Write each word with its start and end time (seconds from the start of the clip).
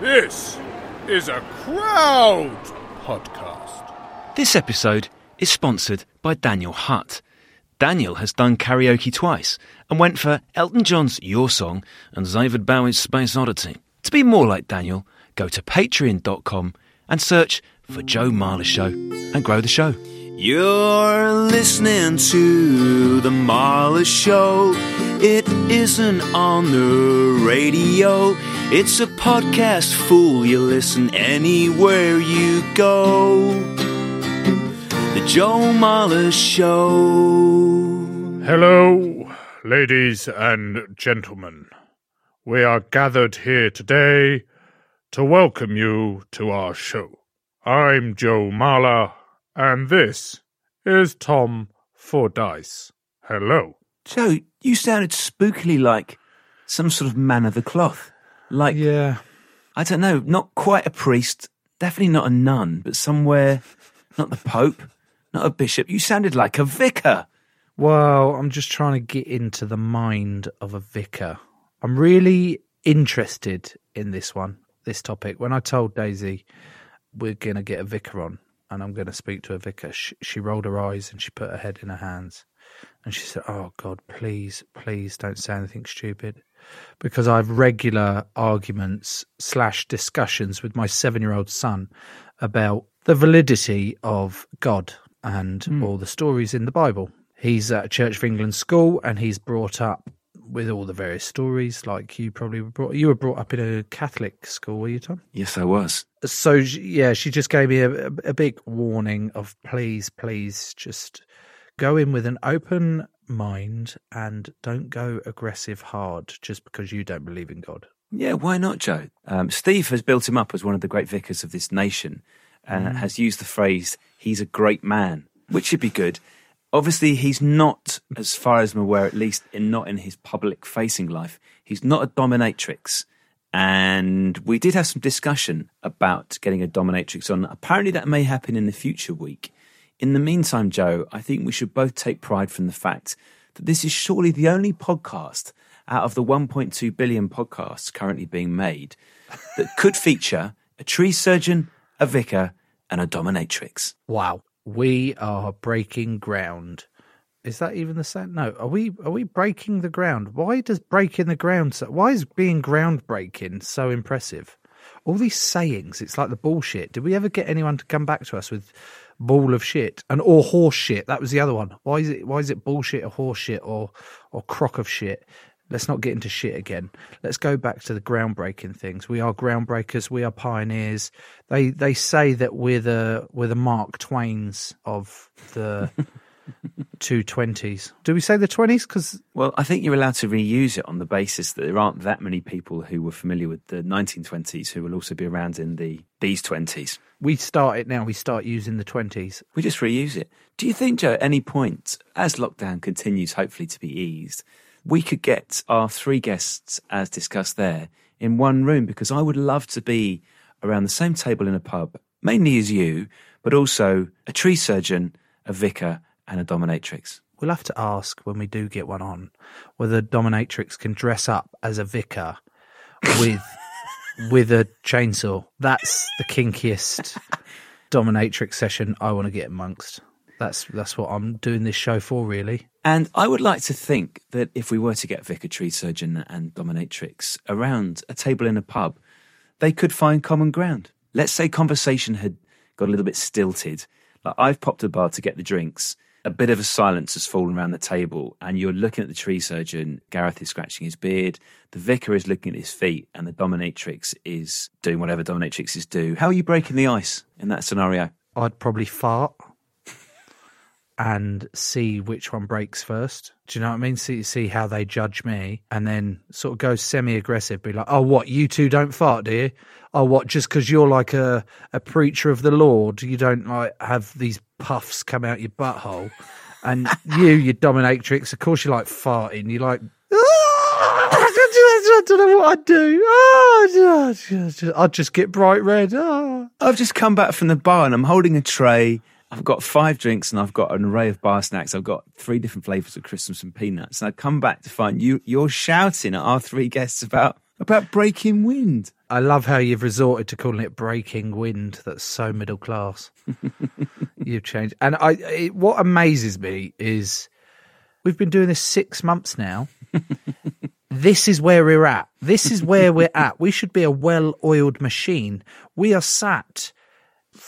This 0.00 0.56
is 1.08 1.28
a 1.28 1.40
crowd 1.64 2.56
podcast. 3.02 4.36
This 4.36 4.54
episode 4.54 5.08
is 5.38 5.50
sponsored 5.50 6.04
by 6.22 6.34
Daniel 6.34 6.72
Hutt. 6.72 7.20
Daniel 7.80 8.14
has 8.14 8.32
done 8.32 8.56
karaoke 8.56 9.12
twice 9.12 9.58
and 9.90 9.98
went 9.98 10.16
for 10.16 10.40
Elton 10.54 10.84
John's 10.84 11.18
Your 11.20 11.50
Song 11.50 11.82
and 12.12 12.32
David 12.32 12.64
Bowie's 12.64 12.96
Space 12.96 13.34
Oddity. 13.34 13.78
To 14.04 14.12
be 14.12 14.22
more 14.22 14.46
like 14.46 14.68
Daniel, 14.68 15.04
go 15.34 15.48
to 15.48 15.62
patreon.com 15.62 16.74
and 17.08 17.20
search 17.20 17.60
for 17.82 18.00
Joe 18.02 18.30
Marler 18.30 18.64
Show 18.64 18.86
and 18.86 19.44
grow 19.44 19.60
the 19.60 19.66
show. 19.66 19.96
You're 20.36 21.32
listening 21.32 22.18
to 22.18 23.20
The 23.20 23.30
Marler 23.30 24.06
Show. 24.06 24.74
It 25.20 25.48
isn't 25.70 26.22
on 26.34 26.70
the 26.72 27.44
radio, 27.44 28.34
it's 28.70 29.00
a 29.00 29.06
podcast, 29.06 29.94
fool. 29.94 30.46
You 30.46 30.60
listen 30.60 31.14
anywhere 31.14 32.18
you 32.18 32.62
go. 32.74 33.52
The 35.14 35.24
Joe 35.26 35.72
Marler 35.74 36.32
Show. 36.32 36.86
Hello, 38.44 39.30
ladies 39.62 40.26
and 40.28 40.96
gentlemen. 40.96 41.66
We 42.46 42.64
are 42.64 42.80
gathered 42.80 43.36
here 43.36 43.68
today 43.70 44.44
to 45.12 45.22
welcome 45.22 45.76
you 45.76 46.22
to 46.32 46.48
our 46.48 46.72
show. 46.72 47.10
I'm 47.66 48.14
Joe 48.14 48.50
Marler, 48.50 49.12
and 49.54 49.90
this 49.90 50.40
is 50.86 51.14
Tom 51.14 51.68
Fordyce. 51.92 52.90
Hello. 53.24 53.74
Joe, 54.06 54.38
you 54.60 54.74
sounded 54.74 55.10
spookily 55.10 55.80
like 55.80 56.18
some 56.66 56.90
sort 56.90 57.10
of 57.10 57.16
man 57.16 57.44
of 57.46 57.54
the 57.54 57.62
cloth. 57.62 58.10
Like, 58.50 58.76
Yeah. 58.76 59.18
I 59.76 59.84
don't 59.84 60.00
know, 60.00 60.18
not 60.26 60.54
quite 60.56 60.86
a 60.86 60.90
priest, 60.90 61.48
definitely 61.78 62.12
not 62.12 62.26
a 62.26 62.30
nun, 62.30 62.80
but 62.84 62.96
somewhere, 62.96 63.62
not 64.18 64.30
the 64.30 64.36
Pope, 64.36 64.82
not 65.32 65.46
a 65.46 65.50
bishop. 65.50 65.88
You 65.88 66.00
sounded 66.00 66.34
like 66.34 66.58
a 66.58 66.64
vicar. 66.64 67.26
Well, 67.76 68.34
I'm 68.34 68.50
just 68.50 68.72
trying 68.72 68.94
to 68.94 69.00
get 69.00 69.28
into 69.28 69.64
the 69.66 69.76
mind 69.76 70.48
of 70.60 70.74
a 70.74 70.80
vicar. 70.80 71.38
I'm 71.80 71.96
really 71.96 72.62
interested 72.82 73.72
in 73.94 74.10
this 74.10 74.34
one, 74.34 74.58
this 74.84 75.00
topic. 75.00 75.38
When 75.38 75.52
I 75.52 75.60
told 75.60 75.94
Daisy 75.94 76.44
we're 77.16 77.34
going 77.34 77.56
to 77.56 77.62
get 77.62 77.78
a 77.78 77.84
vicar 77.84 78.20
on 78.20 78.40
and 78.70 78.82
I'm 78.82 78.94
going 78.94 79.06
to 79.06 79.12
speak 79.12 79.42
to 79.42 79.54
a 79.54 79.58
vicar, 79.58 79.92
she, 79.92 80.16
she 80.20 80.40
rolled 80.40 80.64
her 80.64 80.80
eyes 80.80 81.12
and 81.12 81.22
she 81.22 81.30
put 81.30 81.50
her 81.50 81.56
head 81.56 81.78
in 81.82 81.88
her 81.88 81.96
hands. 81.96 82.44
And 83.04 83.14
she 83.14 83.22
said, 83.22 83.42
Oh, 83.48 83.72
God, 83.76 84.00
please, 84.08 84.62
please 84.74 85.16
don't 85.16 85.38
say 85.38 85.54
anything 85.54 85.84
stupid. 85.84 86.42
Because 86.98 87.28
I 87.28 87.36
have 87.36 87.50
regular 87.50 88.26
arguments 88.36 89.24
slash 89.38 89.86
discussions 89.86 90.62
with 90.62 90.76
my 90.76 90.86
seven 90.86 91.22
year 91.22 91.32
old 91.32 91.48
son 91.48 91.88
about 92.40 92.84
the 93.04 93.14
validity 93.14 93.96
of 94.02 94.46
God 94.60 94.92
and 95.22 95.64
hmm. 95.64 95.82
all 95.82 95.96
the 95.96 96.06
stories 96.06 96.54
in 96.54 96.64
the 96.64 96.72
Bible. 96.72 97.10
He's 97.36 97.70
at 97.70 97.86
a 97.86 97.88
Church 97.88 98.16
of 98.16 98.24
England 98.24 98.54
school 98.54 99.00
and 99.04 99.18
he's 99.18 99.38
brought 99.38 99.80
up 99.80 100.10
with 100.50 100.70
all 100.70 100.84
the 100.84 100.92
various 100.92 101.24
stories, 101.24 101.86
like 101.86 102.18
you 102.18 102.30
probably 102.30 102.60
were 102.60 102.70
brought. 102.70 102.94
You 102.94 103.08
were 103.08 103.14
brought 103.14 103.38
up 103.38 103.52
in 103.52 103.60
a 103.60 103.82
Catholic 103.84 104.46
school, 104.46 104.78
were 104.78 104.88
you, 104.88 104.98
Tom? 104.98 105.20
Yes, 105.32 105.58
I 105.58 105.64
was. 105.64 106.04
So 106.24 106.52
yeah, 106.52 107.12
she 107.12 107.30
just 107.30 107.50
gave 107.50 107.68
me 107.68 107.80
a, 107.80 108.06
a, 108.06 108.10
a 108.24 108.34
big 108.34 108.58
warning 108.66 109.30
of 109.34 109.56
please, 109.64 110.10
please, 110.10 110.74
just 110.74 111.22
go 111.78 111.96
in 111.96 112.12
with 112.12 112.26
an 112.26 112.38
open 112.42 113.08
mind 113.26 113.96
and 114.12 114.52
don't 114.62 114.90
go 114.90 115.20
aggressive 115.24 115.80
hard 115.80 116.34
just 116.42 116.64
because 116.64 116.92
you 116.92 117.04
don't 117.04 117.24
believe 117.24 117.50
in 117.50 117.62
God. 117.62 117.86
Yeah, 118.10 118.34
why 118.34 118.58
not, 118.58 118.78
Joe? 118.78 119.08
Um, 119.26 119.50
Steve 119.50 119.88
has 119.88 120.02
built 120.02 120.28
him 120.28 120.36
up 120.36 120.54
as 120.54 120.64
one 120.64 120.74
of 120.74 120.82
the 120.82 120.88
great 120.88 121.08
vicars 121.08 121.42
of 121.42 121.52
this 121.52 121.72
nation 121.72 122.22
and 122.64 122.98
has 122.98 123.18
used 123.18 123.40
the 123.40 123.46
phrase, 123.46 123.96
he's 124.18 124.40
a 124.42 124.46
great 124.46 124.84
man, 124.84 125.26
which 125.48 125.66
should 125.66 125.80
be 125.80 125.88
good. 125.88 126.20
Obviously, 126.70 127.14
he's 127.14 127.40
not, 127.40 128.00
as 128.14 128.34
far 128.34 128.60
as 128.60 128.74
I'm 128.74 128.80
aware, 128.80 129.06
at 129.06 129.14
least 129.14 129.42
in, 129.52 129.70
not 129.70 129.88
in 129.88 129.98
his 129.98 130.16
public 130.16 130.66
facing 130.66 131.06
life, 131.06 131.40
he's 131.64 131.82
not 131.82 132.02
a 132.02 132.08
dominatrix. 132.08 133.06
And 133.54 134.36
we 134.38 134.58
did 134.58 134.74
have 134.74 134.86
some 134.86 135.00
discussion 135.00 135.70
about 135.82 136.38
getting 136.42 136.62
a 136.62 136.68
dominatrix 136.68 137.30
on. 137.30 137.46
Apparently, 137.46 137.90
that 137.92 138.06
may 138.06 138.24
happen 138.24 138.54
in 138.54 138.66
the 138.66 138.72
future 138.72 139.14
week. 139.14 139.50
In 139.98 140.12
the 140.12 140.20
meantime, 140.20 140.70
Joe, 140.70 141.06
I 141.10 141.20
think 141.20 141.44
we 141.44 141.52
should 141.52 141.74
both 141.74 141.94
take 141.94 142.20
pride 142.20 142.52
from 142.52 142.66
the 142.66 142.72
fact 142.72 143.16
that 143.54 143.66
this 143.66 143.84
is 143.84 143.90
surely 143.90 144.30
the 144.30 144.48
only 144.48 144.72
podcast 144.72 145.52
out 145.88 146.04
of 146.04 146.14
the 146.14 146.22
1.2 146.22 146.96
billion 146.96 147.28
podcasts 147.28 147.92
currently 147.92 148.24
being 148.24 148.54
made 148.54 148.94
that 149.56 149.76
could 149.76 149.96
feature 149.96 150.54
a 150.78 150.84
tree 150.84 151.10
surgeon, 151.10 151.68
a 151.98 152.06
vicar, 152.06 152.52
and 152.90 153.00
a 153.00 153.06
dominatrix. 153.06 153.94
Wow, 154.06 154.42
we 154.64 155.14
are 155.16 155.52
breaking 155.52 156.18
ground. 156.18 156.86
Is 157.42 157.58
that 157.58 157.74
even 157.74 157.96
the 157.96 158.04
same? 158.04 158.34
No, 158.34 158.54
are 158.58 158.66
we? 158.68 158.92
Are 159.04 159.10
we 159.10 159.24
breaking 159.24 159.80
the 159.80 159.88
ground? 159.88 160.34
Why 160.34 160.60
does 160.60 160.78
breaking 160.78 161.26
the 161.26 161.36
ground? 161.36 161.74
So, 161.74 161.86
why 161.86 162.10
is 162.10 162.24
being 162.24 162.62
groundbreaking 162.62 163.62
so 163.62 163.90
impressive? 163.90 164.58
All 165.04 165.14
these 165.14 165.36
sayings, 165.36 166.00
it's 166.00 166.18
like 166.18 166.30
the 166.30 166.36
bullshit. 166.36 166.92
Did 166.92 167.04
we 167.04 167.14
ever 167.14 167.28
get 167.28 167.48
anyone 167.48 167.78
to 167.78 167.84
come 167.86 168.04
back 168.04 168.24
to 168.26 168.36
us 168.36 168.50
with 168.50 168.72
ball 169.20 169.54
of 169.54 169.64
shit 169.64 170.02
and 170.10 170.20
or 170.20 170.42
horse 170.42 170.74
shit? 170.74 171.06
That 171.06 171.20
was 171.20 171.30
the 171.30 171.40
other 171.40 171.54
one. 171.54 171.74
Why 171.82 171.98
is 171.98 172.08
it? 172.08 172.26
Why 172.26 172.38
is 172.38 172.50
it 172.50 172.64
bullshit 172.64 173.04
or 173.04 173.10
horse 173.10 173.38
shit 173.38 173.60
or 173.62 173.90
or 174.32 174.42
crock 174.42 174.78
of 174.78 174.88
shit? 174.88 175.26
Let's 175.70 175.88
not 175.88 176.00
get 176.00 176.12
into 176.12 176.30
shit 176.30 176.56
again. 176.56 176.90
Let's 177.22 177.36
go 177.36 177.58
back 177.58 177.82
to 177.82 177.94
the 177.94 178.00
groundbreaking 178.00 178.74
things. 178.74 179.08
We 179.08 179.20
are 179.20 179.34
groundbreakers. 179.34 180.10
We 180.10 180.24
are 180.24 180.30
pioneers. 180.30 181.10
They 181.48 181.70
they 181.70 181.94
say 181.94 182.32
that 182.34 182.54
we're 182.54 182.80
the 182.80 183.28
we're 183.32 183.48
the 183.48 183.54
Mark 183.54 183.98
Twains 183.98 184.74
of 184.84 185.28
the 185.52 185.90
two 186.98 187.22
twenties. 187.22 187.92
Do 188.04 188.14
we 188.14 188.20
say 188.20 188.36
the 188.36 188.48
twenties? 188.48 188.86
Because 188.86 189.20
Well, 189.34 189.52
I 189.56 189.62
think 189.62 189.84
you're 189.84 189.94
allowed 189.94 190.14
to 190.16 190.28
reuse 190.28 190.78
it 190.78 190.88
on 190.88 190.98
the 190.98 191.06
basis 191.06 191.52
that 191.54 191.62
there 191.62 191.78
aren't 191.78 192.02
that 192.02 192.20
many 192.20 192.40
people 192.40 192.82
who 192.82 193.02
were 193.02 193.12
familiar 193.12 193.48
with 193.48 193.66
the 193.68 193.82
1920s 193.82 194.70
who 194.70 194.82
will 194.82 194.94
also 194.94 195.14
be 195.14 195.26
around 195.26 195.58
in 195.58 195.76
the 195.76 196.00
these 196.20 196.42
20s. 196.42 196.98
we 197.20 197.36
start 197.36 197.78
it 197.78 197.86
now. 197.86 198.04
We 198.04 198.12
start 198.12 198.44
using 198.44 198.76
the 198.76 198.84
twenties. 198.84 199.42
We 199.54 199.62
just 199.62 199.78
reuse 199.78 200.16
it. 200.16 200.30
Do 200.56 200.66
you 200.66 200.72
think, 200.72 200.98
Joe, 201.00 201.12
at 201.12 201.22
any 201.22 201.40
point, 201.40 201.98
as 202.16 202.34
lockdown 202.36 202.82
continues 202.82 203.34
hopefully 203.34 203.66
to 203.68 203.78
be 203.78 203.88
eased, 204.00 204.42
we 204.84 205.02
could 205.02 205.22
get 205.22 205.62
our 205.68 205.88
three 205.88 206.18
guests, 206.18 206.80
as 206.90 207.08
discussed 207.10 207.56
there, 207.56 207.88
in 208.18 208.38
one 208.38 208.64
room? 208.64 208.84
Because 208.86 209.12
I 209.12 209.20
would 209.20 209.36
love 209.36 209.66
to 209.68 209.80
be 209.80 210.22
around 210.62 210.82
the 210.82 210.88
same 210.88 211.14
table 211.14 211.46
in 211.46 211.54
a 211.54 211.60
pub, 211.60 211.96
mainly 212.22 212.58
as 212.58 212.72
you, 212.72 213.06
but 213.42 213.54
also 213.54 214.08
a 214.26 214.32
tree 214.32 214.56
surgeon, 214.56 215.14
a 215.46 215.52
vicar, 215.52 216.00
and 216.28 216.40
a 216.40 216.44
dominatrix. 216.44 217.20
We'll 217.40 217.50
have 217.50 217.64
to 217.64 217.80
ask 217.80 218.20
when 218.22 218.38
we 218.38 218.46
do 218.46 218.68
get 218.68 218.86
one 218.86 219.02
on 219.02 219.30
whether 219.76 220.02
dominatrix 220.02 220.78
can 220.78 220.92
dress 220.92 221.28
up 221.28 221.50
as 221.62 221.78
a 221.78 221.84
vicar 221.84 222.36
with 223.20 223.42
with 224.30 224.52
a 224.52 224.68
chainsaw. 224.84 225.44
That's 225.60 226.08
the 226.18 226.24
kinkiest 226.24 227.18
dominatrix 227.90 228.54
session 228.54 228.96
I 229.00 229.12
want 229.12 229.26
to 229.26 229.30
get 229.30 229.46
amongst. 229.46 230.00
That's 230.38 230.64
that's 230.66 230.96
what 230.96 231.08
I'm 231.08 231.36
doing 231.36 231.64
this 231.64 231.76
show 231.76 232.00
for, 232.00 232.24
really. 232.24 232.68
And 232.84 233.10
I 233.14 233.26
would 233.26 233.40
like 233.40 233.62
to 233.62 233.74
think 233.74 234.22
that 234.30 234.50
if 234.54 234.70
we 234.70 234.78
were 234.78 234.94
to 234.94 235.06
get 235.06 235.26
Vicar 235.26 235.48
Tree 235.48 235.70
Surgeon 235.70 236.24
and 236.28 236.54
Dominatrix 236.54 237.38
around 237.48 238.02
a 238.08 238.14
table 238.14 238.46
in 238.46 238.56
a 238.56 238.62
pub, 238.62 238.98
they 239.58 239.72
could 239.72 239.92
find 239.92 240.22
common 240.22 240.50
ground. 240.50 240.90
Let's 241.12 241.32
say 241.32 241.48
conversation 241.48 242.14
had 242.14 242.36
got 242.76 242.88
a 242.88 242.90
little 242.90 243.04
bit 243.04 243.16
stilted. 243.16 243.86
Like 244.24 244.34
I've 244.38 244.60
popped 244.60 244.84
a 244.84 244.88
bar 244.88 245.10
to 245.10 245.20
get 245.20 245.36
the 245.36 245.42
drinks. 245.42 245.96
A 246.28 246.30
bit 246.30 246.50
of 246.50 246.60
a 246.60 246.62
silence 246.62 247.14
has 247.14 247.24
fallen 247.24 247.56
around 247.56 247.70
the 247.70 247.78
table, 247.78 248.36
and 248.42 248.58
you're 248.58 248.70
looking 248.70 249.00
at 249.00 249.08
the 249.08 249.14
tree 249.14 249.40
surgeon. 249.40 250.02
Gareth 250.10 250.42
is 250.42 250.50
scratching 250.50 250.84
his 250.84 250.94
beard. 250.94 251.38
The 251.70 251.78
vicar 251.78 252.14
is 252.14 252.28
looking 252.28 252.52
at 252.52 252.58
his 252.58 252.70
feet, 252.70 253.08
and 253.14 253.26
the 253.26 253.32
dominatrix 253.32 254.14
is 254.26 254.68
doing 254.82 254.98
whatever 254.98 255.24
dominatrixes 255.24 255.88
do. 255.88 256.16
How 256.16 256.26
are 256.26 256.32
you 256.34 256.42
breaking 256.42 256.76
the 256.76 256.86
ice 256.86 257.24
in 257.38 257.48
that 257.48 257.64
scenario? 257.64 258.10
I'd 258.36 258.58
probably 258.58 258.84
fart. 258.84 259.32
And 260.98 261.48
see 261.54 262.00
which 262.00 262.32
one 262.32 262.46
breaks 262.46 262.82
first. 262.82 263.32
Do 263.46 263.58
you 263.58 263.62
know 263.62 263.70
what 263.70 263.76
I 263.76 263.78
mean? 263.78 263.96
See 263.96 264.22
see 264.22 264.48
how 264.48 264.66
they 264.66 264.84
judge 264.84 265.24
me, 265.24 265.62
and 265.70 265.86
then 265.86 266.20
sort 266.30 266.52
of 266.52 266.58
go 266.58 266.74
semi 266.74 267.16
aggressive. 267.16 267.62
Be 267.62 267.72
like, 267.72 267.86
oh, 267.88 268.02
what 268.02 268.28
you 268.28 268.48
two 268.48 268.68
don't 268.68 268.92
fart, 268.92 269.24
do 269.24 269.34
you? 269.34 269.50
Oh, 269.94 270.04
what 270.04 270.26
just 270.26 270.48
because 270.48 270.68
you're 270.68 270.88
like 270.88 271.14
a 271.14 271.44
a 271.72 271.80
preacher 271.80 272.30
of 272.30 272.42
the 272.42 272.50
Lord, 272.50 273.00
you 273.00 273.16
don't 273.16 273.46
like 273.46 273.74
have 273.80 274.16
these 274.18 274.40
puffs 274.58 275.02
come 275.02 275.24
out 275.24 275.40
your 275.40 275.50
butthole, 275.50 276.10
and 276.64 276.88
you, 277.16 277.28
you 277.28 277.54
dominatrix, 277.54 278.32
of 278.32 278.40
course 278.40 278.64
you 278.64 278.70
like 278.70 278.86
farting. 278.86 279.50
You 279.50 279.60
like. 279.60 279.80
I 281.98 282.02
don't 282.06 282.18
know 282.18 282.38
what 282.38 282.58
I'd 282.58 282.64
do. 282.64 283.02
Oh, 283.04 284.14
I'd 284.76 284.92
just 284.92 285.12
get 285.12 285.32
bright 285.32 285.62
red. 285.64 285.92
Oh. 285.94 286.48
I've 286.60 286.76
just 286.76 286.94
come 286.94 287.14
back 287.14 287.32
from 287.32 287.48
the 287.48 287.56
bar 287.56 287.86
and 287.86 287.94
I'm 287.94 288.04
holding 288.04 288.36
a 288.36 288.40
tray. 288.40 289.00
I've 289.30 289.44
got 289.44 289.62
five 289.62 289.98
drinks 289.98 290.32
and 290.32 290.40
I've 290.40 290.54
got 290.54 290.74
an 290.74 290.84
array 290.84 291.08
of 291.08 291.20
bar 291.20 291.42
snacks. 291.42 291.74
I've 291.74 291.84
got 291.84 292.04
three 292.16 292.38
different 292.38 292.64
flavors 292.64 292.96
of 292.96 293.02
Christmas 293.02 293.42
and 293.42 293.54
peanuts. 293.54 294.00
And 294.00 294.08
I 294.08 294.12
come 294.12 294.40
back 294.40 294.62
to 294.62 294.70
find 294.70 295.02
you. 295.02 295.20
You're 295.24 295.50
shouting 295.50 296.14
at 296.14 296.22
our 296.22 296.40
three 296.40 296.68
guests 296.68 297.02
about 297.02 297.36
about 297.60 297.90
breaking 297.90 298.44
wind. 298.44 298.92
I 299.10 299.18
love 299.18 299.44
how 299.44 299.58
you've 299.58 299.82
resorted 299.82 300.28
to 300.28 300.36
calling 300.36 300.60
it 300.60 300.76
breaking 300.76 301.36
wind. 301.36 301.80
That's 301.84 302.04
so 302.04 302.32
middle 302.32 302.56
class. 302.56 303.10
you've 304.24 304.44
changed. 304.44 304.74
And 304.80 304.96
I, 304.96 305.12
it, 305.12 305.54
what 305.54 305.80
amazes 305.80 306.38
me 306.38 306.72
is 306.78 307.28
we've 308.04 308.16
been 308.16 308.30
doing 308.30 308.48
this 308.48 308.60
six 308.60 309.02
months 309.02 309.36
now. 309.36 309.68
this 310.90 311.26
is 311.26 311.40
where 311.40 311.64
we're 311.64 311.84
at. 311.84 312.08
This 312.20 312.50
is 312.50 312.62
where 312.62 312.92
we're 312.92 313.10
at. 313.14 313.40
We 313.40 313.50
should 313.50 313.72
be 313.72 313.82
a 313.82 313.90
well 313.90 314.34
oiled 314.44 314.80
machine. 314.80 315.42
We 315.74 315.94
are 315.94 316.02
sat 316.02 316.72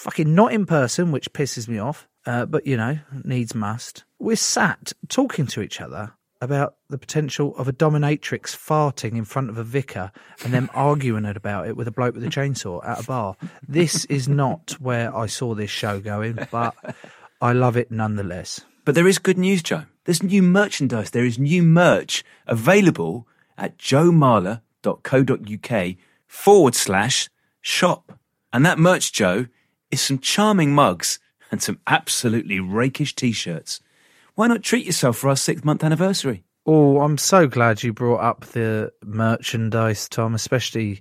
fucking 0.00 0.34
not 0.34 0.52
in 0.52 0.66
person, 0.66 1.12
which 1.12 1.32
pisses 1.32 1.68
me 1.68 1.78
off, 1.78 2.08
uh, 2.26 2.44
but 2.46 2.66
you 2.66 2.76
know, 2.76 2.98
needs 3.22 3.54
must. 3.54 4.02
We're 4.18 4.34
sat 4.36 4.92
talking 5.08 5.46
to 5.48 5.60
each 5.60 5.80
other 5.80 6.14
about 6.40 6.76
the 6.88 6.96
potential 6.96 7.54
of 7.56 7.68
a 7.68 7.72
dominatrix 7.72 8.56
farting 8.56 9.12
in 9.12 9.26
front 9.26 9.50
of 9.50 9.58
a 9.58 9.64
vicar 9.64 10.10
and 10.42 10.54
them 10.54 10.70
arguing 10.74 11.26
about 11.26 11.68
it 11.68 11.76
with 11.76 11.86
a 11.86 11.90
bloke 11.90 12.14
with 12.14 12.24
a 12.24 12.28
chainsaw 12.28 12.82
at 12.82 13.04
a 13.04 13.06
bar. 13.06 13.36
This 13.68 14.06
is 14.06 14.26
not 14.26 14.74
where 14.80 15.14
I 15.14 15.26
saw 15.26 15.54
this 15.54 15.70
show 15.70 16.00
going, 16.00 16.38
but 16.50 16.74
I 17.42 17.52
love 17.52 17.76
it 17.76 17.90
nonetheless. 17.90 18.62
But 18.86 18.94
there 18.94 19.06
is 19.06 19.18
good 19.18 19.36
news, 19.36 19.62
Joe. 19.62 19.84
There's 20.04 20.22
new 20.22 20.42
merchandise. 20.42 21.10
There 21.10 21.26
is 21.26 21.38
new 21.38 21.62
merch 21.62 22.24
available 22.46 23.28
at 23.58 23.76
joemarler.co.uk 23.76 25.96
forward 26.26 26.74
slash 26.74 27.28
shop. 27.60 28.18
And 28.52 28.66
that 28.66 28.78
merch, 28.78 29.12
Joe, 29.12 29.46
is 29.90 30.00
some 30.00 30.18
charming 30.18 30.72
mugs 30.72 31.18
and 31.50 31.62
some 31.62 31.80
absolutely 31.86 32.60
rakish 32.60 33.14
t 33.14 33.32
shirts. 33.32 33.80
Why 34.34 34.46
not 34.46 34.62
treat 34.62 34.86
yourself 34.86 35.18
for 35.18 35.28
our 35.28 35.36
sixth 35.36 35.64
month 35.64 35.84
anniversary? 35.84 36.44
Oh, 36.66 37.00
I'm 37.00 37.18
so 37.18 37.46
glad 37.46 37.82
you 37.82 37.92
brought 37.92 38.20
up 38.20 38.44
the 38.46 38.92
merchandise, 39.04 40.08
Tom, 40.08 40.34
especially 40.34 41.00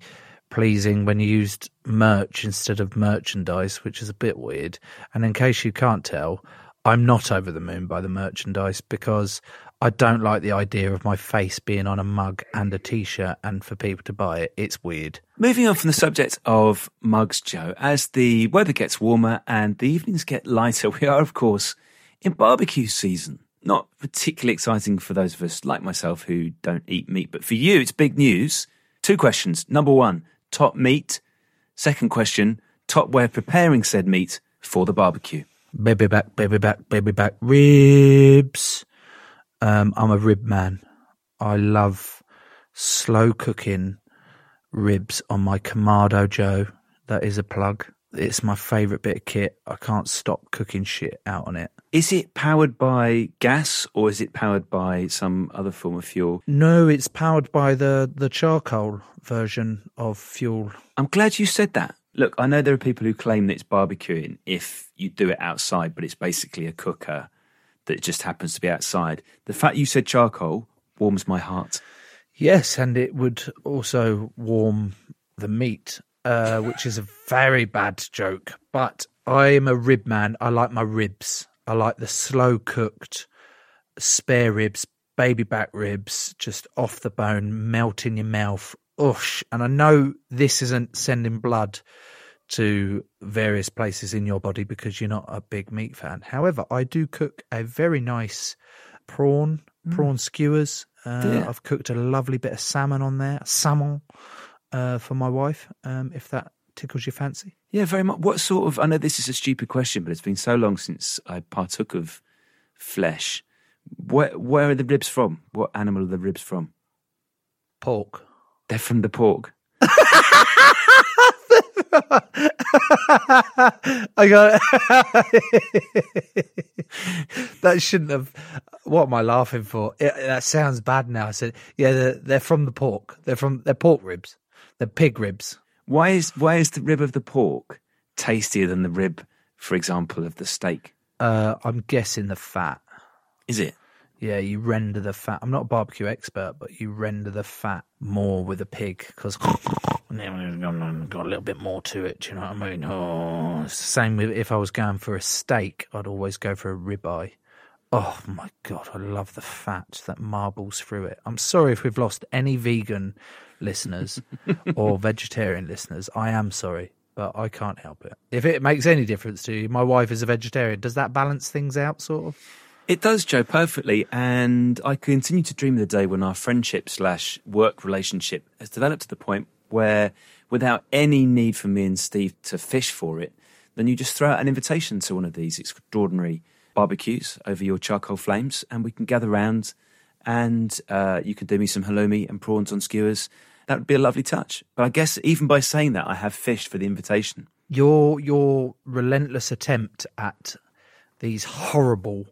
pleasing 0.49 1.05
when 1.05 1.19
you 1.19 1.27
used 1.27 1.69
merch 1.85 2.43
instead 2.43 2.79
of 2.79 2.95
merchandise, 2.95 3.83
which 3.83 4.01
is 4.01 4.09
a 4.09 4.13
bit 4.13 4.37
weird. 4.37 4.79
And 5.13 5.23
in 5.23 5.33
case 5.33 5.63
you 5.63 5.71
can't 5.71 6.03
tell, 6.03 6.43
I'm 6.85 7.05
not 7.05 7.31
over 7.31 7.51
the 7.51 7.59
moon 7.59 7.87
by 7.87 8.01
the 8.01 8.09
merchandise 8.09 8.81
because 8.81 9.41
I 9.81 9.89
don't 9.91 10.21
like 10.21 10.41
the 10.41 10.51
idea 10.51 10.93
of 10.93 11.05
my 11.05 11.15
face 11.15 11.59
being 11.59 11.87
on 11.87 11.99
a 11.99 12.03
mug 12.03 12.43
and 12.53 12.73
a 12.73 12.79
t 12.79 13.05
shirt 13.05 13.37
and 13.43 13.63
for 13.63 13.77
people 13.77 14.03
to 14.03 14.13
buy 14.13 14.39
it. 14.39 14.53
It's 14.57 14.83
weird. 14.83 15.21
Moving 15.37 15.67
on 15.67 15.75
from 15.75 15.87
the 15.87 15.93
subject 15.93 16.37
of 16.45 16.89
mugs, 17.01 17.39
Joe, 17.39 17.73
as 17.77 18.07
the 18.07 18.47
weather 18.47 18.73
gets 18.73 18.99
warmer 18.99 19.41
and 19.47 19.77
the 19.77 19.87
evenings 19.87 20.25
get 20.25 20.45
lighter, 20.45 20.89
we 21.01 21.07
are, 21.07 21.21
of 21.21 21.33
course, 21.33 21.75
in 22.21 22.33
barbecue 22.33 22.87
season. 22.87 23.39
Not 23.63 23.87
particularly 23.99 24.53
exciting 24.53 24.99
for 24.99 25.13
those 25.13 25.33
of 25.33 25.43
us 25.43 25.63
like 25.63 25.81
myself 25.81 26.23
who 26.23 26.51
don't 26.61 26.83
eat 26.87 27.07
meat, 27.07 27.29
but 27.31 27.45
for 27.45 27.55
you, 27.55 27.79
it's 27.79 27.91
big 27.93 28.17
news. 28.17 28.67
Two 29.01 29.15
questions. 29.15 29.65
Number 29.69 29.93
one, 29.93 30.25
top 30.51 30.75
meat. 30.75 31.21
Second 31.75 32.09
question, 32.09 32.59
top 32.87 33.15
of 33.15 33.31
preparing 33.31 33.83
said 33.83 34.07
meat 34.07 34.41
for 34.59 34.85
the 34.85 34.93
barbecue. 34.93 35.45
Baby 35.81 36.07
back, 36.07 36.35
baby 36.35 36.57
back, 36.57 36.89
baby 36.89 37.11
back. 37.11 37.35
Ribs. 37.39 38.85
Um, 39.61 39.93
I'm 39.97 40.11
a 40.11 40.17
rib 40.17 40.43
man. 40.43 40.79
I 41.39 41.57
love 41.57 42.23
slow 42.73 43.33
cooking 43.33 43.97
ribs 44.71 45.21
on 45.29 45.41
my 45.41 45.59
Kamado 45.59 46.29
Joe. 46.29 46.67
That 47.07 47.23
is 47.23 47.37
a 47.37 47.43
plug. 47.43 47.85
It's 48.13 48.41
my 48.41 48.55
favourite 48.55 49.03
bit 49.03 49.17
of 49.17 49.25
kit. 49.25 49.57
I 49.67 49.75
can't 49.75 50.07
stop 50.09 50.49
cooking 50.51 50.83
shit 50.83 51.21
out 51.25 51.47
on 51.47 51.55
it. 51.55 51.71
Is 51.91 52.11
it 52.11 52.33
powered 52.33 52.77
by 52.77 53.29
gas 53.39 53.87
or 53.93 54.09
is 54.09 54.21
it 54.21 54.33
powered 54.33 54.69
by 54.69 55.07
some 55.07 55.51
other 55.53 55.71
form 55.71 55.97
of 55.97 56.05
fuel? 56.05 56.41
No, 56.47 56.87
it's 56.87 57.07
powered 57.07 57.51
by 57.51 57.75
the, 57.75 58.11
the 58.13 58.29
charcoal 58.29 59.01
version 59.21 59.89
of 59.97 60.17
fuel. 60.17 60.71
I'm 60.97 61.07
glad 61.07 61.37
you 61.37 61.45
said 61.45 61.73
that. 61.73 61.95
Look, 62.15 62.33
I 62.37 62.47
know 62.47 62.61
there 62.61 62.73
are 62.73 62.77
people 62.77 63.05
who 63.05 63.13
claim 63.13 63.47
that 63.47 63.53
it's 63.53 63.63
barbecuing 63.63 64.39
if 64.45 64.89
you 64.95 65.09
do 65.09 65.29
it 65.29 65.39
outside, 65.39 65.93
but 65.93 66.03
it's 66.03 66.15
basically 66.15 66.65
a 66.65 66.71
cooker 66.71 67.29
that 67.89 68.01
just 68.01 68.21
happens 68.21 68.53
to 68.53 68.61
be 68.61 68.69
outside. 68.69 69.23
The 69.45 69.53
fact 69.53 69.75
you 69.75 69.85
said 69.87 70.05
charcoal 70.05 70.67
warms 70.99 71.27
my 71.27 71.39
heart. 71.39 71.81
Yes, 72.35 72.77
and 72.77 72.95
it 72.95 73.15
would 73.15 73.43
also 73.65 74.31
warm 74.37 74.93
the 75.37 75.47
meat, 75.47 75.99
uh, 76.23 76.61
which 76.61 76.85
is 76.85 76.99
a 76.99 77.07
very 77.27 77.65
bad 77.65 78.03
joke. 78.11 78.53
But 78.71 79.07
I'm 79.25 79.67
a 79.67 79.75
rib 79.75 80.05
man. 80.05 80.37
I 80.39 80.49
like 80.49 80.71
my 80.71 80.83
ribs. 80.83 81.47
I 81.65 81.73
like 81.73 81.97
the 81.97 82.07
slow 82.07 82.59
cooked 82.59 83.27
spare 83.97 84.53
ribs, 84.53 84.85
baby 85.17 85.43
back 85.43 85.69
ribs, 85.73 86.35
just 86.37 86.67
off 86.77 86.99
the 86.99 87.09
bone, 87.09 87.71
melt 87.71 88.05
in 88.05 88.17
your 88.17 88.25
mouth. 88.25 88.75
Ush. 88.99 89.43
And 89.51 89.63
I 89.63 89.67
know 89.67 90.13
this 90.29 90.61
isn't 90.61 90.95
sending 90.95 91.39
blood 91.39 91.81
to 92.49 93.03
various 93.21 93.69
places 93.69 94.13
in 94.13 94.25
your 94.25 94.39
body 94.39 94.63
because 94.63 94.99
you're 94.99 95.09
not 95.09 95.25
a 95.27 95.41
big 95.41 95.71
meat 95.71 95.95
fan. 95.95 96.21
However, 96.21 96.65
I 96.71 96.83
do 96.83 97.07
cook 97.07 97.43
a 97.51 97.63
very 97.63 97.99
nice 97.99 98.55
prawn, 99.07 99.61
mm. 99.87 99.91
prawn 99.93 100.17
skewers. 100.17 100.85
Uh, 101.05 101.21
yeah. 101.25 101.45
I've 101.47 101.63
cooked 101.63 101.89
a 101.89 101.95
lovely 101.95 102.37
bit 102.37 102.51
of 102.51 102.59
salmon 102.59 103.01
on 103.01 103.19
there, 103.19 103.39
salmon, 103.45 104.01
uh, 104.71 104.97
for 104.97 105.15
my 105.15 105.29
wife, 105.29 105.71
um, 105.83 106.11
if 106.13 106.29
that 106.29 106.51
tickles 106.75 107.05
your 107.05 107.13
fancy. 107.13 107.55
Yeah, 107.71 107.85
very 107.85 108.03
much. 108.03 108.19
What 108.19 108.39
sort 108.39 108.67
of? 108.67 108.79
I 108.79 108.85
know 108.85 108.97
this 108.97 109.19
is 109.19 109.29
a 109.29 109.33
stupid 109.33 109.69
question, 109.69 110.03
but 110.03 110.11
it's 110.11 110.21
been 110.21 110.35
so 110.35 110.55
long 110.55 110.77
since 110.77 111.19
I 111.27 111.41
partook 111.41 111.93
of 111.93 112.21
flesh. 112.73 113.43
Where 113.95 114.37
where 114.37 114.69
are 114.71 114.75
the 114.75 114.83
ribs 114.83 115.07
from? 115.07 115.41
What 115.51 115.71
animal 115.75 116.03
are 116.03 116.07
the 116.07 116.17
ribs 116.17 116.41
from? 116.41 116.73
Pork. 117.79 118.25
They're 118.67 118.79
from 118.79 119.01
the 119.01 119.09
pork. 119.09 119.53
I 124.17 124.27
got 124.27 124.61
that 127.61 127.77
shouldn't 127.79 128.11
have. 128.11 128.33
What 128.83 129.03
am 129.03 129.13
I 129.13 129.21
laughing 129.21 129.63
for? 129.63 129.93
It, 129.99 130.13
that 130.15 130.43
sounds 130.43 130.81
bad 130.81 131.09
now. 131.09 131.27
I 131.27 131.31
said, 131.31 131.53
yeah, 131.77 131.91
they're, 131.91 132.15
they're 132.15 132.39
from 132.39 132.65
the 132.65 132.71
pork. 132.71 133.17
They're 133.25 133.35
from 133.35 133.61
they're 133.63 133.73
pork 133.73 134.01
ribs. 134.03 134.37
They're 134.79 134.87
pig 134.87 135.19
ribs. 135.19 135.59
Why 135.85 136.09
is 136.09 136.35
why 136.35 136.57
is 136.57 136.71
the 136.71 136.81
rib 136.81 137.01
of 137.01 137.11
the 137.11 137.21
pork 137.21 137.79
tastier 138.15 138.67
than 138.67 138.83
the 138.83 138.89
rib, 138.89 139.25
for 139.57 139.75
example, 139.75 140.25
of 140.25 140.35
the 140.35 140.45
steak? 140.45 140.93
Uh, 141.19 141.55
I'm 141.63 141.83
guessing 141.87 142.27
the 142.27 142.35
fat. 142.35 142.81
Is 143.47 143.59
it? 143.59 143.75
Yeah, 144.19 144.39
you 144.39 144.59
render 144.59 144.99
the 144.99 145.13
fat. 145.13 145.39
I'm 145.41 145.51
not 145.51 145.61
a 145.61 145.65
barbecue 145.65 146.07
expert, 146.07 146.55
but 146.59 146.79
you 146.79 146.91
render 146.91 147.31
the 147.31 147.43
fat 147.43 147.85
more 148.01 148.43
with 148.43 148.59
a 148.59 148.65
pig 148.65 149.05
because 149.07 149.37
got 151.07 151.25
a 151.25 151.29
little 151.29 151.41
bit 151.41 151.59
more 151.59 151.81
to 151.83 152.05
it. 152.05 152.19
Do 152.19 152.29
you 152.29 152.35
know 152.35 152.41
what 152.41 152.51
I 152.51 152.69
mean? 152.69 152.83
Oh, 152.83 153.65
same 153.67 154.17
with 154.17 154.31
if 154.31 154.51
I 154.51 154.57
was 154.57 154.71
going 154.71 154.97
for 154.97 155.15
a 155.15 155.21
steak, 155.21 155.87
I'd 155.93 156.07
always 156.07 156.37
go 156.37 156.55
for 156.55 156.71
a 156.71 156.77
ribeye. 156.77 157.31
Oh 157.91 158.19
my 158.27 158.49
god, 158.63 158.89
I 158.93 158.97
love 158.97 159.33
the 159.35 159.41
fat 159.41 160.01
that 160.05 160.19
marbles 160.19 160.79
through 160.79 161.05
it. 161.05 161.19
I'm 161.25 161.37
sorry 161.37 161.71
if 161.71 161.83
we've 161.83 161.97
lost 161.97 162.25
any 162.31 162.55
vegan 162.55 163.15
listeners 163.59 164.21
or 164.75 164.99
vegetarian 164.99 165.67
listeners. 165.67 166.09
I 166.15 166.29
am 166.29 166.51
sorry, 166.51 166.91
but 167.15 167.31
I 167.35 167.49
can't 167.49 167.79
help 167.79 168.05
it. 168.05 168.13
If 168.31 168.45
it 168.45 168.61
makes 168.61 168.85
any 168.85 169.05
difference 169.05 169.43
to 169.43 169.53
you, 169.53 169.69
my 169.69 169.81
wife 169.81 170.11
is 170.11 170.21
a 170.21 170.27
vegetarian. 170.27 170.79
Does 170.79 170.95
that 170.95 171.13
balance 171.13 171.49
things 171.49 171.77
out, 171.77 172.01
sort 172.01 172.25
of? 172.25 172.37
It 172.89 173.01
does, 173.01 173.23
Joe, 173.23 173.43
perfectly. 173.43 174.07
And 174.11 174.81
I 174.83 174.95
continue 174.95 175.43
to 175.43 175.53
dream 175.53 175.75
of 175.75 175.79
the 175.79 175.85
day 175.85 176.07
when 176.07 176.23
our 176.23 176.33
friendship 176.33 176.89
slash 176.89 177.37
work 177.45 177.85
relationship 177.85 178.49
has 178.59 178.67
developed 178.67 179.03
to 179.03 179.07
the 179.07 179.15
point 179.15 179.47
where, 179.69 180.11
without 180.49 180.83
any 180.91 181.27
need 181.27 181.55
for 181.55 181.67
me 181.67 181.85
and 181.85 181.99
Steve 181.99 182.33
to 182.41 182.57
fish 182.57 182.89
for 182.89 183.21
it, 183.21 183.31
then 183.75 183.85
you 183.85 183.95
just 183.95 184.15
throw 184.15 184.31
out 184.31 184.39
an 184.39 184.47
invitation 184.47 184.99
to 185.01 185.13
one 185.13 185.23
of 185.23 185.33
these 185.33 185.59
extraordinary 185.59 186.41
barbecues 186.73 187.37
over 187.45 187.63
your 187.63 187.77
charcoal 187.77 188.17
flames, 188.17 188.65
and 188.71 188.83
we 188.83 188.89
can 188.89 189.05
gather 189.05 189.29
round 189.29 189.75
and 190.25 190.81
uh, 190.89 191.21
you 191.23 191.35
can 191.35 191.45
do 191.45 191.59
me 191.59 191.67
some 191.67 191.83
halloumi 191.83 192.27
and 192.27 192.41
prawns 192.41 192.71
on 192.71 192.81
skewers. 192.81 193.29
That 193.67 193.77
would 193.77 193.87
be 193.87 193.93
a 193.93 193.99
lovely 193.99 194.23
touch. 194.23 194.63
But 194.75 194.85
I 194.85 194.89
guess 194.89 195.19
even 195.23 195.45
by 195.45 195.59
saying 195.59 195.93
that, 195.93 196.07
I 196.07 196.15
have 196.15 196.33
fished 196.33 196.69
for 196.69 196.79
the 196.79 196.87
invitation. 196.87 197.49
Your 197.67 198.19
your 198.19 198.73
relentless 198.83 199.51
attempt 199.51 200.07
at 200.17 200.55
these 201.19 201.43
horrible 201.43 202.25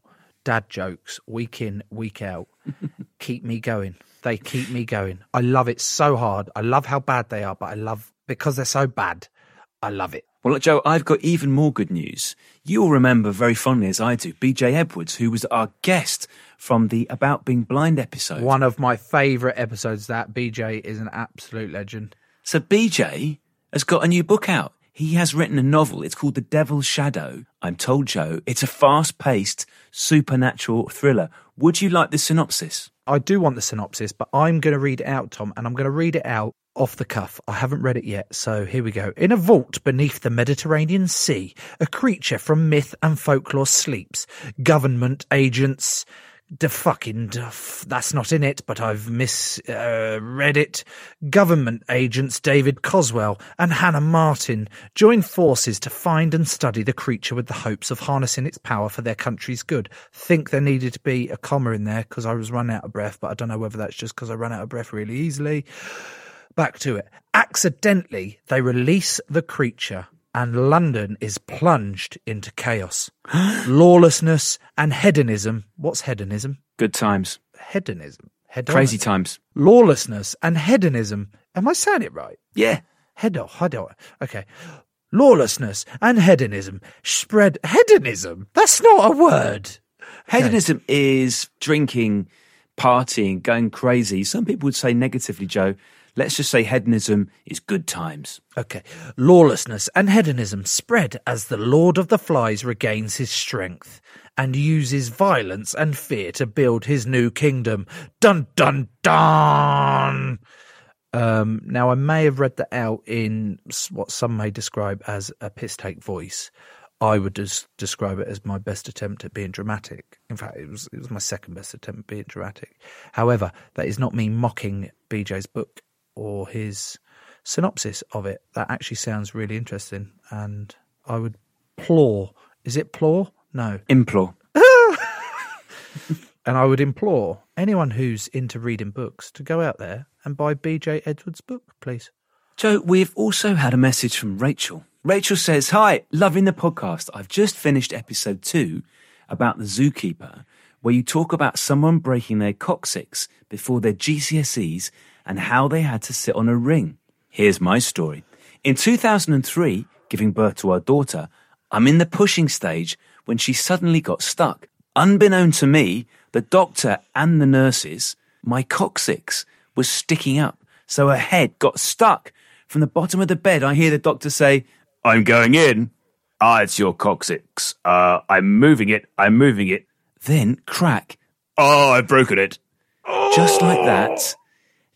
dad 0.48 0.70
jokes 0.70 1.20
week 1.28 1.62
in, 1.62 1.84
week 1.90 2.22
out 2.22 2.48
keep 3.20 3.44
me 3.44 3.60
going. 3.60 3.96
They 4.22 4.38
keep 4.38 4.70
me 4.70 4.86
going. 4.86 5.20
I 5.34 5.42
love 5.42 5.68
it 5.68 5.82
so 5.82 6.16
hard. 6.16 6.50
I 6.56 6.62
love 6.62 6.86
how 6.86 7.02
bad 7.02 7.28
they 7.28 7.44
are, 7.44 7.54
but 7.54 7.66
I 7.66 7.74
love 7.74 8.14
because 8.28 8.56
they're 8.56 8.64
so 8.64 8.88
bad. 8.88 9.28
I 9.82 9.90
love 9.90 10.16
it. 10.16 10.24
Well, 10.44 10.54
look, 10.54 10.64
Joe, 10.64 10.82
I've 10.86 11.04
got 11.04 11.20
even 11.20 11.52
more 11.52 11.74
good 11.74 11.92
news. 11.92 12.38
You'll 12.64 12.92
remember 12.92 13.32
very 13.32 13.56
fondly, 13.56 13.90
as 13.90 14.00
I 14.00 14.16
do, 14.16 14.32
BJ 14.36 14.74
Edwards, 14.74 15.16
who 15.16 15.30
was 15.30 15.44
our 15.46 15.74
guest 15.82 16.30
from 16.58 16.88
the 16.88 17.08
About 17.10 17.44
Being 17.44 17.64
Blind 17.64 18.00
episode. 18.00 18.42
One 18.42 18.64
of 18.64 18.80
my 18.80 18.96
favourite 18.96 19.60
episodes. 19.60 20.08
That 20.08 20.34
BJ 20.34 20.80
is 20.80 21.02
an 21.02 21.10
absolute 21.12 21.72
legend. 21.72 22.16
So 22.44 22.62
BJ 22.62 23.40
has 23.74 23.84
got 23.84 24.06
a 24.06 24.08
new 24.08 24.24
book 24.24 24.48
out. 24.48 24.72
He 24.98 25.14
has 25.14 25.36
written 25.36 25.60
a 25.60 25.64
novel. 25.64 26.02
It's 26.02 26.16
called 26.16 26.34
The 26.34 26.42
Devil's 26.42 26.88
Shadow. 26.88 27.44
I'm 27.62 27.76
told, 27.76 28.08
Joe, 28.08 28.40
it's 28.48 28.64
a 28.64 28.68
fast 28.68 29.20
paced 29.20 29.68
supernatural 29.92 30.90
thriller. 30.90 31.30
Would 31.56 31.84
you 31.84 31.90
like 31.92 32.10
the 32.10 32.18
synopsis? 32.18 32.90
I 33.06 33.20
do 33.20 33.40
want 33.40 33.54
the 33.54 33.62
synopsis, 33.62 34.12
but 34.12 34.28
I'm 34.34 34.60
going 34.60 34.74
to 34.74 34.80
read 34.80 35.02
it 35.02 35.06
out, 35.06 35.30
Tom, 35.30 35.54
and 35.56 35.68
I'm 35.68 35.76
going 35.76 35.86
to 35.86 35.92
read 35.92 36.16
it 36.16 36.26
out 36.26 36.56
off 36.74 36.96
the 36.96 37.06
cuff. 37.06 37.40
I 37.48 37.52
haven't 37.52 37.84
read 37.84 37.98
it 37.98 38.06
yet, 38.06 38.34
so 38.34 38.66
here 38.66 38.84
we 38.84 38.90
go. 38.90 39.14
In 39.16 39.32
a 39.32 39.36
vault 39.36 39.84
beneath 39.84 40.22
the 40.22 40.32
Mediterranean 40.32 41.08
Sea, 41.08 41.54
a 41.80 41.86
creature 41.86 42.40
from 42.40 42.68
myth 42.68 42.96
and 43.04 43.20
folklore 43.20 43.68
sleeps. 43.68 44.26
Government 44.64 45.28
agents. 45.32 46.06
The 46.50 46.70
fucking 46.70 47.28
duff. 47.28 47.84
That's 47.90 48.14
not 48.14 48.32
in 48.32 48.42
it, 48.42 48.62
but 48.66 48.80
I've 48.80 49.10
misread 49.10 50.58
uh, 50.58 50.60
it. 50.60 50.86
Government 51.30 51.84
agents 51.90 52.40
David 52.40 52.84
Coswell 52.84 53.38
and 53.60 53.74
Hannah 53.74 54.00
Martin 54.00 54.70
join 54.96 55.24
forces 55.24 55.78
to 55.82 55.90
find 55.90 56.34
and 56.34 56.48
study 56.48 56.84
the 56.84 56.94
creature 56.94 57.36
with 57.36 57.48
the 57.48 57.54
hopes 57.54 57.92
of 57.92 58.00
harnessing 58.00 58.46
its 58.46 58.58
power 58.58 58.88
for 58.88 59.02
their 59.02 59.14
country's 59.14 59.62
good. 59.62 59.90
Think 60.14 60.50
there 60.50 60.62
needed 60.62 60.94
to 60.94 61.02
be 61.02 61.28
a 61.28 61.36
comma 61.36 61.72
in 61.72 61.84
there 61.84 62.06
because 62.08 62.26
I 62.26 62.34
was 62.34 62.50
run 62.50 62.70
out 62.70 62.86
of 62.86 62.94
breath, 62.94 63.20
but 63.20 63.30
I 63.30 63.34
don't 63.34 63.50
know 63.50 63.60
whether 63.60 63.78
that's 63.78 63.98
just 63.98 64.16
because 64.16 64.30
I 64.30 64.36
run 64.36 64.54
out 64.54 64.64
of 64.64 64.70
breath 64.70 64.94
really 64.94 65.18
easily. 65.18 65.66
Back 66.56 66.80
to 66.80 66.96
it. 66.96 67.10
Accidentally, 67.34 68.40
they 68.48 68.62
release 68.62 69.20
the 69.28 69.42
creature 69.42 70.08
and 70.38 70.70
London 70.70 71.18
is 71.20 71.40
plunged 71.40 72.20
into 72.28 72.52
chaos. 72.54 73.10
Lawlessness 73.68 74.60
and 74.78 74.94
hedonism. 74.94 75.64
What's 75.78 76.02
hedonism? 76.02 76.60
Good 76.78 76.94
times. 76.94 77.40
Hedonism. 77.72 78.30
Hedon- 78.56 78.72
Crazy 78.72 79.00
times. 79.00 79.40
Lawlessness 79.56 80.36
and 80.44 80.56
hedonism. 80.56 81.32
Am 81.56 81.68
I 81.68 81.74
saying 81.74 82.04
it 82.04 82.14
right? 82.14 82.38
Yeah. 82.54 82.82
Hedo, 83.20 83.50
hedo. 83.50 83.90
Okay. 84.22 84.46
Lawlessness 85.12 85.86
and 86.04 86.22
hedonism 86.22 86.82
spread. 87.04 87.58
Hedonism? 87.66 88.48
That's 88.54 88.80
not 88.80 89.12
a 89.12 89.18
word. 89.18 89.80
Hedonism 90.30 90.84
is 90.88 91.50
drinking, 91.60 92.28
partying, 92.78 93.42
going 93.42 93.72
crazy. 93.72 94.24
Some 94.24 94.46
people 94.46 94.68
would 94.68 94.76
say 94.76 94.94
negatively, 94.94 95.48
Joe. 95.48 95.74
Let's 96.18 96.36
just 96.36 96.50
say 96.50 96.64
hedonism 96.64 97.30
is 97.46 97.60
good 97.60 97.86
times. 97.86 98.42
Okay. 98.58 98.82
Lawlessness 99.18 99.88
and 99.96 100.10
hedonism 100.10 100.66
spread 100.66 101.22
as 101.28 101.46
the 101.46 101.58
Lord 101.58 102.00
of 102.00 102.08
the 102.08 102.18
Flies 102.18 102.66
regains 102.66 103.18
his 103.18 103.30
strength 103.30 104.02
and 104.36 104.56
uses 104.56 105.10
violence 105.10 105.76
and 105.76 105.96
fear 105.96 106.32
to 106.34 106.48
build 106.48 106.86
his 106.86 107.06
new 107.06 107.30
kingdom. 107.30 107.86
Dun 108.20 108.48
dun 108.56 108.90
dun! 109.04 110.40
Um, 111.14 111.62
now, 111.64 111.92
I 111.92 111.96
may 111.96 112.24
have 112.26 112.40
read 112.40 112.58
that 112.58 112.74
out 112.74 113.04
in 113.06 113.60
what 113.92 114.10
some 114.10 114.36
may 114.36 114.50
describe 114.50 115.04
as 115.06 115.32
a 115.40 115.52
piss 115.52 115.78
take 115.78 116.04
voice. 116.04 116.50
I 117.00 117.20
would 117.20 117.40
describe 117.78 118.18
it 118.18 118.28
as 118.28 118.44
my 118.44 118.58
best 118.58 118.88
attempt 118.88 119.24
at 119.24 119.36
being 119.36 119.52
dramatic. 119.52 120.18
In 120.32 120.36
fact, 120.36 120.58
it 120.58 120.68
was 120.68 120.90
it 120.92 120.98
was 120.98 121.12
my 121.12 121.20
second 121.20 121.54
best 121.54 121.76
attempt 121.76 122.00
at 122.00 122.08
being 122.08 122.26
dramatic. 122.28 122.82
However, 123.12 123.52
that 123.76 123.86
is 123.86 124.00
not 124.00 124.16
me 124.16 124.30
mocking 124.30 124.90
BJ's 125.12 125.46
book 125.46 125.82
or 126.18 126.48
his 126.48 126.98
synopsis 127.44 128.04
of 128.12 128.26
it. 128.26 128.42
That 128.54 128.70
actually 128.70 128.98
sounds 128.98 129.36
really 129.36 129.58
interesting, 129.58 130.12
and 130.30 130.76
I 131.06 131.18
would 131.18 131.38
plore. 131.78 132.32
Is 132.66 132.76
it 132.78 132.92
plore? 132.92 133.32
No. 133.54 133.80
Implore. 133.88 134.36
And 136.48 136.58
I 136.58 136.64
would 136.64 136.80
implore 136.80 137.44
anyone 137.58 137.92
who's 137.92 138.30
into 138.30 138.58
reading 138.58 138.92
books 138.92 139.32
to 139.32 139.44
go 139.44 139.60
out 139.60 139.80
there 139.80 140.08
and 140.24 140.38
buy 140.38 140.54
BJ 140.54 141.02
Edwards' 141.06 141.42
book, 141.42 141.76
please. 141.82 142.10
Joe, 142.56 142.82
we've 142.86 143.14
also 143.18 143.56
had 143.56 143.74
a 143.74 143.78
message 143.78 144.18
from 144.18 144.38
Rachel. 144.38 144.86
Rachel 145.04 145.36
says, 145.36 145.72
Hi, 145.72 146.04
loving 146.10 146.46
the 146.46 146.54
podcast. 146.54 147.10
I've 147.14 147.28
just 147.28 147.58
finished 147.58 147.92
episode 147.92 148.42
two 148.42 148.84
about 149.28 149.58
the 149.58 149.66
zookeeper, 149.66 150.46
where 150.80 150.94
you 150.94 151.04
talk 151.04 151.34
about 151.34 151.60
someone 151.60 151.98
breaking 151.98 152.40
their 152.40 152.54
coccyx 152.54 153.28
before 153.50 153.82
their 153.82 153.92
GCSEs 153.92 154.90
and 155.28 155.40
how 155.40 155.68
they 155.68 155.82
had 155.82 156.02
to 156.04 156.14
sit 156.14 156.36
on 156.36 156.50
a 156.50 156.56
ring. 156.56 156.98
Here's 157.30 157.62
my 157.62 157.80
story. 157.80 158.24
In 158.64 158.76
2003, 158.76 159.86
giving 160.10 160.32
birth 160.32 160.56
to 160.56 160.72
our 160.72 160.80
daughter, 160.80 161.30
I'm 161.70 161.88
in 161.88 161.98
the 161.98 162.06
pushing 162.06 162.48
stage 162.50 162.98
when 163.26 163.38
she 163.38 163.54
suddenly 163.54 164.02
got 164.02 164.22
stuck. 164.22 164.68
Unbeknown 164.96 165.52
to 165.52 165.68
me, 165.68 166.08
the 166.32 166.42
doctor 166.42 167.00
and 167.14 167.42
the 167.42 167.46
nurses, 167.46 168.16
my 168.42 168.64
coccyx 168.64 169.46
was 169.76 169.90
sticking 169.90 170.40
up, 170.40 170.58
so 170.88 171.10
her 171.10 171.18
head 171.18 171.60
got 171.60 171.80
stuck. 171.80 172.32
From 172.68 172.82
the 172.82 172.88
bottom 172.88 173.20
of 173.20 173.28
the 173.28 173.36
bed, 173.36 173.64
I 173.64 173.74
hear 173.76 173.92
the 173.92 173.98
doctor 174.00 174.30
say, 174.30 174.66
I'm 175.04 175.24
going 175.24 175.54
in. 175.54 175.92
Ah, 176.40 176.62
it's 176.62 176.80
your 176.80 176.94
coccyx. 176.94 177.76
Uh, 177.84 178.20
I'm 178.30 178.60
moving 178.60 178.90
it. 178.90 179.06
I'm 179.18 179.38
moving 179.38 179.68
it. 179.68 179.86
Then 180.24 180.62
crack. 180.66 181.18
Oh, 181.58 181.92
I've 181.92 182.08
broken 182.08 182.40
it. 182.40 182.60
Just 183.34 183.62
like 183.62 183.84
that, 183.86 184.36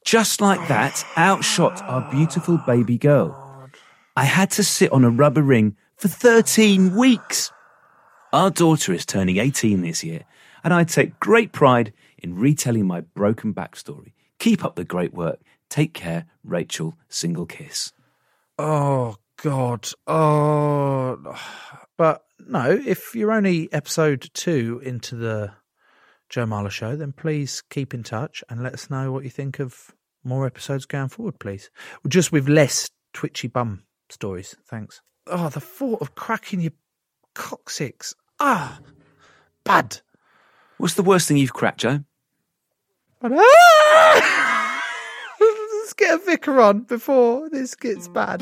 just 0.06 0.42
like 0.42 0.68
that, 0.68 1.06
outshot 1.18 1.82
our 1.84 2.10
beautiful 2.12 2.58
baby 2.58 2.98
girl. 2.98 3.70
I 4.16 4.26
had 4.26 4.52
to 4.52 4.64
sit 4.64 4.92
on 4.92 5.04
a 5.04 5.10
rubber 5.10 5.42
ring 5.42 5.76
for 5.96 6.08
13 6.08 6.96
weeks. 6.96 7.52
Our 8.34 8.50
daughter 8.50 8.94
is 8.94 9.06
turning 9.06 9.38
18 9.38 9.82
this 9.82 10.04
year, 10.04 10.24
and 10.64 10.74
I 10.74 10.84
take 10.84 11.20
great 11.20 11.52
pride 11.52 11.94
in 12.18 12.36
retelling 12.36 12.88
my 12.88 13.02
broken 13.02 13.54
backstory. 13.54 14.14
Keep 14.40 14.66
up 14.66 14.76
the 14.76 14.84
great 14.84 15.14
work. 15.14 15.40
Take 15.70 15.94
care, 15.94 16.26
Rachel. 16.44 16.98
Single 17.08 17.46
kiss. 17.46 17.94
Oh 18.58 19.18
God. 19.42 19.90
Oh. 20.08 21.40
But 21.98 22.24
no, 22.40 22.72
if 22.72 23.14
you're 23.14 23.32
only 23.32 23.72
episode 23.72 24.32
two 24.34 24.82
into 24.84 25.16
the 25.16 25.52
Joe 26.32 26.46
Marler 26.46 26.72
show, 26.72 26.96
then 26.96 27.12
please 27.12 27.62
keep 27.70 27.94
in 27.94 28.04
touch 28.04 28.42
and 28.50 28.64
let 28.64 28.74
us 28.74 28.90
know 28.90 29.12
what 29.12 29.26
you 29.26 29.30
think 29.30 29.60
of 29.60 29.94
more 30.24 30.46
episodes 30.48 30.86
going 30.86 31.10
forward, 31.10 31.40
please. 31.40 31.70
Just 32.08 32.32
with 32.32 32.48
less 32.48 32.90
twitchy 33.12 33.50
bum 33.50 33.84
stories. 34.10 34.56
Thanks. 34.66 35.02
Oh, 35.28 35.50
the 35.50 35.60
thought 35.60 36.02
of 36.02 36.16
cracking 36.16 36.62
your 36.62 36.72
coccyx. 37.36 38.16
Ah, 38.40 38.80
bad. 39.66 40.00
What's 40.78 40.94
the 40.94 41.04
worst 41.04 41.28
thing 41.28 41.36
you've 41.36 41.52
cracked, 41.52 41.82
Joe? 41.82 42.00
But, 43.20 43.34
ah! 43.36 44.84
Let's 45.82 45.94
get 45.94 46.14
a 46.14 46.24
vicar 46.24 46.62
on 46.62 46.84
before 46.84 47.50
this 47.50 47.76
gets 47.76 48.08
bad. 48.08 48.42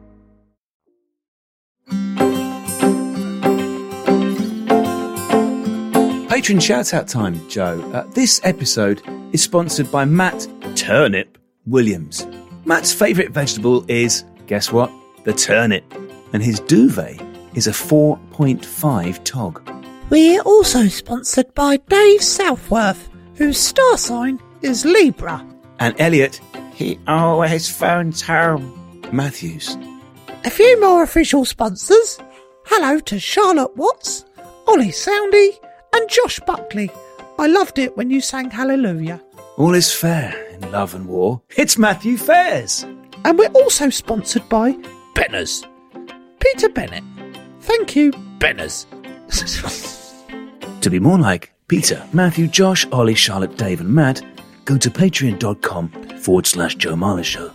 Patron 6.31 6.61
shout 6.61 6.93
out 6.93 7.09
time, 7.09 7.45
Joe. 7.49 7.81
Uh, 7.93 8.03
this 8.11 8.39
episode 8.45 9.01
is 9.33 9.43
sponsored 9.43 9.91
by 9.91 10.05
Matt 10.05 10.47
Turnip 10.75 11.37
Williams. 11.65 12.25
Matt's 12.63 12.93
favourite 12.93 13.31
vegetable 13.31 13.83
is, 13.89 14.23
guess 14.47 14.71
what? 14.71 14.89
The 15.25 15.33
turnip. 15.33 15.83
And 16.31 16.41
his 16.41 16.61
duvet 16.61 17.21
is 17.53 17.67
a 17.67 17.71
4.5 17.71 19.23
tog. 19.25 19.61
We're 20.09 20.39
also 20.43 20.87
sponsored 20.87 21.53
by 21.53 21.75
Dave 21.89 22.23
Southworth, 22.23 23.09
whose 23.35 23.57
star 23.57 23.97
sign 23.97 24.39
is 24.61 24.85
Libra. 24.85 25.45
And 25.79 25.99
Elliot, 25.99 26.39
he 26.73 26.97
always 27.07 27.69
phones 27.69 28.21
home. 28.21 29.01
Matthews. 29.11 29.77
A 30.45 30.49
few 30.49 30.79
more 30.79 31.03
official 31.03 31.43
sponsors. 31.43 32.19
Hello 32.67 33.01
to 33.01 33.19
Charlotte 33.19 33.75
Watts, 33.75 34.23
Ollie 34.65 34.93
Soundy, 34.93 35.57
and 35.93 36.09
Josh 36.09 36.39
Buckley. 36.45 36.89
I 37.39 37.47
loved 37.47 37.79
it 37.79 37.95
when 37.97 38.09
you 38.09 38.21
sang 38.21 38.49
Hallelujah. 38.51 39.21
All 39.57 39.73
is 39.73 39.93
fair 39.93 40.33
in 40.53 40.71
love 40.71 40.95
and 40.95 41.07
war. 41.07 41.41
It's 41.57 41.77
Matthew 41.77 42.17
Fairs. 42.17 42.83
And 43.25 43.37
we're 43.37 43.49
also 43.49 43.89
sponsored 43.89 44.47
by 44.49 44.73
Benners. 45.15 45.65
Peter 46.39 46.69
Bennett. 46.69 47.03
Thank 47.61 47.95
you, 47.95 48.11
Benners. 48.39 48.85
To 50.81 50.89
be 50.89 50.99
more 50.99 51.19
like 51.19 51.53
Peter, 51.67 52.03
Matthew, 52.11 52.47
Josh, 52.47 52.87
Ollie, 52.91 53.13
Charlotte, 53.13 53.55
Dave, 53.55 53.81
and 53.81 53.93
Matt, 53.93 54.19
go 54.65 54.79
to 54.79 54.89
patreon.com 54.89 55.89
forward 56.17 56.47
slash 56.47 56.73
Joe 56.73 56.95
Marler 56.95 57.23
Show 57.23 57.51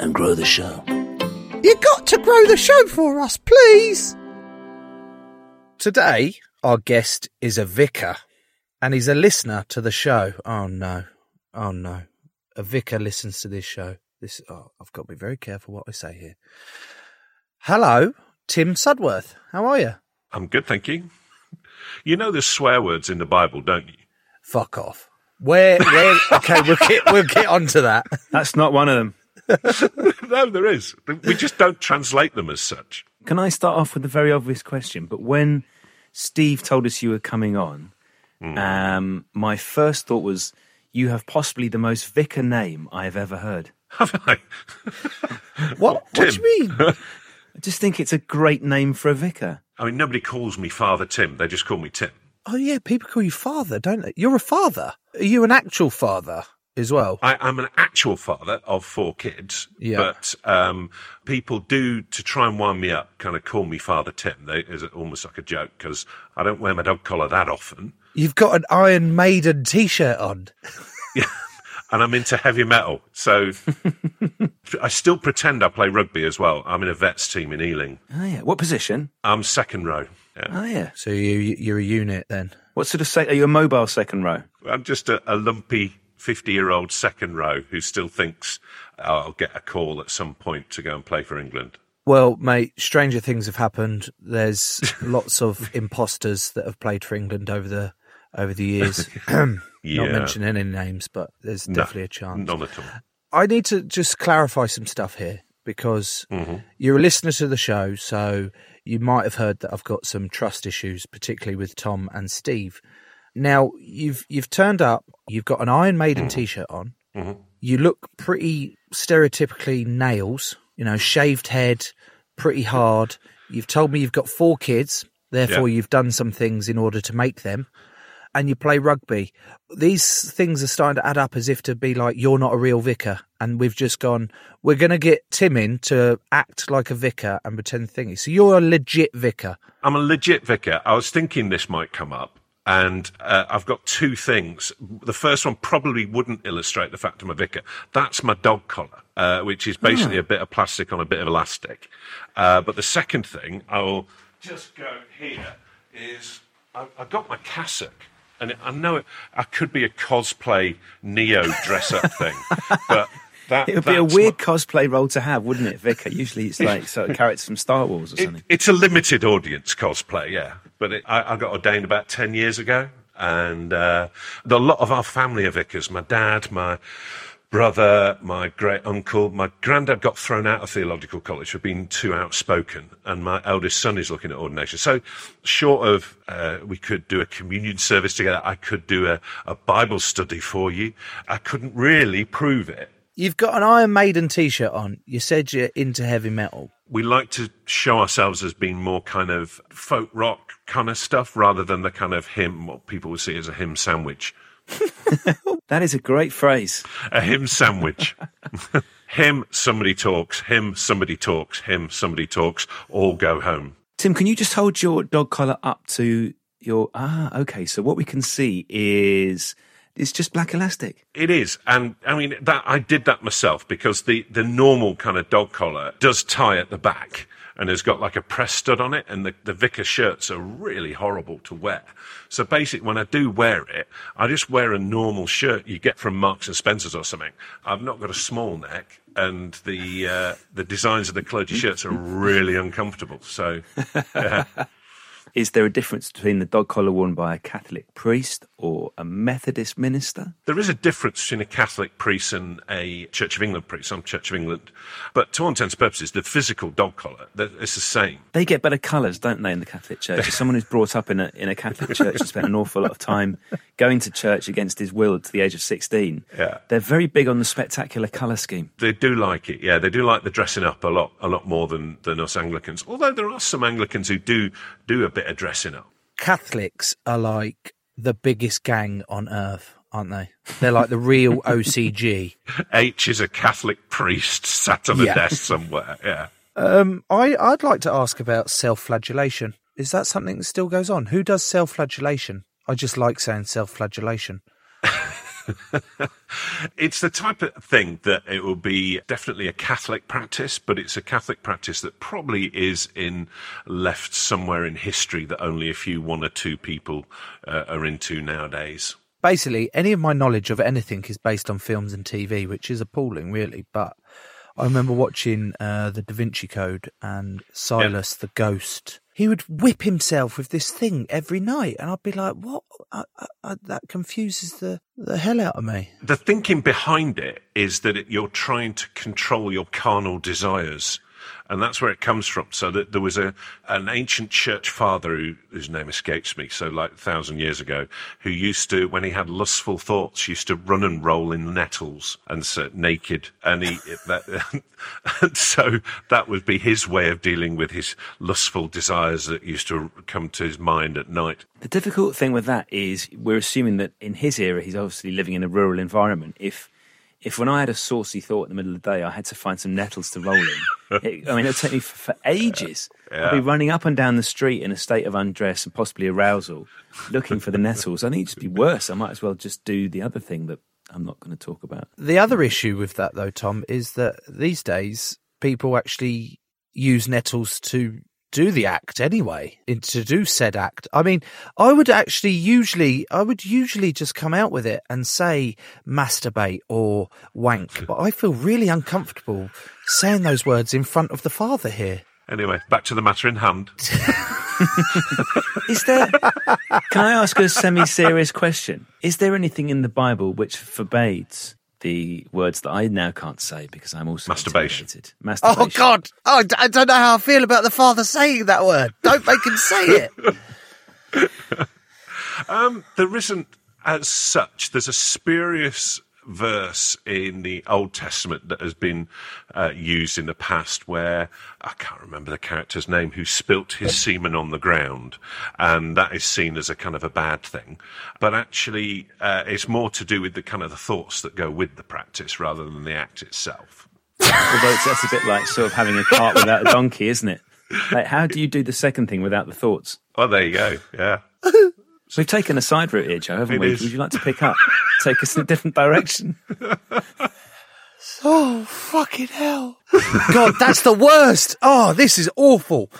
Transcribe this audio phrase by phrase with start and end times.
[0.00, 0.82] and grow the show.
[1.62, 4.16] you got to grow the show for us, please.
[5.78, 8.16] Today, our guest is a vicar
[8.80, 10.32] and he's a listener to the show.
[10.44, 11.04] Oh no.
[11.52, 12.02] Oh no.
[12.56, 13.98] A vicar listens to this show.
[14.20, 16.36] This oh, I've got to be very careful what I say here.
[17.58, 18.14] Hello,
[18.48, 19.34] Tim Sudworth.
[19.52, 19.94] How are you?
[20.32, 21.10] I'm good, thank you.
[22.02, 23.94] You know there's swear words in the Bible, don't you?
[24.42, 25.10] Fuck off.
[25.40, 28.06] Where where okay, we'll get we'll get on to that.
[28.30, 29.14] That's not one of them.
[30.28, 30.94] no, there is.
[31.06, 33.04] We just don't translate them as such.
[33.26, 35.04] Can I start off with a very obvious question?
[35.04, 35.64] But when
[36.16, 37.92] Steve told us you were coming on,
[38.40, 40.52] um, my first thought was,
[40.92, 43.72] you have possibly the most vicar name I have ever heard.
[43.88, 44.38] Have I?
[45.78, 46.76] What what do you mean?
[46.80, 49.62] I just think it's a great name for a vicar.
[49.78, 51.36] I mean, nobody calls me Father Tim.
[51.36, 52.10] They just call me Tim.
[52.46, 54.12] Oh yeah, people call you father, don't they?
[54.16, 54.94] You're a father.
[55.14, 56.44] Are you an actual father
[56.76, 57.18] as well?
[57.22, 59.98] I, I'm an actual father of four kids, Yeah.
[59.98, 60.90] but um,
[61.24, 64.46] people do to try and wind me up, kind of call me Father Tim.
[64.46, 67.92] They, it's almost like a joke because I don't wear my dog collar that often,
[68.16, 70.46] You've got an Iron Maiden t-shirt on.
[71.16, 71.24] yeah,
[71.90, 73.00] and I'm into heavy metal.
[73.12, 73.50] So
[74.80, 76.62] I still pretend I play rugby as well.
[76.64, 77.98] I'm in a vets team in Ealing.
[78.14, 78.42] Oh yeah.
[78.42, 79.10] What position?
[79.24, 80.06] I'm second row.
[80.36, 80.46] Yeah.
[80.50, 80.90] Oh yeah.
[80.94, 82.52] So you you're a unit then.
[82.74, 83.26] What sort of say?
[83.28, 84.42] Are you a mobile second row?
[84.68, 88.58] I'm just a, a lumpy 50 year old second row who still thinks
[88.98, 91.76] I'll get a call at some point to go and play for England.
[92.06, 94.08] Well, mate, stranger things have happened.
[94.20, 97.92] There's lots of imposters that have played for England over the
[98.36, 99.08] over the years.
[99.86, 100.04] Yeah.
[100.04, 102.46] Not mentioning any names, but there's No, definitely a chance.
[102.48, 102.84] None at all.
[103.34, 106.56] I need to just clarify some stuff here because Mm-hmm.
[106.78, 108.48] you're a listener to the show, so
[108.86, 112.80] you might have heard that I've got some trust issues, particularly with Tom and Steve.
[113.34, 116.34] Now you've you've turned up, you've got an Iron Maiden Mm-hmm.
[116.40, 116.94] t-shirt on.
[117.60, 121.86] You look pretty stereotypically nails, you know, shaved head,
[122.36, 123.16] pretty hard.
[123.48, 125.76] You've told me you've got four kids, therefore Yeah.
[125.76, 127.66] you've done some things in order to make them
[128.34, 129.32] and you play rugby.
[129.76, 132.56] These things are starting to add up as if to be like you're not a
[132.56, 134.28] real vicar, and we've just gone.
[134.64, 138.18] We're going to get Tim in to act like a vicar and pretend thingy.
[138.18, 139.56] So you're a legit vicar.
[139.84, 140.80] I'm a legit vicar.
[140.84, 144.72] I was thinking this might come up, and uh, I've got two things.
[144.80, 147.60] The first one probably wouldn't illustrate the fact I'm a vicar.
[147.92, 151.20] That's my dog collar, uh, which is basically a bit of plastic on a bit
[151.20, 151.88] of elastic.
[152.36, 154.08] Uh, but the second thing, I will
[154.40, 155.56] just go here,
[155.94, 156.40] is
[156.74, 158.06] I, I've got my cassock.
[158.40, 162.34] And I know it, I could be a cosplay Neo dress up thing,
[162.88, 163.08] but
[163.48, 166.08] that, It would be a weird my- cosplay role to have, wouldn't it, Vicar?
[166.10, 168.42] Usually it's like sort of characters from Star Wars or It, something.
[168.48, 170.54] it's a limited audience cosplay, yeah.
[170.78, 172.88] But it, I, I got ordained about 10 years ago.
[173.16, 174.08] And uh,
[174.50, 175.88] a lot of our family are vicars.
[175.88, 176.78] My dad, my
[177.50, 182.12] brother, my great uncle, my granddad got thrown out of theological college for being too
[182.12, 182.90] outspoken.
[183.04, 184.78] And my eldest son is looking at ordination.
[184.78, 185.00] So,
[185.44, 189.54] short of uh, we could do a communion service together, I could do a, a
[189.54, 190.92] Bible study for you.
[191.28, 192.90] I couldn't really prove it.
[193.16, 194.98] You've got an Iron Maiden t-shirt on.
[195.06, 196.70] You said you're into heavy metal.
[196.88, 201.36] we like to show ourselves as being more kind of folk rock kind of stuff
[201.36, 204.34] rather than the kind of hymn, what people would see as a hymn sandwich.
[205.68, 206.84] That is a great phrase.
[207.10, 208.14] A hymn sandwich.
[209.08, 210.40] him, somebody talks.
[210.42, 211.60] Him, somebody talks.
[211.62, 212.66] Him, somebody talks.
[212.90, 213.76] All go home.
[213.96, 216.90] Tim, can you just hold your dog collar up to your.
[216.94, 217.64] Ah, okay.
[217.64, 219.54] So what we can see is
[219.96, 221.06] it's just black elastic.
[221.14, 225.16] It is, and I mean that I did that myself because the the normal kind
[225.16, 228.80] of dog collar does tie at the back and has got like a press stud
[228.80, 231.84] on it, and the the vicar shirts are really horrible to wear.
[232.28, 235.98] So basically, when I do wear it, I just wear a normal shirt you get
[235.98, 237.32] from Marks and Spencers or something.
[237.64, 241.84] I've not got a small neck, and the uh, the designs of the clergy shirts
[241.84, 243.20] are really uncomfortable.
[243.22, 243.62] So.
[244.14, 244.44] yeah.
[245.34, 249.02] Is there a difference between the dog collar worn by a Catholic priest or a
[249.02, 250.32] Methodist minister?
[250.44, 253.90] There is a difference between a Catholic priest and a Church of England priest.
[253.90, 254.70] I'm Church of England.
[255.12, 258.18] But to all intents and purposes, the physical dog collar, it's the same.
[258.32, 260.28] They get better colours, don't they, in the Catholic Church?
[260.28, 262.82] As someone who's brought up in a, in a Catholic church and spent an awful
[262.82, 263.36] lot of time
[263.76, 266.58] going to church against his will to the age of 16, Yeah.
[266.68, 268.70] they're very big on the spectacular colour scheme.
[268.78, 269.80] They do like it, yeah.
[269.80, 272.84] They do like the dressing up a lot, a lot more than, than us Anglicans.
[272.86, 274.52] Although there are some Anglicans who do
[274.86, 275.88] do a bit of dressing up.
[276.18, 280.30] Catholics are like the biggest gang on earth, aren't they?
[280.60, 282.36] They're like the real OCG.
[282.72, 285.14] H is a Catholic priest sat on a Yeah.
[285.14, 285.96] desk somewhere.
[286.04, 286.28] Yeah.
[286.56, 289.54] Um, I, I'd like to ask about self-flagellation.
[289.76, 291.06] Is that something that still goes on?
[291.06, 292.44] Who does self-flagellation?
[292.68, 294.40] I just like saying self-flagellation.
[296.76, 300.96] It's the type of thing that it will be definitely a Catholic practice, but it's
[300.96, 303.28] a Catholic practice that probably is in
[303.66, 307.06] left somewhere in history that only a few one or two people
[307.46, 308.96] uh, are into nowadays.
[309.22, 312.80] Basically, any of my knowledge of anything is based on films and TV, which is
[312.80, 313.64] appalling, really.
[313.72, 313.96] But
[314.56, 319.00] I remember watching uh, the Da Vinci Code and Silas the Ghost.
[319.14, 322.64] He would whip himself with this thing every night, and I'd be like, "What?
[322.90, 323.04] I,
[323.44, 327.96] I, that confuses the the hell out of me." The thinking behind it is that
[327.96, 330.98] it, you're trying to control your carnal desires.
[331.48, 332.46] And that's where it comes from.
[332.50, 333.34] So that there was a
[333.68, 337.86] an ancient church father who, whose name escapes me, so like a thousand years ago,
[338.20, 342.18] who used to, when he had lustful thoughts, used to run and roll in nettles
[342.28, 343.30] and sit naked.
[343.42, 344.62] And he, that,
[345.22, 349.68] and so that would be his way of dealing with his lustful desires that used
[349.68, 351.44] to come to his mind at night.
[351.60, 355.34] The difficult thing with that is we're assuming that in his era, he's obviously living
[355.34, 356.36] in a rural environment.
[356.38, 356.70] If
[357.24, 359.24] if when I had a saucy thought in the middle of the day, I had
[359.26, 360.48] to find some nettles to roll in,
[361.02, 362.88] it, I mean, it'd take me for, for ages.
[363.10, 366.06] I'd be running up and down the street in a state of undress and possibly
[366.06, 366.66] arousal,
[367.10, 368.04] looking for the nettles.
[368.04, 368.90] I think it'd just be worse.
[368.90, 370.58] I might as well just do the other thing that
[370.90, 371.88] I'm not going to talk about.
[371.96, 376.40] The other issue with that, though, Tom, is that these days people actually
[376.72, 378.00] use nettles to
[378.34, 380.88] do the act anyway, in- to do said act.
[380.92, 381.22] I mean,
[381.56, 385.54] I would actually usually, I would usually just come out with it and say
[385.86, 389.48] masturbate or wank, but I feel really uncomfortable
[389.86, 392.02] saying those words in front of the father here.
[392.28, 393.70] Anyway, back to the matter in hand.
[395.68, 396.10] Is there?
[396.90, 398.86] can I ask a semi-serious question?
[399.02, 403.68] Is there anything in the Bible which forbids the words that I now can't say
[403.70, 404.86] because I'm also Masturbation.
[404.86, 405.12] intimidated?
[405.14, 405.62] Oh, Masturbation.
[405.62, 406.08] Oh God!
[406.26, 408.92] Oh, d- I don't know how I feel about the father saying that word.
[409.02, 410.10] Don't make him say it.
[412.48, 413.46] Um, there isn't
[413.84, 414.72] as such.
[414.72, 419.08] There's a spurious verse in the Old Testament that has been
[419.54, 421.28] uh, used in the past where
[421.60, 425.16] I can't remember the character's name who spilt his semen on the ground,
[425.58, 427.78] and that is seen as a kind of a bad thing.
[428.20, 431.50] But actually, uh, it's more to do with the kind of the thoughts that go
[431.50, 433.88] with the practice rather than the act itself.
[434.20, 437.28] Although it's, that's a bit like sort of having a cart without a donkey, isn't
[437.28, 437.40] it?
[437.90, 439.98] Like, how do you do the second thing without the thoughts?
[440.16, 440.76] Oh, there you go.
[440.92, 441.20] Yeah.
[442.08, 443.72] So we've taken a side route here, Joe, haven't It we?
[443.72, 443.80] is.
[443.82, 444.56] Would you like to pick up,
[445.02, 446.36] take us in a different direction?
[448.22, 449.78] Oh, fucking hell.
[450.32, 451.56] God, that's the worst.
[451.62, 452.90] Oh, this is awful.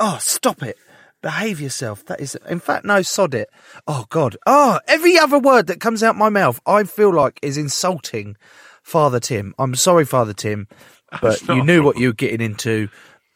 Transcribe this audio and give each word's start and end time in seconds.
Oh, 0.00 0.18
stop 0.20 0.62
it. 0.62 0.76
Behave 1.22 1.60
yourself. 1.60 2.04
That 2.06 2.20
is, 2.20 2.34
in 2.48 2.60
fact, 2.60 2.84
no, 2.84 3.02
sod 3.02 3.34
it. 3.34 3.48
Oh, 3.86 4.06
God. 4.08 4.36
Oh, 4.46 4.80
every 4.86 5.18
other 5.18 5.38
word 5.38 5.66
that 5.66 5.80
comes 5.80 6.02
out 6.02 6.16
my 6.16 6.28
mouth, 6.28 6.60
I 6.66 6.84
feel 6.84 7.12
like 7.12 7.38
is 7.42 7.58
insulting 7.58 8.36
Father 8.82 9.20
Tim. 9.20 9.54
I'm 9.58 9.74
sorry, 9.74 10.04
Father 10.04 10.32
Tim, 10.34 10.68
but 11.22 11.40
you 11.48 11.62
knew 11.62 11.82
what 11.82 11.98
you 11.98 12.08
were 12.08 12.14
getting 12.14 12.40
into. 12.40 12.88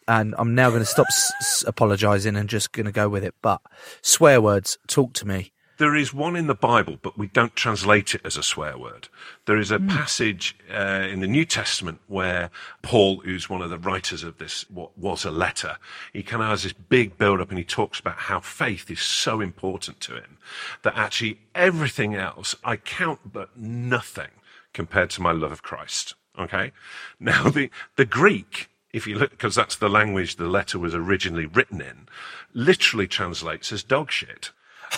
And 0.09 0.35
I'm 0.39 0.55
now 0.55 0.71
going 0.71 0.83
to 0.83 0.87
stop 0.87 1.07
s- 1.09 1.65
apologising 1.67 2.37
and 2.37 2.49
just 2.49 2.73
going 2.73 2.87
to 2.87 2.93
go 2.93 3.09
with 3.09 3.25
it. 3.25 3.35
But 3.43 3.61
swear 4.03 4.41
words, 4.41 4.79
talk 4.87 5.13
to 5.15 5.27
me. 5.27 5.53
There 5.81 5.97
is 5.97 6.13
one 6.13 6.37
in 6.37 6.47
the 6.47 6.55
Bible, 6.55 6.99
but 7.01 7.17
we 7.17 7.29
don't 7.29 7.57
translate 7.57 8.15
it 8.15 8.21
as 8.23 8.37
a 8.37 8.43
swear 8.43 8.77
word. 8.77 9.09
There 9.47 9.57
is 9.57 9.71
a 9.71 9.81
passage 9.81 10.55
uh, 10.71 11.07
in 11.11 11.21
the 11.21 11.27
New 11.27 11.47
Testament 11.47 12.01
where 12.07 12.51
Paul, 12.83 13.21
who's 13.21 13.49
one 13.49 13.63
of 13.63 13.71
the 13.71 13.79
writers 13.79 14.23
of 14.23 14.37
this, 14.37 14.69
what 14.69 14.99
was 14.99 15.25
a 15.25 15.31
letter, 15.31 15.79
he 16.13 16.23
kind 16.23 16.43
of 16.43 16.51
has 16.51 16.65
this 16.65 16.75
big 16.75 17.17
build 17.17 17.41
up 17.41 17.49
and 17.49 17.57
he 17.57 17.65
talks 17.65 17.99
about 17.99 18.17
how 18.17 18.41
faith 18.41 18.91
is 18.91 19.01
so 19.01 19.41
important 19.41 20.01
to 20.01 20.17
him 20.17 20.37
that 20.83 20.99
actually 20.99 21.39
everything 21.55 22.15
else 22.15 22.55
I 22.63 22.77
count 22.77 23.33
but 23.33 23.57
nothing 23.57 24.33
compared 24.75 25.09
to 25.11 25.23
my 25.23 25.33
love 25.33 25.53
of 25.53 25.63
Christ. 25.63 26.15
Okay. 26.39 26.73
Now 27.19 27.49
the, 27.49 27.71
the 27.97 28.05
Greek, 28.05 28.70
if 28.93 29.07
you 29.07 29.17
look, 29.17 29.31
because 29.31 29.55
that's 29.55 29.77
the 29.77 29.89
language 29.89 30.37
the 30.37 30.49
letter 30.49 30.79
was 30.79 30.95
originally 30.95 31.47
written 31.47 31.81
in, 31.81 32.09
literally 32.55 33.07
translates 33.07 33.73
as 33.73 33.83
dog 33.83 34.11
shit. 34.11 34.51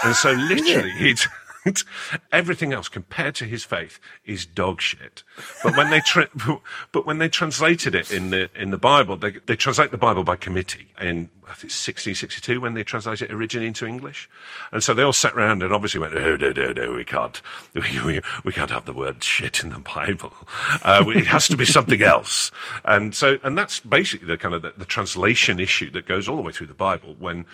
And 0.04 0.14
so 0.14 0.32
literally 0.32 0.90
he'd, 0.92 1.20
everything 2.32 2.72
else 2.72 2.88
compared 2.88 3.34
to 3.36 3.44
his 3.44 3.64
faith 3.64 4.00
is 4.24 4.46
dog 4.46 4.80
shit. 4.80 5.22
But 5.62 5.76
when 5.76 5.90
they 5.90 6.00
tra- 6.00 6.28
but 6.92 7.06
when 7.06 7.18
they 7.18 7.28
translated 7.28 7.94
it 7.94 8.10
in 8.10 8.30
the 8.30 8.50
in 8.54 8.70
the 8.70 8.78
Bible, 8.78 9.16
they 9.16 9.32
they 9.46 9.56
translate 9.56 9.90
the 9.90 9.98
Bible 9.98 10.24
by 10.24 10.36
committee 10.36 10.88
in 11.00 11.30
I 11.44 11.54
think 11.54 11.72
1662 11.72 12.60
when 12.60 12.74
they 12.74 12.82
translated 12.82 13.28
it 13.28 13.34
originally 13.34 13.66
into 13.66 13.84
English, 13.84 14.30
and 14.70 14.82
so 14.82 14.94
they 14.94 15.02
all 15.02 15.12
sat 15.12 15.34
around 15.34 15.62
and 15.62 15.72
obviously 15.72 16.00
went, 16.00 16.14
oh, 16.14 16.36
no, 16.36 16.50
no, 16.50 16.72
no, 16.72 16.92
we 16.92 17.04
can't, 17.04 17.42
we, 17.74 18.00
we, 18.04 18.20
we 18.44 18.52
can't 18.52 18.70
have 18.70 18.86
the 18.86 18.92
word 18.92 19.22
shit 19.22 19.62
in 19.62 19.70
the 19.70 19.80
Bible. 19.80 20.32
Uh, 20.82 21.04
it 21.08 21.26
has 21.26 21.48
to 21.48 21.56
be 21.56 21.66
something 21.66 22.00
else. 22.00 22.50
And 22.84 23.14
so, 23.14 23.38
and 23.42 23.58
that's 23.58 23.80
basically 23.80 24.28
the 24.28 24.38
kind 24.38 24.54
of 24.54 24.62
the, 24.62 24.72
the 24.78 24.86
translation 24.86 25.60
issue 25.60 25.90
that 25.90 26.06
goes 26.06 26.28
all 26.28 26.36
the 26.36 26.42
way 26.42 26.52
through 26.52 26.68
the 26.68 26.74
Bible 26.74 27.16
when 27.18 27.44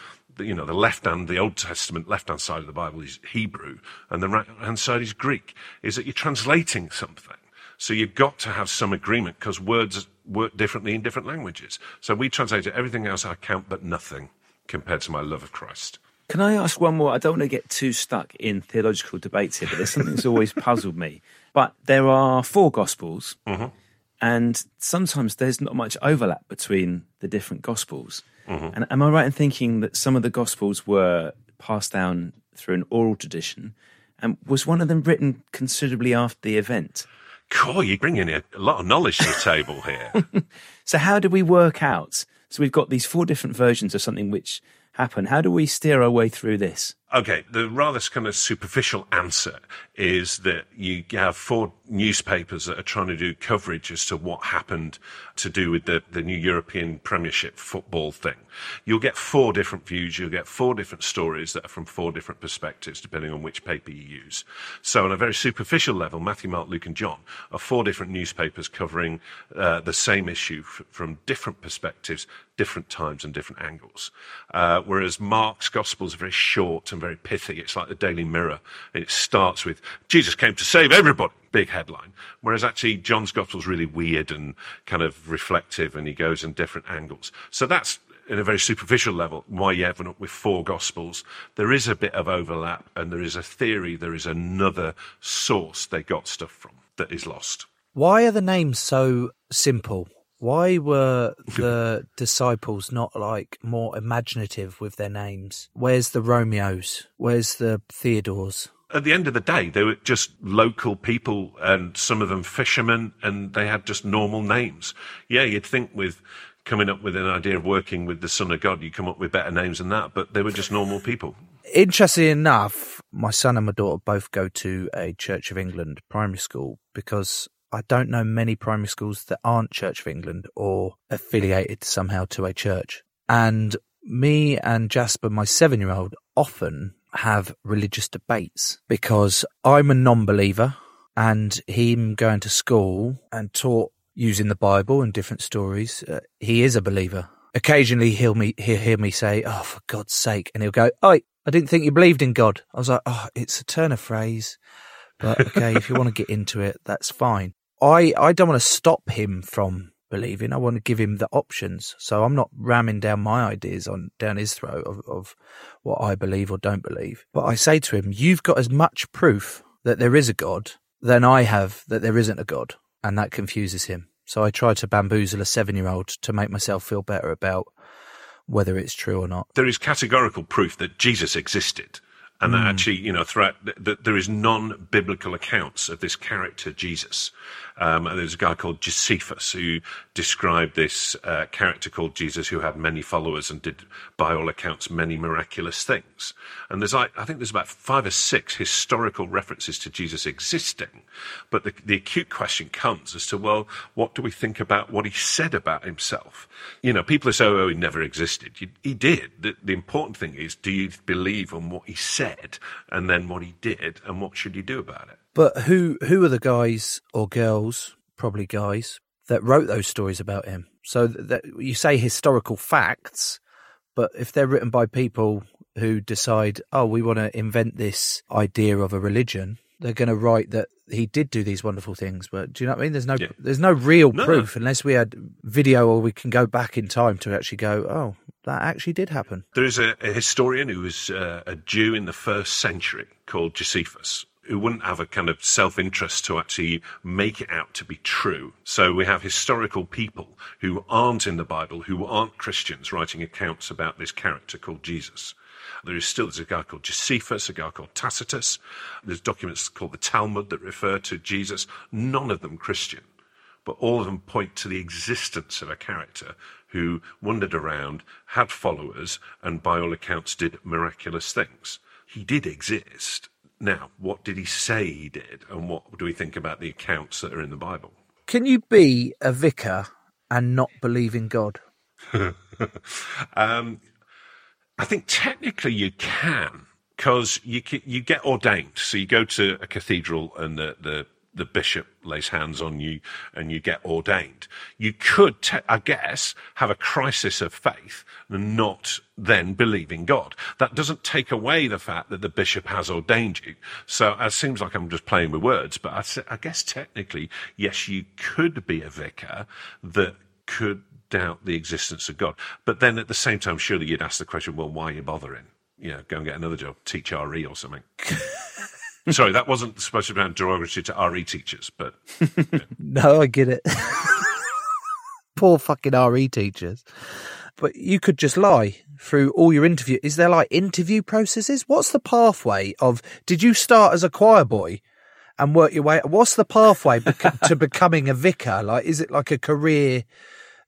you 0.41 0.55
know, 0.55 0.65
the 0.65 0.75
left 0.75 1.05
hand, 1.05 1.29
the 1.29 1.39
Old 1.39 1.57
Testament 1.57 2.09
left 2.09 2.29
hand 2.29 2.41
side 2.41 2.61
of 2.61 2.67
the 2.67 2.73
Bible 2.73 3.01
is 3.01 3.19
Hebrew 3.33 3.79
and 4.11 4.23
the 4.23 4.29
right 4.29 4.47
hand 4.61 4.79
side 4.79 5.03
is 5.03 5.13
Greek, 5.13 5.55
is 5.83 5.97
that 5.97 6.07
you're 6.07 6.13
translating 6.13 6.91
something. 6.91 7.37
So 7.77 7.95
you've 7.95 8.15
got 8.15 8.39
to 8.41 8.51
have 8.51 8.69
some 8.69 8.93
agreement 8.93 9.39
because 9.39 9.61
words 9.61 10.09
work 10.27 10.57
differently 10.57 10.95
in 10.95 11.03
different 11.03 11.29
languages. 11.29 11.79
So 12.01 12.15
we 12.15 12.29
translated 12.29 12.73
everything 12.75 13.07
else 13.07 13.25
I 13.25 13.35
count 13.37 13.67
but 13.69 13.85
nothing. 13.85 14.31
compared 14.69 15.01
to 15.01 15.11
my 15.11 15.21
love 15.21 15.43
of 15.43 15.51
Christ. 15.51 15.99
Can 16.29 16.41
I 16.41 16.53
ask 16.53 16.81
one 16.81 16.97
more? 16.97 17.11
I 17.11 17.19
don't 17.19 17.33
want 17.33 17.43
to 17.43 17.49
get 17.49 17.69
too 17.71 17.93
stuck 17.93 18.35
in 18.37 18.61
theological 18.61 19.19
debates 19.19 19.59
here, 19.59 19.69
but 19.69 19.79
there's 19.79 19.91
something 19.91 20.15
that's 20.15 20.27
always 20.27 20.53
puzzled 20.67 20.97
me. 20.97 21.23
But 21.55 21.75
there 21.87 22.07
are 22.07 22.45
four 22.45 22.71
Gospels, 22.71 23.37
mm-hmm. 23.47 23.75
And 24.21 24.63
sometimes 24.79 25.37
there's 25.37 25.61
not 25.61 25.77
much 25.77 25.97
overlap 26.03 26.47
between 26.49 27.05
the 27.21 27.29
different 27.29 27.63
Gospels. 27.63 28.23
Mm-hmm. 28.49 28.75
And 28.75 28.87
am 28.91 29.03
I 29.03 29.11
right 29.11 29.27
in 29.27 29.33
thinking 29.33 29.81
that 29.81 29.97
some 29.97 30.17
of 30.17 30.23
the 30.23 30.31
Gospels 30.31 30.87
were 30.87 31.33
passed 31.59 31.93
down 31.93 32.33
through 32.55 32.77
an 32.77 32.85
oral 32.91 33.17
tradition? 33.17 33.75
And 34.21 34.37
was 34.47 34.67
one 34.67 34.81
of 34.81 34.89
them 34.89 35.03
written 35.03 35.43
considerably 35.53 36.15
after 36.15 36.41
the 36.43 36.59
event? 36.59 37.07
Cool, 37.51 37.85
you're 37.85 37.99
bringing 37.99 38.29
a, 38.29 38.43
a 38.55 38.59
lot 38.59 38.81
of 38.81 38.87
knowledge 38.87 39.19
to 39.19 39.25
the 39.25 39.41
table 39.43 39.83
here. 39.83 40.13
So 40.85 40.97
how 40.97 41.19
do 41.19 41.29
we 41.29 41.43
work 41.43 41.83
out? 41.83 42.25
So 42.49 42.63
we've 42.63 42.73
got 42.73 42.89
these 42.89 43.05
four 43.05 43.27
different 43.27 43.55
versions 43.55 43.95
of 43.95 44.01
something 44.01 44.31
which 44.31 44.63
happened. 44.93 45.29
How 45.29 45.43
do 45.43 45.51
we 45.51 45.67
steer 45.67 46.01
our 46.01 46.11
way 46.11 46.31
through 46.31 46.57
this? 46.57 46.95
Okay, 47.15 47.45
the 47.51 47.71
rather 47.71 48.01
kind 48.01 48.27
of 48.27 48.37
superficial 48.37 49.07
answer 49.13 49.61
is 49.97 50.39
that 50.39 50.67
you 50.77 51.05
have 51.13 51.37
four 51.37 51.73
newspapers 51.89 52.67
that 52.67 52.79
are 52.79 52.83
trying 52.83 53.07
to 53.07 53.17
do 53.17 53.35
coverage 53.35 53.91
as 53.91 54.05
to 54.07 54.17
what 54.17 54.45
happened 54.45 54.99
to 55.37 55.49
do 55.49 55.71
with 55.71 55.87
the, 55.87 56.03
the 56.13 56.21
new 56.21 56.37
European 56.37 56.99
Premiership 56.99 57.57
football 57.59 58.13
thing. 58.13 58.35
You'll 58.85 58.99
get 59.01 59.17
four 59.17 59.55
different 59.55 59.87
views, 59.87 60.19
you'll 60.19 60.29
get 60.29 60.47
four 60.47 60.75
different 60.75 61.03
stories 61.03 61.55
that 61.55 61.65
are 61.65 61.69
from 61.69 61.87
four 61.87 62.13
different 62.13 62.43
perspectives, 62.43 63.01
depending 63.01 63.33
on 63.33 63.43
which 63.43 63.65
paper 63.65 63.91
you 63.91 64.03
use. 64.03 64.45
So, 64.83 65.07
on 65.07 65.13
a 65.13 65.17
very 65.17 65.35
superficial 65.35 65.95
level, 65.95 66.21
Matthew, 66.21 66.51
Mark, 66.51 66.69
Luke, 66.69 66.87
and 66.87 66.95
John 66.95 67.21
are 67.51 67.59
four 67.59 67.85
different 67.85 68.13
newspapers 68.13 68.69
covering 68.69 69.21
uh, 69.57 69.81
the 69.81 69.95
same 69.95 70.29
issue 70.29 70.63
f- 70.65 70.83
from 70.91 71.19
different 71.25 71.63
perspectives, 71.63 72.27
different 72.59 72.91
times, 72.91 73.25
and 73.25 73.33
different 73.33 73.63
angles. 73.63 74.11
Uh, 74.53 74.83
whereas 74.83 75.19
Mark's 75.19 75.69
Gospel 75.69 76.07
is 76.07 76.15
very 76.15 76.31
short 76.31 76.93
and 76.99 77.01
very 77.01 77.17
pithy. 77.17 77.61
It's 77.61 77.77
like 77.77 77.89
the 77.89 77.95
Daily 77.95 78.25
Mirror. 78.25 78.61
And 78.93 79.03
it 79.05 79.11
starts 79.11 79.65
with, 79.65 79.81
Jesus 80.09 80.35
came 80.35 80.55
to 80.57 80.65
save 80.65 80.91
everybody. 80.93 81.33
Big 81.53 81.71
headline. 81.71 82.13
Whereas 82.41 82.65
actually 82.65 82.97
John's 82.97 83.33
Gospel 83.33 83.61
is 83.61 83.67
really 83.67 83.87
weird 83.87 84.31
and 84.31 84.55
kind 84.85 85.03
of 85.03 85.31
reflective 85.31 85.97
and 85.97 86.07
he 86.07 86.13
goes 86.13 86.45
in 86.45 86.53
different 86.53 86.91
angles. 86.91 87.33
So 87.51 87.67
that's 87.67 88.01
in 88.29 88.39
a 88.39 88.45
very 88.45 88.59
superficial 88.59 89.15
level 89.15 89.45
why 89.47 89.73
you 89.73 89.87
up 89.87 90.21
with 90.21 90.31
four 90.31 90.63
Gospels. 90.65 91.25
There 91.55 91.73
is 91.73 91.89
a 91.89 91.95
bit 91.95 92.15
of 92.15 92.29
overlap 92.29 92.91
and 92.97 93.11
there 93.11 93.23
is 93.23 93.37
a 93.37 93.43
theory, 93.43 93.97
there 93.97 94.15
is 94.15 94.27
another 94.27 94.95
source 95.21 95.87
they 95.87 96.03
got 96.03 96.29
stuff 96.29 96.51
from 96.51 96.73
that 96.97 97.13
is 97.13 97.27
lost. 97.27 97.67
Why 97.95 98.27
are 98.27 98.33
the 98.33 98.43
names 98.43 98.79
so 98.79 99.31
simple? 99.51 100.09
Why 100.39 100.79
were 100.79 101.35
the 101.57 102.07
disciples 102.17 102.93
not 102.93 103.17
like 103.19 103.59
more 103.63 103.97
imaginative 103.97 104.81
with 104.81 104.97
their 104.97 105.09
names? 105.09 105.69
Where's 105.73 106.11
the 106.11 106.23
Romeos? 106.23 107.09
Where's 107.17 107.57
the 107.57 107.83
Theodores? 107.89 108.69
At 108.95 109.05
the 109.05 109.13
end 109.13 109.27
of 109.27 109.35
the 109.35 109.41
day, 109.41 109.69
they 109.69 109.83
were 109.83 109.97
just 109.97 110.31
local 110.41 110.97
people 110.97 111.53
and 111.61 111.97
some 111.97 112.23
of 112.23 112.29
them 112.29 112.43
fishermen 112.43 113.13
and 113.23 113.53
they 113.53 113.67
had 113.67 113.85
just 113.85 114.05
normal 114.05 114.43
names. 114.43 114.95
Yeah, 115.29 115.43
you'd 115.43 115.67
think 115.67 115.91
with 115.93 116.23
coming 116.65 116.89
up 116.89 117.03
with 117.03 117.17
an 117.17 117.27
idea 117.27 117.57
of 117.57 117.65
working 117.65 118.07
with 118.07 118.21
the 118.21 118.29
Son 118.29 118.53
of 118.53 118.61
God, 118.61 118.81
you 118.81 118.91
come 118.91 119.09
up 119.09 119.19
with 119.19 119.33
better 119.33 119.51
names 119.51 119.79
than 119.79 119.89
that, 119.89 120.15
but 120.15 120.35
they 120.35 120.43
were 120.43 120.53
just 120.53 120.71
normal 120.71 121.01
people. 121.01 121.35
Interestingly 121.75 122.31
enough, 122.31 123.03
my 123.13 123.31
son 123.31 123.57
and 123.57 123.67
my 123.67 123.73
daughter 123.73 124.01
both 124.05 124.31
go 124.31 124.49
to 124.49 124.89
a 124.95 125.13
Church 125.15 125.51
of 125.51 125.59
England 125.59 126.01
primary 126.09 126.39
school 126.39 126.79
because 126.95 127.49
I 127.73 127.83
don't 127.89 128.09
know 128.09 128.25
many 128.25 128.57
primary 128.57 128.89
schools 128.89 129.25
that 129.25 129.41
aren't 129.45 129.71
Church 129.71 130.01
of 130.01 130.07
England 130.07 130.47
or 130.57 130.95
affiliated 131.11 131.85
somehow 131.85 132.25
to 132.31 132.47
a 132.47 132.55
church. 132.55 133.03
And 133.29 133.77
me 134.03 134.59
and 134.59 134.91
Jasper, 134.91 135.29
my 135.29 135.45
seven 135.45 135.81
year 135.81 135.91
old, 135.91 136.15
often 136.35 136.95
have 137.13 137.55
religious 137.65 138.09
debates 138.09 138.79
because 138.89 139.45
I'm 139.65 139.91
a 139.91 139.95
non 139.95 140.25
believer 140.25 140.77
and 141.17 141.61
him 141.67 142.15
going 142.15 142.41
to 142.41 142.49
school 142.49 143.19
and 143.33 143.53
taught 143.53 143.93
using 144.15 144.49
the 144.49 144.57
Bible 144.57 145.03
and 145.03 145.13
different 145.13 145.43
stories, 145.43 146.03
uh, 146.05 146.21
he 146.41 146.63
is 146.63 146.75
a 146.77 146.83
believer. 146.83 147.29
Occasionally 147.55 148.11
he'll, 148.11 148.35
me, 148.35 148.55
he'll 148.57 148.79
hear 148.79 148.99
me 148.99 149.11
say, 149.11 149.43
Oh, 149.45 149.63
for 149.63 149.81
God's 149.87 150.13
sake. 150.13 150.51
And 150.55 150.63
he'll 150.63 150.71
go, 150.71 150.91
Oh, 151.03 151.19
I 151.47 151.51
didn't 151.51 151.69
think 151.69 151.85
you 151.85 151.93
believed 151.93 152.23
in 152.23 152.33
God. 152.33 152.63
I 152.75 152.79
was 152.79 152.89
like, 152.89 153.01
Oh, 153.07 153.29
it's 153.35 153.61
a 153.61 153.65
turn 153.65 153.93
of 153.93 154.01
phrase. 154.01 154.59
But 155.19 155.41
okay, 155.41 155.75
if 155.75 155.89
you 155.89 155.97
want 155.97 156.09
to 156.09 156.15
get 156.15 156.31
into 156.31 156.61
it, 156.61 156.81
that's 156.85 157.11
fine. 157.11 157.55
I, 157.81 158.13
I 158.17 158.33
don't 158.33 158.49
want 158.49 158.61
to 158.61 158.67
stop 158.67 159.09
him 159.11 159.43
from 159.43 159.93
believing. 160.11 160.53
I 160.53 160.57
want 160.57 160.77
to 160.77 160.81
give 160.81 160.99
him 160.99 161.17
the 161.17 161.29
options. 161.33 161.95
So 161.99 162.25
I'm 162.25 162.35
not 162.35 162.51
ramming 162.57 163.01
down 163.01 163.21
my 163.21 163.45
ideas 163.45 163.87
on 163.87 164.11
down 164.19 164.37
his 164.37 164.55
throat 164.55 164.85
of, 164.87 165.01
of 165.07 165.37
what 165.83 166.01
I 166.01 166.15
believe 166.15 166.51
or 166.51 166.59
don't 166.59 166.83
believe. 166.83 167.27
But 167.33 167.45
I 167.45 167.55
say 167.55 167.79
to 167.81 167.97
him, 167.97 168.13
you've 168.13 168.43
got 168.43 168.59
as 168.59 168.71
much 168.71 169.11
proof 169.13 169.63
that 169.85 169.99
there 169.99 170.17
is 170.17 170.29
a 170.29 170.35
God 170.35 170.73
than 171.01 171.25
I 171.25 171.43
have 171.43 171.85
that 171.89 172.03
there 172.03 172.19
isn't 172.19 172.41
a 172.41 172.45
God. 172.45 172.75
And 173.05 173.17
that 173.19 173.31
confuses 173.31 173.85
him. 173.85 174.09
So 174.25 174.43
I 174.43 174.51
try 174.51 174.75
to 174.75 174.87
bamboozle 174.87 175.41
a 175.41 175.45
seven 175.45 175.77
year 175.77 175.89
old 175.89 176.09
to 176.09 176.33
make 176.33 176.51
myself 176.51 176.85
feel 176.85 177.03
better 177.03 177.31
about 177.31 177.67
whether 178.47 178.77
it's 178.77 178.95
true 178.95 179.21
or 179.21 179.29
not. 179.29 179.47
There 179.55 179.67
is 179.67 179.79
categorical 179.79 180.43
proof 180.43 180.77
that 180.79 180.99
Jesus 180.99 181.37
existed. 181.37 182.01
And 182.41 182.55
that 182.55 182.59
mm. 182.59 182.71
actually, 182.71 182.97
you 182.97 183.13
know, 183.13 183.25
throughout, 183.25 183.57
that 183.65 184.05
there 184.05 184.17
is 184.17 184.29
non-biblical 184.29 185.35
accounts 185.35 185.89
of 185.89 185.99
this 186.01 186.15
character, 186.15 186.71
Jesus. 186.71 187.33
Um, 187.79 188.07
and 188.07 188.19
there's 188.19 188.35
a 188.35 188.39
guy 188.39 188.55
called 188.55 188.81
Josephus 188.81 189.53
who 189.53 189.81
described 190.15 190.75
this 190.75 191.15
uh, 191.23 191.47
character 191.53 191.89
called 191.89 192.15
Jesus 192.15 192.49
who 192.49 192.61
had 192.61 192.77
many 192.77 193.03
followers 193.03 193.51
and 193.51 193.63
did, 193.63 193.85
by 194.17 194.35
all 194.35 194.49
accounts, 194.49 194.91
many 194.91 195.17
miraculous 195.17 195.85
things. 195.85 196.35
And 196.69 196.83
there's 196.83 196.95
like, 196.95 197.13
I 197.17 197.25
think 197.25 197.39
there's 197.39 197.51
about 197.51 197.69
five 197.69 198.05
or 198.05 198.11
six 198.11 198.57
historical 198.57 199.29
references 199.29 199.79
to 199.81 199.91
Jesus 199.91 200.27
existing. 200.27 201.03
But 201.51 201.65
the, 201.65 201.73
the 201.85 201.97
acute 201.97 202.31
question 202.31 202.69
comes 202.69 203.15
as 203.15 203.27
to, 203.29 203.39
well, 203.39 203.69
what 203.95 204.15
do 204.15 204.23
we 204.23 204.31
think 204.31 204.59
about 204.59 204.93
what 204.93 205.05
he 205.05 205.13
said 205.13 205.55
about 205.55 205.85
himself? 205.85 206.49
You 206.83 206.93
know, 206.93 207.03
people 207.03 207.31
are 207.31 207.33
saying, 207.33 207.55
oh, 207.55 207.69
he 207.69 207.75
never 207.75 208.03
existed. 208.03 208.53
He, 208.83 208.95
did. 208.95 209.31
The, 209.41 209.55
the 209.63 209.73
important 209.73 210.17
thing 210.17 210.35
is, 210.35 210.57
do 210.57 210.73
you 210.73 210.91
believe 211.07 211.55
on 211.55 211.71
what 211.71 211.83
he 211.87 211.95
said 211.95 212.59
and 212.91 213.09
then 213.09 213.29
what 213.29 213.43
he 213.43 213.55
did 213.61 214.01
and 214.05 214.21
what 214.21 214.37
should 214.37 214.57
you 214.57 214.63
do 214.63 214.81
about 214.81 215.09
it? 215.09 215.18
But 215.39 215.57
who 215.69 215.97
who 216.09 216.25
are 216.25 216.29
the 216.29 216.41
guys 216.41 217.01
or 217.15 217.29
girls, 217.29 217.95
probably 218.17 218.45
guys, 218.45 218.99
that 219.29 219.41
wrote 219.45 219.69
those 219.69 219.87
stories 219.87 220.19
about 220.19 220.47
him? 220.49 220.67
So 220.83 221.07
that 221.07 221.43
you 221.57 221.75
say 221.75 221.97
historical 221.97 222.57
facts, 222.57 223.39
but 223.95 224.11
if 224.19 224.33
they're 224.33 224.49
written 224.49 224.71
by 224.71 224.87
people 224.87 225.45
who 225.77 226.01
decide, 226.01 226.61
oh, 226.73 226.87
we 226.87 227.03
want 227.03 227.21
to 227.21 227.39
invent 227.39 227.77
this 227.77 228.25
idea 228.33 228.79
of 228.79 228.93
a 228.93 228.99
religion, 228.99 229.59
they're 229.79 229.93
going 229.93 230.09
to 230.09 230.17
write 230.17 230.51
that 230.51 230.67
he 230.91 231.07
did 231.07 231.31
do 231.31 231.45
these 231.45 231.63
wonderful 231.63 231.95
things. 231.95 232.27
But 232.33 232.53
do 232.53 232.65
you 232.65 232.67
know 232.67 232.75
what 232.75 232.81
I 232.81 232.83
mean? 232.87 232.93
There's 232.95 233.07
no 233.07 233.17
Yeah. 233.21 233.29
there's 233.39 233.61
no 233.61 233.71
real 233.71 234.11
No, 234.11 234.25
no. 234.25 234.27
proof 234.27 234.57
unless 234.57 234.83
we 234.83 234.95
had 234.95 235.15
video 235.45 235.87
or 235.87 236.01
we 236.01 236.11
can 236.11 236.31
go 236.31 236.47
back 236.49 236.77
in 236.77 236.89
time 236.89 237.17
to 237.19 237.33
actually 237.33 237.59
go, 237.59 237.87
oh, 237.89 238.17
that 238.43 238.63
actually 238.63 238.95
did 238.95 239.11
happen. 239.11 239.45
There 239.55 239.65
is 239.73 239.79
a, 239.79 239.95
a 240.01 240.13
historian 240.13 240.69
who 240.69 240.81
was 240.81 241.11
uh, 241.11 241.45
a 241.47 241.55
Jew 241.55 241.95
in 241.95 242.07
the 242.07 242.13
first 242.13 242.59
century 242.59 243.07
called 243.27 243.55
Josephus, 243.55 244.27
who 244.49 244.59
wouldn't 244.59 244.85
have 244.85 244.99
a 244.99 245.07
kind 245.07 245.29
of 245.29 245.45
self 245.45 245.79
interest 245.79 246.25
to 246.25 246.39
actually 246.39 246.83
make 247.05 247.41
it 247.41 247.51
out 247.51 247.75
to 247.75 247.85
be 247.85 247.97
true. 247.97 248.53
So 248.65 248.93
we 248.93 249.05
have 249.05 249.23
historical 249.23 249.85
people 249.85 250.39
who 250.61 250.85
aren't 250.89 251.27
in 251.27 251.37
the 251.37 251.45
Bible, 251.45 251.83
who 251.83 252.05
aren't 252.05 252.39
Christians, 252.39 252.93
writing 252.93 253.23
accounts 253.23 253.71
about 253.71 253.99
this 253.99 254.13
character 254.13 254.59
called 254.59 254.83
Jesus. 254.83 255.35
There 255.85 255.97
is 255.97 256.07
still 256.07 256.27
there's 256.27 256.39
a 256.39 256.45
guy 256.45 256.63
called 256.63 256.83
Josephus, 256.83 257.49
a 257.49 257.53
guy 257.53 257.71
called 257.71 257.95
Tacitus. 257.95 258.59
There's 259.05 259.21
documents 259.21 259.69
called 259.69 259.93
the 259.93 259.99
Talmud 259.99 260.51
that 260.51 260.61
refer 260.61 260.99
to 260.99 261.19
Jesus. 261.19 261.67
None 261.93 262.31
of 262.31 262.41
them 262.41 262.57
Christian 262.57 263.05
but 263.69 263.77
all 263.81 264.01
of 264.01 264.07
them 264.07 264.21
point 264.21 264.57
to 264.57 264.67
the 264.67 264.81
existence 264.81 265.61
of 265.61 265.69
a 265.69 265.77
character 265.77 266.35
who 266.69 267.03
wandered 267.21 267.53
around, 267.53 268.03
had 268.29 268.51
followers, 268.51 269.19
and 269.43 269.63
by 269.63 269.79
all 269.79 269.93
accounts 269.93 270.35
did 270.35 270.59
miraculous 270.65 271.35
things. 271.35 271.79
He 272.07 272.25
did 272.25 272.47
exist. 272.47 273.29
Now, 273.61 273.91
what 273.99 274.25
did 274.25 274.37
he 274.37 274.45
say 274.45 274.91
he 274.93 275.09
did, 275.09 275.45
and 275.51 275.69
what 275.69 275.99
do 275.99 276.05
we 276.05 276.13
think 276.13 276.37
about 276.37 276.61
the 276.61 276.69
accounts 276.71 277.21
that 277.21 277.33
are 277.33 277.43
in 277.43 277.51
the 277.51 277.57
Bible? 277.57 277.93
Can 278.27 278.47
you 278.47 278.61
be 278.69 279.15
a 279.21 279.33
vicar 279.33 279.87
and 280.31 280.55
not 280.55 280.71
believe 280.81 281.15
in 281.15 281.29
God? 281.29 281.61
Um, 283.35 283.81
I 284.79 284.85
think 284.85 285.05
technically 285.07 285.73
you 285.73 285.93
can, 285.93 286.67
because 286.97 287.41
you 287.45 287.63
you 287.85 288.01
get 288.01 288.25
ordained. 288.25 288.73
So 288.77 288.97
you 288.97 289.07
go 289.07 289.25
to 289.25 289.59
a 289.61 289.67
cathedral 289.67 290.33
and 290.37 290.59
the, 290.59 290.77
the 290.81 291.07
the 291.35 291.45
bishop 291.45 291.87
lays 292.03 292.29
hands 292.29 292.61
on 292.61 292.81
you 292.81 293.01
and 293.35 293.53
you 293.53 293.61
get 293.61 293.85
ordained. 293.85 294.49
You 294.77 294.93
could, 294.93 295.41
te- 295.43 295.59
I 295.69 295.79
guess, 295.79 296.35
have 296.57 296.71
a 296.71 296.75
crisis 296.75 297.41
of 297.41 297.55
faith 297.55 298.05
and 298.29 298.57
not 298.57 298.99
then 299.17 299.55
believe 299.55 299.93
in 299.93 300.05
God. 300.05 300.35
That 300.59 300.75
doesn't 300.75 301.05
take 301.05 301.31
away 301.31 301.69
the 301.69 301.79
fact 301.79 302.11
that 302.11 302.21
the 302.21 302.29
bishop 302.29 302.67
has 302.67 302.91
ordained 302.91 303.45
you. 303.45 303.55
So 303.87 304.17
it 304.21 304.33
seems 304.33 304.61
like 304.61 304.75
I'm 304.75 304.89
just 304.89 305.07
playing 305.07 305.31
with 305.31 305.43
words, 305.43 305.79
but 305.79 306.19
I 306.29 306.37
guess 306.37 306.63
technically, 306.63 307.31
yes, 307.57 307.89
you 307.89 308.05
could 308.17 308.67
be 308.67 308.83
a 308.83 308.91
vicar 308.91 309.47
that 309.83 310.17
could 310.47 310.83
doubt 311.11 311.45
the 311.45 311.55
existence 311.55 312.09
of 312.09 312.17
God. 312.17 312.35
But 312.65 312.81
then 312.81 312.99
at 312.99 313.09
the 313.09 313.15
same 313.15 313.39
time, 313.39 313.59
surely 313.59 313.87
you'd 313.87 314.03
ask 314.03 314.19
the 314.19 314.25
question, 314.25 314.57
well, 314.57 314.69
why 314.69 314.85
are 314.85 314.93
you 314.93 315.03
bothering? 315.03 315.47
You 315.79 315.93
know, 315.93 316.03
go 316.09 316.17
and 316.17 316.27
get 316.27 316.37
another 316.37 316.57
job, 316.57 316.77
teach 316.85 317.13
RE 317.13 317.45
or 317.45 317.55
something. 317.57 317.83
Sorry, 319.11 319.33
that 319.33 319.49
wasn't 319.49 319.81
supposed 319.81 320.09
to 320.09 320.15
be 320.15 320.35
derogatory 320.35 320.83
to 320.85 321.11
RE 321.11 321.25
teachers, 321.25 321.71
but 321.77 321.95
No, 322.79 323.21
I 323.21 323.27
get 323.27 323.49
it. 323.49 323.61
Poor 325.37 325.59
fucking 325.59 325.93
RE 325.93 326.29
teachers. 326.29 326.85
But 327.57 327.77
you 327.77 328.01
could 328.01 328.19
just 328.19 328.37
lie 328.37 328.77
through 329.01 329.31
all 329.31 329.53
your 329.53 329.65
interview. 329.65 329.99
Is 330.03 330.17
there 330.17 330.29
like 330.29 330.49
interview 330.51 331.03
processes? 331.03 331.65
What's 331.67 331.93
the 331.93 332.01
pathway 332.01 332.75
of? 332.81 333.03
Did 333.27 333.43
you 333.43 333.55
start 333.55 333.95
as 333.95 334.03
a 334.05 334.11
choir 334.11 334.45
boy 334.45 334.81
and 335.39 335.55
work 335.55 335.73
your 335.73 335.83
way? 335.85 336.01
What's 336.05 336.35
the 336.37 336.45
pathway 336.45 336.99
bec- 337.01 337.41
to 337.45 337.57
becoming 337.57 338.09
a 338.09 338.15
vicar? 338.15 338.63
Like, 338.63 338.85
is 338.85 339.01
it 339.01 339.11
like 339.11 339.31
a 339.31 339.39
career 339.39 340.05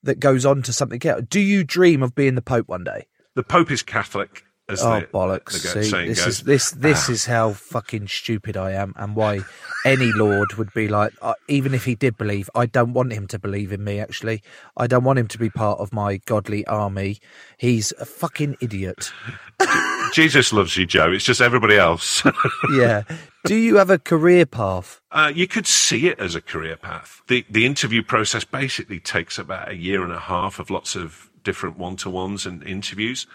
that 0.02 0.18
goes 0.20 0.46
on 0.46 0.62
to 0.62 0.72
something 0.72 1.04
else? 1.04 1.22
Do 1.28 1.40
you 1.40 1.62
dream 1.64 2.02
of 2.02 2.14
being 2.14 2.34
the 2.36 2.42
Pope 2.42 2.68
one 2.68 2.84
day? 2.84 3.06
the 3.36 3.42
Pope 3.44 3.70
is 3.70 3.82
Catholic, 3.82 4.44
as 4.70 4.82
Oh 4.82 5.00
the, 5.00 5.06
bollocks! 5.06 5.52
the 5.52 5.84
See, 5.84 5.90
this 6.06 6.24
goes. 6.24 6.26
is 6.26 6.42
this 6.44 6.70
this 6.72 7.08
Ah. 7.08 7.12
is 7.12 7.26
how 7.26 7.52
fucking 7.52 8.08
stupid 8.08 8.56
I 8.56 8.72
am, 8.72 8.94
and 8.96 9.14
why 9.16 9.40
any 9.84 10.12
lord 10.12 10.54
would 10.54 10.72
be 10.74 10.88
like, 10.88 11.12
uh, 11.22 11.34
even 11.48 11.74
if 11.74 11.84
he 11.84 11.94
did 11.94 12.16
believe, 12.16 12.48
I 12.54 12.66
don't 12.66 12.92
want 12.92 13.12
him 13.12 13.26
to 13.28 13.38
believe 13.38 13.72
in 13.72 13.82
me. 13.84 13.98
Actually, 14.00 14.42
I 14.76 14.86
don't 14.86 15.04
want 15.04 15.18
him 15.18 15.28
to 15.28 15.38
be 15.38 15.50
part 15.50 15.80
of 15.80 15.92
my 15.92 16.18
godly 16.26 16.66
army. 16.66 17.18
He's 17.58 17.92
a 18.00 18.04
fucking 18.06 18.56
idiot. 18.60 19.12
Jesus 20.12 20.52
loves 20.52 20.76
you, 20.76 20.86
Joe. 20.86 21.12
It's 21.12 21.24
just 21.24 21.40
everybody 21.40 21.76
else. 21.76 22.22
Yeah. 22.74 23.02
Do 23.46 23.54
you 23.56 23.76
have 23.76 23.88
a 23.90 23.98
career 23.98 24.44
path? 24.44 25.00
Uh, 25.10 25.32
you 25.34 25.46
could 25.46 25.66
see 25.66 26.08
it 26.08 26.18
as 26.20 26.34
a 26.34 26.42
career 26.42 26.76
path. 26.76 27.22
The 27.26 27.44
the 27.48 27.64
interview 27.64 28.02
process 28.02 28.44
basically 28.44 29.00
takes 29.00 29.38
about 29.38 29.70
a 29.70 29.74
year 29.76 30.02
and 30.04 30.12
a 30.12 30.18
half 30.18 30.58
of 30.58 30.68
lots 30.68 30.94
of 30.94 31.29
different 31.42 31.78
one 31.78 31.96
to 31.96 32.10
ones 32.10 32.46
and 32.46 32.62
interviews, 32.62 33.26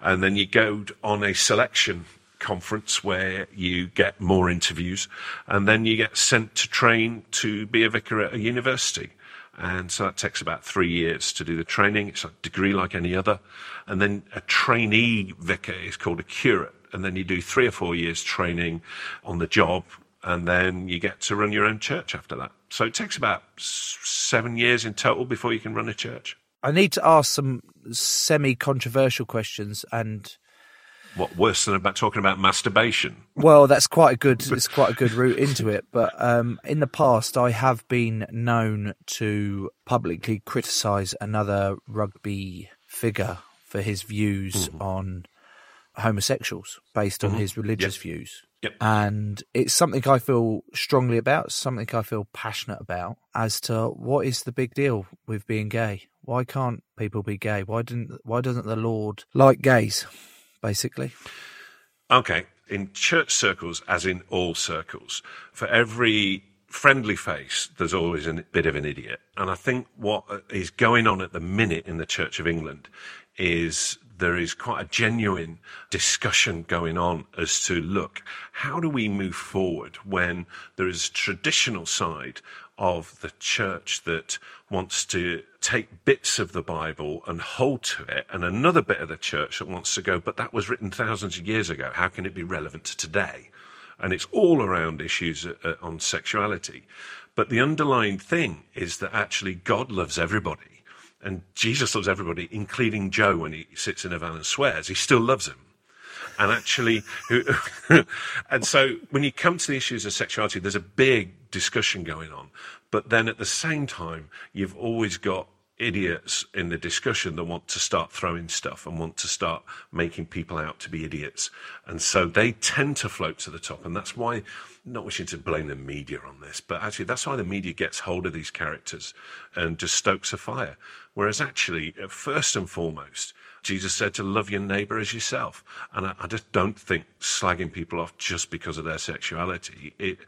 and 0.00 0.22
then 0.22 0.36
you 0.36 0.46
go 0.46 0.84
on 1.02 1.22
a 1.22 1.34
selection 1.34 2.04
conference 2.38 3.02
where 3.02 3.46
you 3.54 3.86
get 3.86 4.20
more 4.20 4.50
interviews, 4.50 5.08
and 5.46 5.66
then 5.66 5.86
you 5.86 5.96
get 5.96 6.16
sent 6.16 6.54
to 6.56 6.68
train 6.68 7.24
to 7.30 7.66
be 7.66 7.84
a 7.84 7.90
vicar 7.90 8.20
at 8.20 8.34
a 8.34 8.38
university. 8.38 9.10
And 9.56 9.90
so 9.90 10.04
that 10.04 10.16
takes 10.16 10.40
about 10.42 10.64
three 10.64 10.90
years 10.90 11.32
to 11.34 11.44
do 11.44 11.56
the 11.56 11.64
training. 11.64 12.08
It's 12.08 12.24
a 12.24 12.32
degree 12.42 12.72
like 12.72 12.94
any 12.94 13.14
other. 13.14 13.38
And 13.86 14.00
then 14.00 14.24
a 14.34 14.40
trainee 14.40 15.32
vicar 15.38 15.72
is 15.72 15.96
called 15.96 16.20
a 16.20 16.24
curate. 16.24 16.74
And 16.92 17.04
then 17.04 17.16
you 17.16 17.24
do 17.24 17.40
three 17.40 17.66
or 17.66 17.70
four 17.70 17.94
years 17.94 18.22
training 18.22 18.82
on 19.24 19.38
the 19.38 19.46
job. 19.46 19.84
And 20.22 20.48
then 20.48 20.88
you 20.88 20.98
get 20.98 21.20
to 21.22 21.36
run 21.36 21.52
your 21.52 21.66
own 21.66 21.78
church 21.78 22.14
after 22.14 22.34
that. 22.36 22.50
So 22.68 22.84
it 22.84 22.94
takes 22.94 23.16
about 23.16 23.44
seven 23.56 24.56
years 24.56 24.84
in 24.84 24.94
total 24.94 25.24
before 25.24 25.52
you 25.52 25.60
can 25.60 25.74
run 25.74 25.88
a 25.88 25.94
church. 25.94 26.36
I 26.64 26.72
need 26.72 26.92
to 26.92 27.06
ask 27.06 27.32
some 27.32 27.60
semi-controversial 27.92 29.26
questions, 29.26 29.84
and 29.92 30.36
What 31.14 31.36
worse 31.36 31.66
than 31.66 31.74
about 31.74 31.94
talking 31.94 32.18
about 32.18 32.40
masturbation? 32.40 33.16
well, 33.36 33.66
that's 33.66 33.86
quite 33.86 34.14
a 34.14 34.16
good. 34.16 34.42
It's 34.52 34.66
quite 34.66 34.90
a 34.90 34.94
good 34.94 35.12
route 35.12 35.38
into 35.38 35.68
it. 35.68 35.84
But 35.92 36.12
um, 36.16 36.58
in 36.64 36.80
the 36.80 36.86
past, 36.86 37.36
I 37.36 37.50
have 37.50 37.86
been 37.88 38.26
known 38.30 38.94
to 39.18 39.70
publicly 39.84 40.40
criticise 40.44 41.14
another 41.20 41.76
rugby 41.86 42.70
figure 42.86 43.38
for 43.66 43.82
his 43.82 44.02
views 44.02 44.70
on 44.80 45.26
homosexuals 45.96 46.80
based 46.94 47.22
on 47.24 47.34
his 47.34 47.56
religious 47.56 47.96
views. 47.96 48.42
Yep. 48.62 48.74
And 48.80 49.42
it's 49.52 49.74
something 49.74 50.08
I 50.08 50.18
feel 50.18 50.62
strongly 50.72 51.18
about, 51.18 51.52
something 51.52 51.86
I 51.92 52.02
feel 52.02 52.26
passionate 52.32 52.80
about 52.80 53.18
as 53.34 53.60
to 53.62 53.88
what 53.88 54.26
is 54.26 54.44
the 54.44 54.52
big 54.52 54.72
deal 54.74 55.06
with 55.26 55.46
being 55.46 55.68
gay? 55.68 56.04
Why 56.24 56.44
can't 56.44 56.82
people 56.96 57.22
be 57.22 57.36
gay? 57.36 57.62
Why 57.62 57.82
didn't 57.82 58.18
why 58.24 58.40
doesn't 58.40 58.66
the 58.66 58.76
Lord 58.76 59.24
like 59.34 59.60
gays, 59.60 60.06
basically? 60.62 61.12
Okay, 62.10 62.46
in 62.68 62.92
church 62.92 63.34
circles, 63.34 63.82
as 63.88 64.06
in 64.06 64.22
all 64.30 64.54
circles, 64.54 65.22
for 65.52 65.66
every 65.68 66.44
friendly 66.66 67.16
face, 67.16 67.68
there's 67.78 67.94
always 67.94 68.26
a 68.26 68.34
bit 68.34 68.66
of 68.66 68.74
an 68.74 68.84
idiot. 68.84 69.20
And 69.36 69.50
I 69.50 69.54
think 69.54 69.86
what 69.96 70.24
is 70.50 70.70
going 70.70 71.06
on 71.06 71.20
at 71.20 71.32
the 71.32 71.40
minute 71.40 71.86
in 71.86 71.98
the 71.98 72.06
Church 72.06 72.40
of 72.40 72.46
England 72.46 72.88
is 73.36 73.98
there 74.18 74.36
is 74.36 74.54
quite 74.54 74.80
a 74.80 74.88
genuine 74.88 75.58
discussion 75.90 76.64
going 76.68 76.96
on 76.98 77.26
as 77.36 77.64
to 77.64 77.80
look, 77.80 78.22
how 78.52 78.80
do 78.80 78.88
we 78.88 79.08
move 79.08 79.34
forward 79.34 79.96
when 80.04 80.46
there 80.76 80.88
is 80.88 81.08
a 81.08 81.12
traditional 81.12 81.86
side 81.86 82.40
of 82.78 83.20
the 83.20 83.32
church 83.38 84.02
that 84.04 84.38
wants 84.70 85.04
to 85.06 85.42
take 85.60 86.04
bits 86.04 86.38
of 86.38 86.52
the 86.52 86.62
Bible 86.62 87.22
and 87.26 87.40
hold 87.40 87.82
to 87.82 88.04
it, 88.04 88.26
and 88.30 88.44
another 88.44 88.82
bit 88.82 89.00
of 89.00 89.08
the 89.08 89.16
church 89.16 89.58
that 89.58 89.68
wants 89.68 89.94
to 89.94 90.02
go, 90.02 90.18
but 90.18 90.36
that 90.36 90.52
was 90.52 90.68
written 90.68 90.90
thousands 90.90 91.38
of 91.38 91.46
years 91.46 91.70
ago. 91.70 91.90
How 91.94 92.08
can 92.08 92.26
it 92.26 92.34
be 92.34 92.42
relevant 92.42 92.84
to 92.84 92.96
today? 92.96 93.50
And 93.98 94.12
it's 94.12 94.26
all 94.32 94.62
around 94.62 95.00
issues 95.00 95.46
uh, 95.46 95.54
uh, 95.62 95.74
on 95.80 96.00
sexuality. 96.00 96.84
But 97.36 97.48
the 97.48 97.60
underlying 97.60 98.18
thing 98.18 98.64
is 98.74 98.98
that 98.98 99.14
actually 99.14 99.54
God 99.54 99.90
loves 99.90 100.18
everybody. 100.18 100.82
And 101.22 101.42
Jesus 101.54 101.94
loves 101.94 102.08
everybody, 102.08 102.48
including 102.50 103.10
Joe 103.10 103.38
when 103.38 103.52
he 103.52 103.66
sits 103.74 104.04
in 104.04 104.12
a 104.12 104.18
van 104.18 104.32
and 104.32 104.44
swears. 104.44 104.88
He 104.88 104.94
still 104.94 105.20
loves 105.20 105.46
him 105.46 105.56
and 106.38 106.50
actually 106.50 107.02
and 108.50 108.64
so 108.64 108.96
when 109.10 109.22
you 109.22 109.32
come 109.32 109.58
to 109.58 109.68
the 109.68 109.76
issues 109.76 110.04
of 110.04 110.12
sexuality 110.12 110.58
there's 110.58 110.74
a 110.74 110.80
big 110.80 111.43
discussion 111.54 112.02
going 112.02 112.32
on. 112.32 112.50
But 112.90 113.08
then 113.08 113.28
at 113.28 113.38
the 113.38 113.46
same 113.46 113.86
time 113.86 114.28
you've 114.52 114.76
always 114.76 115.16
got 115.16 115.48
idiots 115.78 116.44
in 116.54 116.68
the 116.68 116.78
discussion 116.78 117.34
that 117.36 117.44
want 117.44 117.66
to 117.68 117.78
start 117.78 118.12
throwing 118.12 118.48
stuff 118.48 118.86
and 118.86 118.98
want 118.98 119.16
to 119.16 119.26
start 119.26 119.62
making 119.90 120.26
people 120.26 120.58
out 120.58 120.78
to 120.80 120.90
be 120.90 121.04
idiots. 121.04 121.50
And 121.86 122.00
so 122.00 122.26
they 122.26 122.52
tend 122.52 122.96
to 122.98 123.08
float 123.08 123.38
to 123.40 123.50
the 123.50 123.58
top. 123.58 123.84
And 123.84 123.94
that's 123.96 124.16
why 124.16 124.42
not 124.84 125.04
wishing 125.04 125.26
to 125.26 125.38
blame 125.38 125.68
the 125.68 125.74
media 125.74 126.20
on 126.26 126.40
this 126.40 126.60
but 126.60 126.82
actually 126.82 127.06
that's 127.06 127.26
why 127.26 127.34
the 127.36 127.44
media 127.44 127.72
gets 127.72 128.00
hold 128.00 128.26
of 128.26 128.34
these 128.34 128.50
characters 128.50 129.14
and 129.56 129.78
just 129.78 129.94
stokes 129.94 130.32
a 130.32 130.36
fire. 130.36 130.76
Whereas 131.14 131.40
actually 131.40 131.94
first 132.08 132.54
and 132.54 132.68
foremost 132.68 133.32
Jesus 133.64 133.94
said 133.94 134.12
to 134.14 134.22
love 134.22 134.50
your 134.50 134.60
neighbor 134.60 134.98
as 134.98 135.14
yourself. 135.14 135.64
And 135.94 136.06
I, 136.06 136.14
I 136.20 136.26
just 136.26 136.52
don't 136.52 136.78
think 136.78 137.06
slagging 137.18 137.72
people 137.72 137.98
off 137.98 138.16
just 138.18 138.50
because 138.50 138.76
of 138.76 138.84
their 138.84 138.98
sexuality, 138.98 139.94
it 139.98 140.18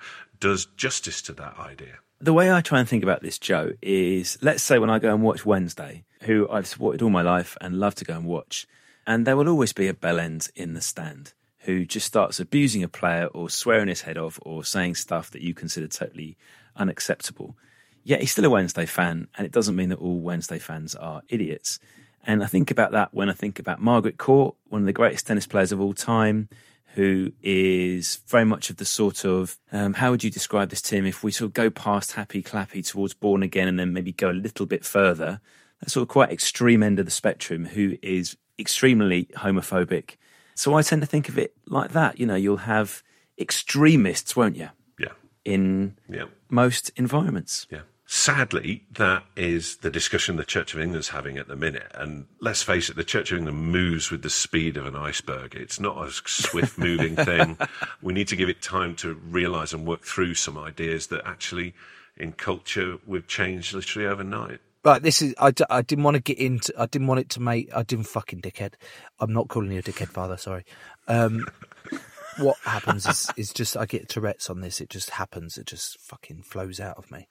does 0.40 0.66
justice 0.77 1.22
to 1.22 1.33
that 1.35 1.59
idea. 1.59 1.99
The 2.20 2.33
way 2.33 2.51
I 2.51 2.62
try 2.62 2.81
and 2.81 2.88
think 2.88 3.03
about 3.03 3.22
this, 3.22 3.38
Joe, 3.38 3.72
is 3.83 4.38
let's 4.40 4.62
say 4.62 4.79
when 4.79 4.90
I 4.90 4.99
go 4.99 5.12
and 5.12 5.22
watch 5.22 5.44
Wednesday, 5.44 6.05
who 6.22 6.49
I've 6.51 6.66
supported 6.66 7.03
all 7.03 7.11
my 7.11 7.22
life 7.22 7.57
and 7.61 7.79
love 7.79 7.94
to 7.96 8.05
go 8.05 8.14
and 8.14 8.25
watch, 8.25 8.66
and 9.07 9.27
there 9.27 9.37
will 9.37 9.49
always 9.49 9.72
be 9.72 9.88
a 9.88 9.94
bell 9.94 10.18
end 10.18 10.49
in 10.55 10.75
the 10.75 10.81
stand 10.81 11.35
who 11.66 11.85
just 11.85 12.07
starts 12.07 12.38
abusing 12.40 12.83
a 12.83 12.88
player 12.88 13.27
or 13.27 13.51
swearing 13.51 13.88
his 13.88 14.03
head 14.03 14.16
off 14.16 14.38
or 14.42 14.64
saying 14.64 14.94
stuff 14.94 15.31
that 15.33 15.42
you 15.42 15.53
consider 15.53 15.88
totally 15.88 16.37
unacceptable. 16.77 17.57
Yet 18.05 18.20
he's 18.20 18.31
still 18.31 18.44
a 18.44 18.51
Wednesday 18.51 18.87
fan, 18.87 19.27
and 19.37 19.44
it 19.44 19.53
doesn't 19.53 19.75
mean 19.75 19.88
that 19.88 19.99
all 19.99 20.20
Wednesday 20.20 20.61
fans 20.61 20.94
are 20.94 21.22
idiots. 21.29 21.81
And 22.25 22.42
I 22.42 22.46
think 22.46 22.70
about 22.70 22.92
that 22.92 23.12
when 23.12 23.29
I 23.29 23.33
think 23.33 23.59
about 23.59 23.81
Margaret 23.81 24.16
Court, 24.16 24.55
one 24.68 24.83
of 24.83 24.87
the 24.87 24.92
greatest 24.92 25.27
tennis 25.27 25.46
players 25.46 25.72
of 25.72 25.81
all 25.81 25.92
time, 25.92 26.49
who 26.96 27.30
is 27.42 28.16
very 28.26 28.44
much 28.44 28.70
of 28.70 28.76
the 28.78 28.85
sort 28.85 29.24
of 29.24 29.56
um, 29.70 29.92
how 29.94 30.11
would 30.11 30.24
you 30.24 30.30
describe 30.30 30.70
this 30.70 30.82
team 30.82 31.06
if 31.06 31.22
we 31.22 31.30
sort 31.30 31.46
of 31.46 31.52
go 31.54 31.70
past 31.70 32.12
happy 32.12 32.42
clappy 32.42 32.85
towards 32.85 33.14
born 33.14 33.42
again 33.42 33.68
and 33.68 33.78
then 33.78 33.92
maybe 33.92 34.12
go 34.12 34.30
a 34.30 34.32
little 34.32 34.66
bit 34.66 34.85
further 34.85 35.40
that 35.80 35.90
sort 35.90 36.02
of 36.02 36.09
quite 36.09 36.30
extreme 36.32 36.82
end 36.82 36.98
of 36.98 37.04
the 37.04 37.11
spectrum 37.12 37.66
who 37.66 37.96
is 38.02 38.37
extremely 38.59 39.24
homophobic 39.37 40.16
so 40.54 40.74
i 40.74 40.82
tend 40.82 41.02
to 41.02 41.06
think 41.06 41.28
of 41.28 41.37
it 41.38 41.54
like 41.66 41.92
that 41.92 42.18
you 42.18 42.26
know 42.26 42.35
you'll 42.35 42.56
have 42.74 43.02
extremists 43.38 44.35
won't 44.35 44.56
you 44.56 44.70
Yeah. 44.98 45.12
in 45.44 45.96
Yeah. 46.09 46.24
most 46.50 46.90
environments 46.96 47.66
Yeah. 47.70 47.82
Sadly, 48.08 48.84
that 48.92 49.24
is 49.34 49.78
the 49.78 49.90
discussion 49.90 50.36
the 50.36 50.44
Church 50.44 50.74
of 50.74 50.80
England's 50.80 51.08
having 51.08 51.38
at 51.38 51.48
the 51.48 51.56
minute. 51.56 51.90
And 51.92 52.26
let's 52.40 52.62
face 52.62 52.88
it, 52.88 52.94
the 52.94 53.02
Church 53.02 53.32
of 53.32 53.38
England 53.38 53.58
moves 53.58 54.12
with 54.12 54.22
the 54.22 54.30
speed 54.30 54.76
of 54.76 54.86
an 54.86 54.94
iceberg. 54.94 55.56
It's 55.56 55.80
not 55.80 56.06
a 56.06 56.12
swift 56.12 56.78
moving 56.78 57.16
thing. 57.16 57.58
We 58.00 58.12
need 58.12 58.28
to 58.28 58.36
give 58.36 58.48
it 58.48 58.62
time 58.62 58.94
to 58.96 59.14
realize 59.14 59.72
and 59.72 59.84
work 59.84 60.02
through 60.02 60.34
some 60.34 60.56
ideas 60.56 61.08
that 61.08 61.26
actually 61.26 61.74
in 62.16 62.30
culture 62.30 62.98
we've 63.06 63.26
changed 63.26 63.74
literally 63.74 64.06
overnight. 64.06 64.60
Right, 64.84 65.02
this 65.02 65.20
is. 65.20 65.34
I, 65.40 65.52
I 65.68 65.82
didn't 65.82 66.04
want 66.04 66.14
to 66.14 66.22
get 66.22 66.38
into. 66.38 66.72
I 66.78 66.86
didn't 66.86 67.08
want 67.08 67.18
it 67.18 67.28
to 67.30 67.40
make. 67.40 67.74
I 67.74 67.82
didn't 67.82 68.06
fucking 68.06 68.40
dickhead. 68.40 68.74
I'm 69.18 69.32
not 69.32 69.48
calling 69.48 69.72
you 69.72 69.80
a 69.80 69.82
dickhead, 69.82 70.10
father. 70.10 70.36
Sorry. 70.36 70.64
Um, 71.08 71.44
what 72.38 72.56
happens 72.64 73.04
is, 73.04 73.28
is 73.36 73.52
just 73.52 73.76
I 73.76 73.86
get 73.86 74.08
Tourette's 74.08 74.48
on 74.48 74.60
this. 74.60 74.80
It 74.80 74.88
just 74.88 75.10
happens. 75.10 75.58
It 75.58 75.66
just 75.66 75.98
fucking 75.98 76.42
flows 76.42 76.78
out 76.78 76.98
of 76.98 77.10
me. 77.10 77.26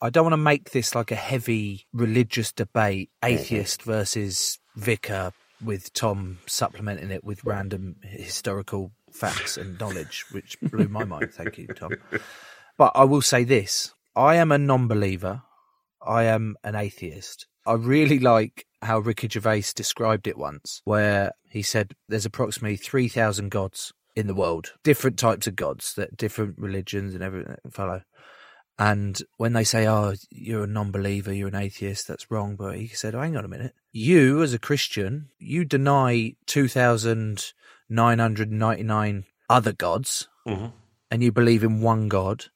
I 0.00 0.10
don't 0.10 0.24
want 0.24 0.34
to 0.34 0.38
make 0.38 0.70
this 0.70 0.94
like 0.94 1.10
a 1.10 1.16
heavy 1.16 1.86
religious 1.92 2.52
debate, 2.52 3.10
atheist 3.24 3.82
versus 3.82 4.58
vicar, 4.76 5.32
with 5.64 5.92
Tom 5.94 6.38
supplementing 6.46 7.10
it 7.10 7.24
with 7.24 7.44
random 7.44 7.96
historical 8.02 8.92
facts 9.10 9.56
and 9.56 9.80
knowledge, 9.80 10.26
which 10.32 10.60
blew 10.60 10.88
my 10.88 11.04
mind. 11.04 11.32
Thank 11.32 11.56
you, 11.56 11.66
Tom. 11.68 11.92
But 12.76 12.92
I 12.94 13.04
will 13.04 13.22
say 13.22 13.44
this: 13.44 13.94
I 14.14 14.34
am 14.36 14.52
a 14.52 14.58
non-believer. 14.58 15.42
I 16.06 16.24
am 16.24 16.56
an 16.62 16.74
atheist. 16.74 17.46
I 17.64 17.72
really 17.72 18.18
like 18.18 18.66
how 18.82 18.98
Ricky 18.98 19.28
Gervais 19.28 19.64
described 19.74 20.28
it 20.28 20.38
once, 20.38 20.82
where 20.84 21.32
he 21.48 21.62
said 21.62 21.94
there's 22.08 22.26
approximately 22.26 22.76
3,000 22.76 23.50
gods 23.50 23.92
in 24.14 24.26
the 24.26 24.34
world, 24.34 24.74
different 24.84 25.18
types 25.18 25.46
of 25.46 25.56
gods, 25.56 25.94
that 25.94 26.16
different 26.16 26.58
religions 26.58 27.14
and 27.14 27.24
everything 27.24 27.56
follow. 27.70 28.02
And 28.78 29.18
when 29.38 29.54
they 29.54 29.64
say, 29.64 29.86
oh, 29.88 30.12
you're 30.30 30.64
a 30.64 30.66
non 30.66 30.90
believer, 30.90 31.32
you're 31.32 31.48
an 31.48 31.54
atheist, 31.54 32.06
that's 32.06 32.30
wrong. 32.30 32.56
But 32.56 32.76
he 32.76 32.88
said, 32.88 33.14
oh, 33.14 33.20
hang 33.20 33.36
on 33.36 33.44
a 33.44 33.48
minute. 33.48 33.74
You, 33.92 34.42
as 34.42 34.52
a 34.52 34.58
Christian, 34.58 35.30
you 35.38 35.64
deny 35.64 36.34
2,999 37.90 39.24
other 39.48 39.72
gods 39.72 40.28
Mhm. 40.46 40.72
and 41.10 41.22
you 41.22 41.32
believe 41.32 41.62
in 41.64 41.80
one 41.80 42.08
God. 42.08 42.46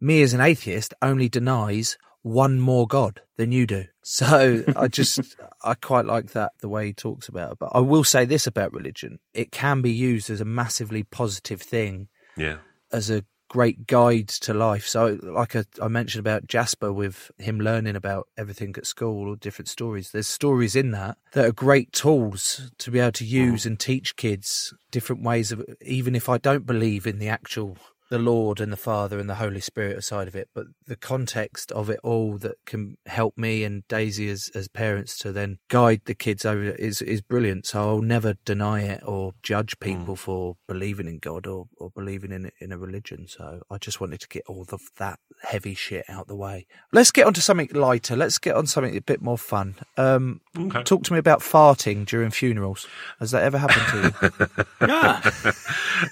Me, 0.00 0.22
as 0.22 0.32
an 0.32 0.40
atheist, 0.40 0.94
only 1.02 1.28
denies 1.28 1.98
one 2.22 2.60
more 2.60 2.86
God 2.86 3.20
than 3.36 3.52
you 3.52 3.66
do. 3.66 3.84
So 4.10 4.64
I 4.74 4.88
just, 4.88 5.36
I 5.62 5.74
quite 5.74 6.06
like 6.06 6.32
that, 6.32 6.52
the 6.62 6.68
way 6.70 6.86
he 6.86 6.92
talks 6.94 7.28
about 7.28 7.52
it. 7.52 7.58
But 7.58 7.72
I 7.74 7.80
will 7.80 8.04
say 8.04 8.24
this 8.24 8.46
about 8.46 8.72
religion 8.72 9.18
it 9.34 9.52
can 9.52 9.82
be 9.82 9.90
used 9.92 10.30
as 10.30 10.40
a 10.40 10.46
massively 10.46 11.02
positive 11.02 11.60
thing 11.60 12.08
Yeah. 12.34 12.56
as 12.90 13.10
a 13.10 13.22
great 13.48 13.86
guides 13.86 14.38
to 14.40 14.54
life. 14.54 14.86
So, 14.86 15.18
like 15.22 15.56
I, 15.56 15.64
I 15.82 15.88
mentioned 15.88 16.20
about 16.20 16.46
Jasper 16.46 16.92
with 16.92 17.30
him 17.38 17.58
learning 17.60 17.96
about 17.96 18.28
everything 18.36 18.74
at 18.76 18.86
school 18.86 19.28
or 19.28 19.36
different 19.36 19.68
stories, 19.68 20.10
there's 20.10 20.28
stories 20.28 20.76
in 20.76 20.90
that 20.92 21.18
that 21.32 21.46
are 21.46 21.52
great 21.52 21.92
tools 21.92 22.70
to 22.78 22.90
be 22.90 22.98
able 22.98 23.12
to 23.12 23.24
mm. 23.24 23.28
use 23.28 23.66
and 23.66 23.78
teach 23.78 24.16
kids 24.16 24.74
different 24.90 25.22
ways 25.22 25.52
of, 25.52 25.64
even 25.82 26.14
if 26.14 26.28
I 26.28 26.38
don't 26.38 26.66
believe 26.66 27.06
in 27.06 27.18
the 27.18 27.28
actual. 27.28 27.76
The 28.10 28.18
Lord 28.18 28.60
and 28.60 28.72
the 28.72 28.76
Father 28.76 29.18
and 29.18 29.28
the 29.28 29.34
Holy 29.36 29.60
Spirit 29.60 29.98
aside 29.98 30.28
of 30.28 30.34
it, 30.34 30.48
but 30.54 30.66
the 30.86 30.96
context 30.96 31.70
of 31.72 31.90
it 31.90 32.00
all 32.02 32.38
that 32.38 32.56
can 32.64 32.96
help 33.06 33.36
me 33.36 33.64
and 33.64 33.86
Daisy 33.88 34.28
as, 34.30 34.50
as 34.54 34.68
parents 34.68 35.18
to 35.18 35.32
then 35.32 35.58
guide 35.68 36.02
the 36.06 36.14
kids 36.14 36.44
over 36.44 36.62
it 36.62 36.80
is 36.80 37.02
is 37.02 37.20
brilliant. 37.20 37.66
So 37.66 37.80
I'll 37.80 38.02
never 38.02 38.34
deny 38.44 38.82
it 38.82 39.02
or 39.04 39.32
judge 39.42 39.78
people 39.80 40.16
for 40.16 40.56
believing 40.66 41.06
in 41.06 41.18
God 41.18 41.46
or, 41.46 41.66
or 41.76 41.90
believing 41.90 42.32
in 42.32 42.50
in 42.60 42.72
a 42.72 42.78
religion. 42.78 43.26
So 43.28 43.62
I 43.70 43.78
just 43.78 44.00
wanted 44.00 44.20
to 44.20 44.28
get 44.28 44.44
all 44.46 44.66
of 44.72 44.80
that 44.98 45.18
heavy 45.42 45.74
shit 45.74 46.04
out 46.08 46.28
the 46.28 46.36
way. 46.36 46.66
Let's 46.92 47.10
get 47.10 47.26
on 47.26 47.34
to 47.34 47.40
something 47.40 47.68
lighter. 47.72 48.16
Let's 48.16 48.38
get 48.38 48.56
on 48.56 48.66
something 48.66 48.96
a 48.96 49.00
bit 49.00 49.20
more 49.20 49.38
fun. 49.38 49.76
Um, 49.96 50.40
Okay. 50.58 50.82
Talk 50.82 51.04
to 51.04 51.12
me 51.12 51.20
about 51.20 51.40
farting 51.40 52.04
during 52.04 52.30
funerals. 52.30 52.88
Has 53.20 53.30
that 53.30 53.44
ever 53.44 53.58
happened 53.58 53.86
to 53.90 54.46
you? 54.48 54.64
Yeah. 54.88 55.20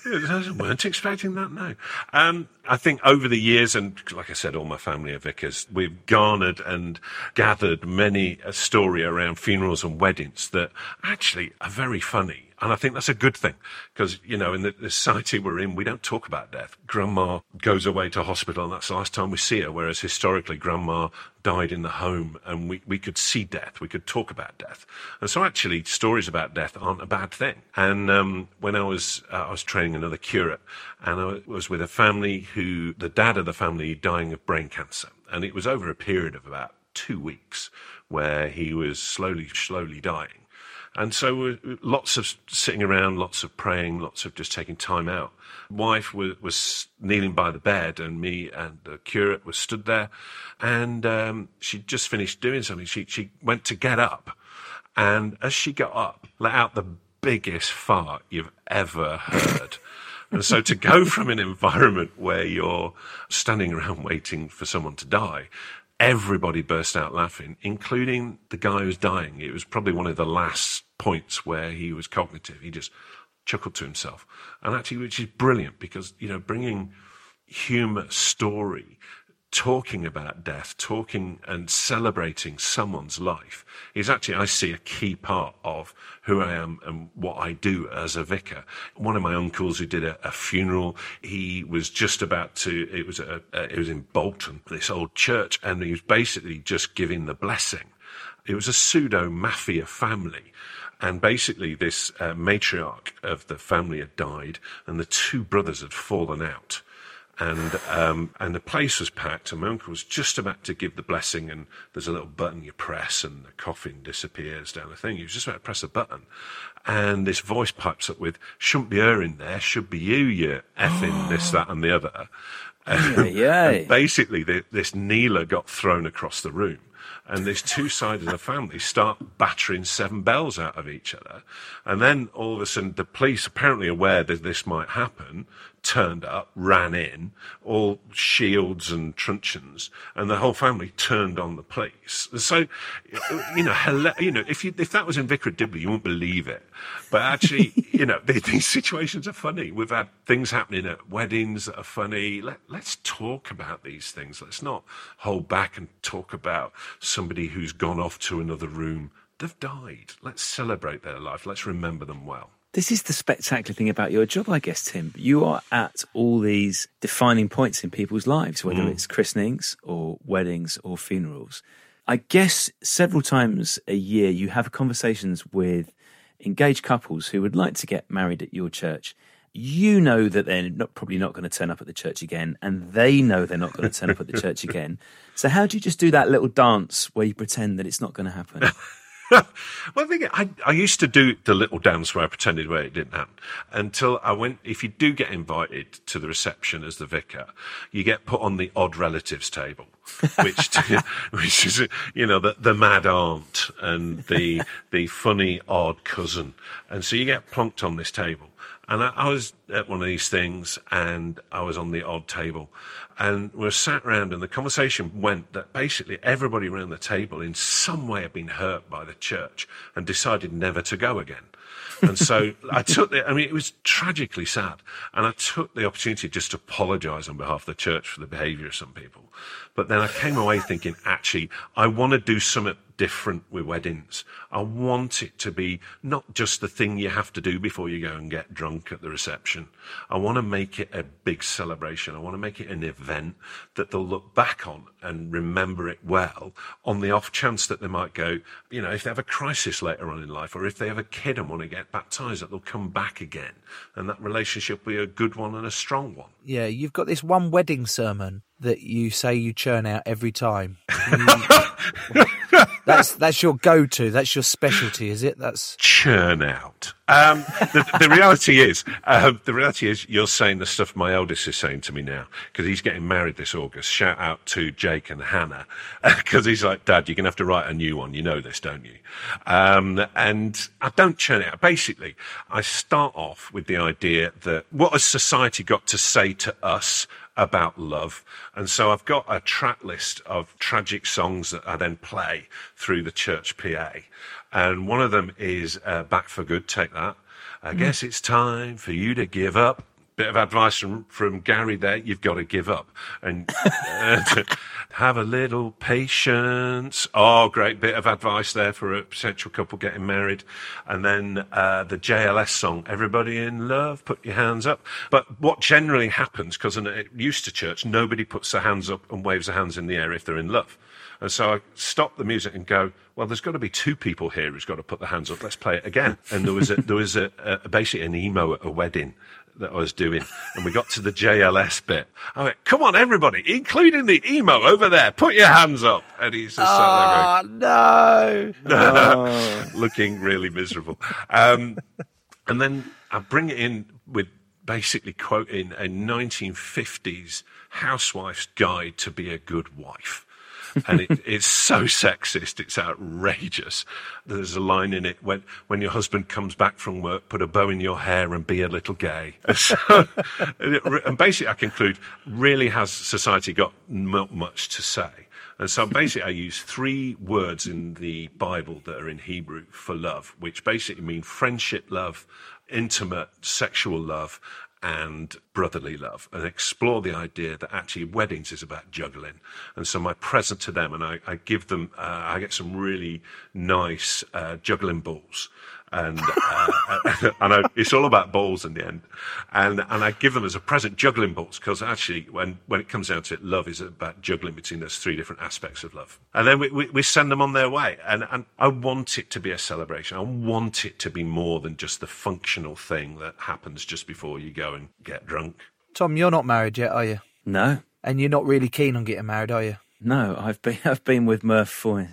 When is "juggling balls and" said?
384.57-386.21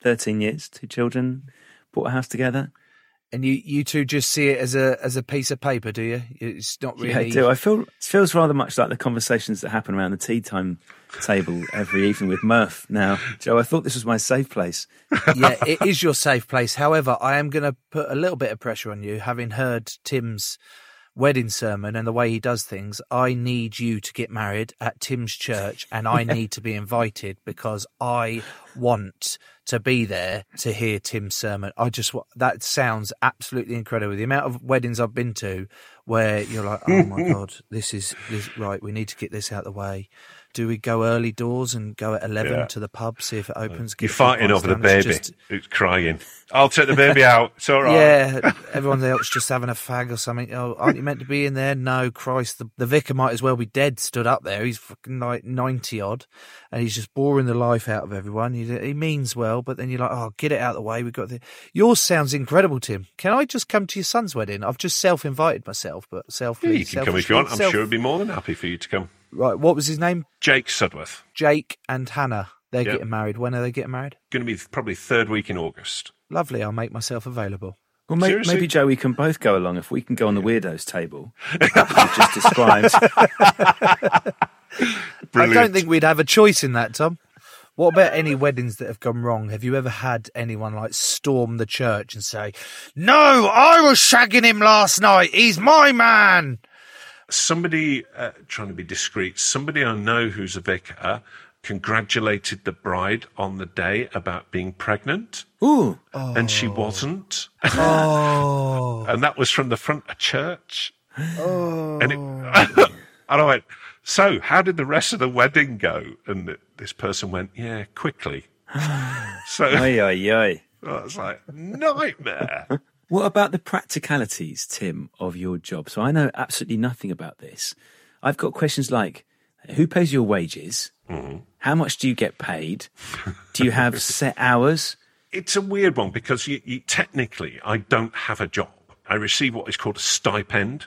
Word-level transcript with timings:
thirteen 0.00 0.40
years, 0.40 0.68
two 0.68 0.86
children, 0.86 1.50
bought 1.92 2.06
a 2.06 2.10
house 2.10 2.28
together. 2.28 2.72
And 3.32 3.44
you, 3.44 3.60
you 3.64 3.82
two 3.82 4.04
just 4.04 4.30
see 4.30 4.48
it 4.48 4.58
as 4.58 4.76
a 4.76 4.96
as 5.02 5.16
a 5.16 5.22
piece 5.22 5.50
of 5.50 5.60
paper, 5.60 5.90
do 5.90 6.02
you? 6.02 6.22
It's 6.40 6.80
not 6.80 6.96
really. 7.00 7.10
Yeah, 7.10 7.18
I 7.18 7.30
do. 7.30 7.48
I 7.48 7.54
feel 7.56 7.80
it 7.80 7.88
feels 8.00 8.32
rather 8.32 8.54
much 8.54 8.78
like 8.78 8.90
the 8.90 8.96
conversations 8.96 9.60
that 9.62 9.70
happen 9.70 9.96
around 9.96 10.12
the 10.12 10.16
tea 10.16 10.40
time 10.40 10.78
table 11.20 11.62
every 11.72 12.08
evening 12.08 12.30
with 12.30 12.44
Murph. 12.44 12.86
Now, 12.88 13.18
Joe, 13.40 13.58
I 13.58 13.62
thought 13.62 13.82
this 13.82 13.94
was 13.94 14.06
my 14.06 14.18
safe 14.18 14.50
place. 14.50 14.86
yeah, 15.36 15.56
it 15.66 15.82
is 15.82 16.02
your 16.02 16.14
safe 16.14 16.46
place. 16.46 16.76
However, 16.76 17.16
I 17.20 17.38
am 17.38 17.50
going 17.50 17.64
to 17.64 17.76
put 17.90 18.10
a 18.10 18.14
little 18.14 18.36
bit 18.36 18.52
of 18.52 18.60
pressure 18.60 18.92
on 18.92 19.02
you, 19.02 19.18
having 19.20 19.50
heard 19.50 19.92
Tim's 20.04 20.58
wedding 21.16 21.48
sermon 21.48 21.94
and 21.96 22.06
the 22.06 22.12
way 22.12 22.30
he 22.30 22.40
does 22.40 22.64
things. 22.64 23.00
I 23.10 23.34
need 23.34 23.78
you 23.78 24.00
to 24.00 24.12
get 24.12 24.30
married 24.30 24.74
at 24.80 25.00
Tim's 25.00 25.34
church, 25.34 25.86
and 25.92 26.08
I 26.08 26.24
need 26.24 26.50
to 26.52 26.60
be 26.60 26.74
invited 26.74 27.38
because 27.44 27.86
I 28.00 28.42
want 28.76 29.38
to 29.66 29.80
be 29.80 30.04
there 30.04 30.44
to 30.58 30.72
hear 30.72 30.98
Tim's 30.98 31.34
sermon. 31.34 31.72
I 31.76 31.90
just 31.90 32.14
that 32.36 32.62
sounds 32.62 33.12
absolutely 33.22 33.74
incredible. 33.74 34.16
The 34.16 34.24
amount 34.24 34.46
of 34.46 34.62
weddings 34.62 35.00
I've 35.00 35.14
been 35.14 35.34
to 35.34 35.66
where 36.04 36.42
you're 36.42 36.64
like, 36.64 36.82
oh 36.88 37.02
my 37.04 37.22
god, 37.32 37.54
this 37.70 37.94
is 37.94 38.14
this 38.30 38.56
right. 38.58 38.82
We 38.82 38.92
need 38.92 39.08
to 39.08 39.16
get 39.16 39.32
this 39.32 39.52
out 39.52 39.58
of 39.58 39.64
the 39.64 39.78
way. 39.78 40.08
Do 40.54 40.66
we 40.68 40.78
go 40.78 41.04
early 41.04 41.32
doors 41.32 41.74
and 41.74 41.96
go 41.96 42.14
at 42.14 42.22
eleven 42.22 42.52
Yeah. 42.60 42.66
to 42.66 42.80
the 42.80 42.88
pub 42.88 43.20
see 43.20 43.36
if 43.38 43.50
it 43.50 43.56
opens? 43.56 43.94
You're 44.00 44.08
fighting 44.08 44.50
over 44.50 44.66
the 44.68 44.76
baby 44.76 45.02
just- 45.02 45.32
who's 45.48 45.66
crying. 45.66 46.20
I'll 46.52 46.68
take 46.68 46.86
the 46.86 46.94
baby 46.94 47.24
out. 47.24 47.52
It's 47.56 47.68
all 47.68 47.82
right. 47.82 47.94
Yeah, 47.94 48.52
everyone 48.72 49.02
else 49.02 49.28
just 49.30 49.48
having 49.48 49.70
a 49.70 49.74
fag 49.74 50.12
or 50.12 50.16
something. 50.16 50.52
Oh, 50.54 50.76
aren't 50.78 50.96
you 50.96 51.02
meant 51.02 51.18
to 51.20 51.24
be 51.24 51.46
in 51.46 51.54
there? 51.54 51.74
No, 51.74 52.10
Christ, 52.10 52.58
the, 52.58 52.70
the 52.76 52.86
vicar 52.86 53.14
might 53.14 53.32
as 53.32 53.42
well 53.42 53.56
be 53.56 53.66
dead. 53.66 53.98
Stood 53.98 54.26
up 54.26 54.44
there, 54.44 54.64
he's 54.64 54.78
fucking 54.78 55.18
like 55.18 55.42
ninety 55.44 56.00
odd, 56.00 56.26
and 56.70 56.82
he's 56.82 56.94
just 56.94 57.12
boring 57.14 57.46
the 57.46 57.54
life 57.54 57.88
out 57.88 58.04
of 58.04 58.12
everyone. 58.12 58.52
He, 58.54 58.64
he 58.78 58.94
means 58.94 59.34
well, 59.34 59.62
but 59.62 59.76
then 59.76 59.88
you're 59.90 60.00
like, 60.00 60.10
oh, 60.12 60.32
get 60.36 60.52
it 60.52 60.60
out 60.60 60.70
of 60.70 60.76
the 60.76 60.82
way. 60.82 61.02
We've 61.02 61.12
got 61.12 61.30
the. 61.30 61.40
Yours 61.72 61.98
sounds 61.98 62.34
incredible, 62.34 62.78
Tim. 62.78 63.06
Can 63.16 63.32
I 63.32 63.44
just 63.46 63.68
come 63.68 63.86
to 63.88 63.98
your 63.98 64.04
son's 64.04 64.34
wedding? 64.36 64.62
I've 64.62 64.78
just 64.78 64.98
self-invited 64.98 65.66
myself, 65.66 66.06
but 66.10 66.30
self. 66.30 66.62
Yeah, 66.62 66.70
you 66.70 66.86
can 66.86 67.04
come 67.06 67.16
if 67.16 67.28
you 67.28 67.36
want. 67.36 67.50
I'm 67.50 67.56
sure 67.56 67.80
it'd 67.80 67.90
be 67.90 67.98
more 67.98 68.18
than 68.20 68.28
happy 68.28 68.54
for 68.54 68.66
you 68.68 68.76
to 68.78 68.88
come. 68.88 69.08
Right, 69.34 69.58
what 69.58 69.74
was 69.74 69.86
his 69.86 69.98
name? 69.98 70.26
Jake 70.40 70.68
Sudworth. 70.68 71.22
Jake 71.34 71.78
and 71.88 72.08
Hannah. 72.08 72.50
They're 72.70 72.82
Yep. 72.82 72.92
getting 72.92 73.10
married. 73.10 73.38
When 73.38 73.54
are 73.54 73.62
they 73.62 73.72
getting 73.72 73.90
married? 73.90 74.16
Going 74.30 74.44
to 74.46 74.52
be 74.52 74.58
probably 74.70 74.94
third 74.94 75.28
week 75.28 75.50
in 75.50 75.58
August. 75.58 76.12
Lovely. 76.30 76.62
I'll 76.62 76.72
make 76.72 76.92
myself 76.92 77.26
available. 77.26 77.78
Well, 78.08 78.18
may- 78.18 78.36
maybe 78.46 78.66
Joe, 78.66 78.86
we 78.86 78.96
can 78.96 79.12
both 79.12 79.40
go 79.40 79.56
along 79.56 79.76
if 79.76 79.90
we 79.90 80.02
can 80.02 80.14
go 80.14 80.28
on 80.28 80.34
the 80.34 80.42
weirdos 80.42 80.84
table. 80.84 81.32
that 81.60 81.90
you 81.90 82.16
just 82.16 82.34
described. 82.34 84.34
I 85.34 85.46
don't 85.52 85.72
think 85.72 85.88
we'd 85.88 86.02
have 86.04 86.18
a 86.18 86.24
choice 86.24 86.64
in 86.64 86.72
that, 86.72 86.94
Tom. 86.94 87.18
What 87.76 87.94
about 87.94 88.12
any 88.12 88.36
weddings 88.36 88.76
that 88.76 88.86
have 88.86 89.00
gone 89.00 89.22
wrong? 89.22 89.48
Have 89.48 89.64
you 89.64 89.74
ever 89.74 89.88
had 89.88 90.30
anyone 90.34 90.74
like 90.74 90.94
storm 90.94 91.56
the 91.56 91.66
church 91.66 92.14
and 92.14 92.22
say, 92.22 92.52
"No, 92.94 93.50
I 93.52 93.80
was 93.80 93.98
shagging 93.98 94.44
him 94.44 94.60
last 94.60 95.00
night. 95.00 95.34
He's 95.34 95.58
my 95.58 95.90
man." 95.90 96.58
Somebody 97.30 98.04
uh, 98.16 98.30
trying 98.48 98.68
to 98.68 98.74
be 98.74 98.84
discreet 98.84 99.38
somebody 99.38 99.84
i 99.84 99.94
know 99.94 100.28
who's 100.28 100.56
a 100.56 100.60
vicar 100.60 101.22
congratulated 101.64 102.64
the 102.64 102.72
bride 102.72 103.26
on 103.36 103.56
the 103.56 103.66
day 103.66 104.08
about 104.14 104.50
being 104.50 104.72
pregnant. 104.72 105.46
Ooh. 105.62 105.98
and 106.12 106.50
she 106.50 106.68
wasn't. 106.68 107.48
Oh, 107.64 109.04
and 109.08 109.22
that 109.22 109.38
was 109.38 109.50
from 109.50 109.70
the 109.70 109.78
front 109.78 110.04
of 110.08 110.18
church. 110.18 110.92
And, 111.16 112.12
it, 112.12 112.18
and 112.18 112.92
i 113.28 113.44
went 113.44 113.64
so 114.02 114.40
how 114.40 114.60
did 114.60 114.76
the 114.76 114.84
rest 114.84 115.12
of 115.12 115.18
the 115.18 115.28
wedding 115.28 115.78
go? 115.78 116.04
And 116.26 116.56
this 116.76 116.92
person 116.92 117.30
went 117.30 117.50
yeah 117.56 117.84
quickly. 117.94 118.46
So 119.46 119.66
Oi, 119.66 120.00
oi, 120.00 120.30
oi. 120.32 120.62
I 120.82 121.02
was 121.02 121.18
like 121.18 121.40
nightmare 121.52 122.80
What 123.14 123.26
about 123.26 123.52
the 123.52 123.60
practicalities, 123.60 124.66
Tim, 124.66 125.08
of 125.20 125.36
your 125.36 125.56
job? 125.56 125.88
So 125.88 126.02
I 126.02 126.10
know 126.10 126.32
absolutely 126.34 126.78
nothing 126.78 127.12
about 127.12 127.38
this. 127.38 127.72
I've 128.24 128.36
got 128.36 128.54
questions 128.54 128.90
like 128.90 129.24
who 129.76 129.86
pays 129.86 130.12
your 130.12 130.24
wages? 130.24 130.90
How 131.58 131.76
much 131.76 131.98
do 131.98 132.08
you 132.08 132.16
get 132.16 132.38
paid? 132.38 132.88
Do 133.52 133.62
you 133.62 133.70
have 133.70 134.02
set 134.02 134.34
hours? 134.36 134.96
it's 135.30 135.54
a 135.54 135.60
weird 135.60 135.96
one 135.96 136.10
because 136.10 136.48
you, 136.48 136.60
you, 136.64 136.80
technically 136.80 137.60
I 137.64 137.76
don't 137.76 138.12
have 138.16 138.40
a 138.40 138.48
job. 138.48 138.72
I 139.08 139.14
receive 139.14 139.54
what 139.54 139.68
is 139.68 139.76
called 139.76 139.98
a 139.98 140.00
stipend, 140.00 140.86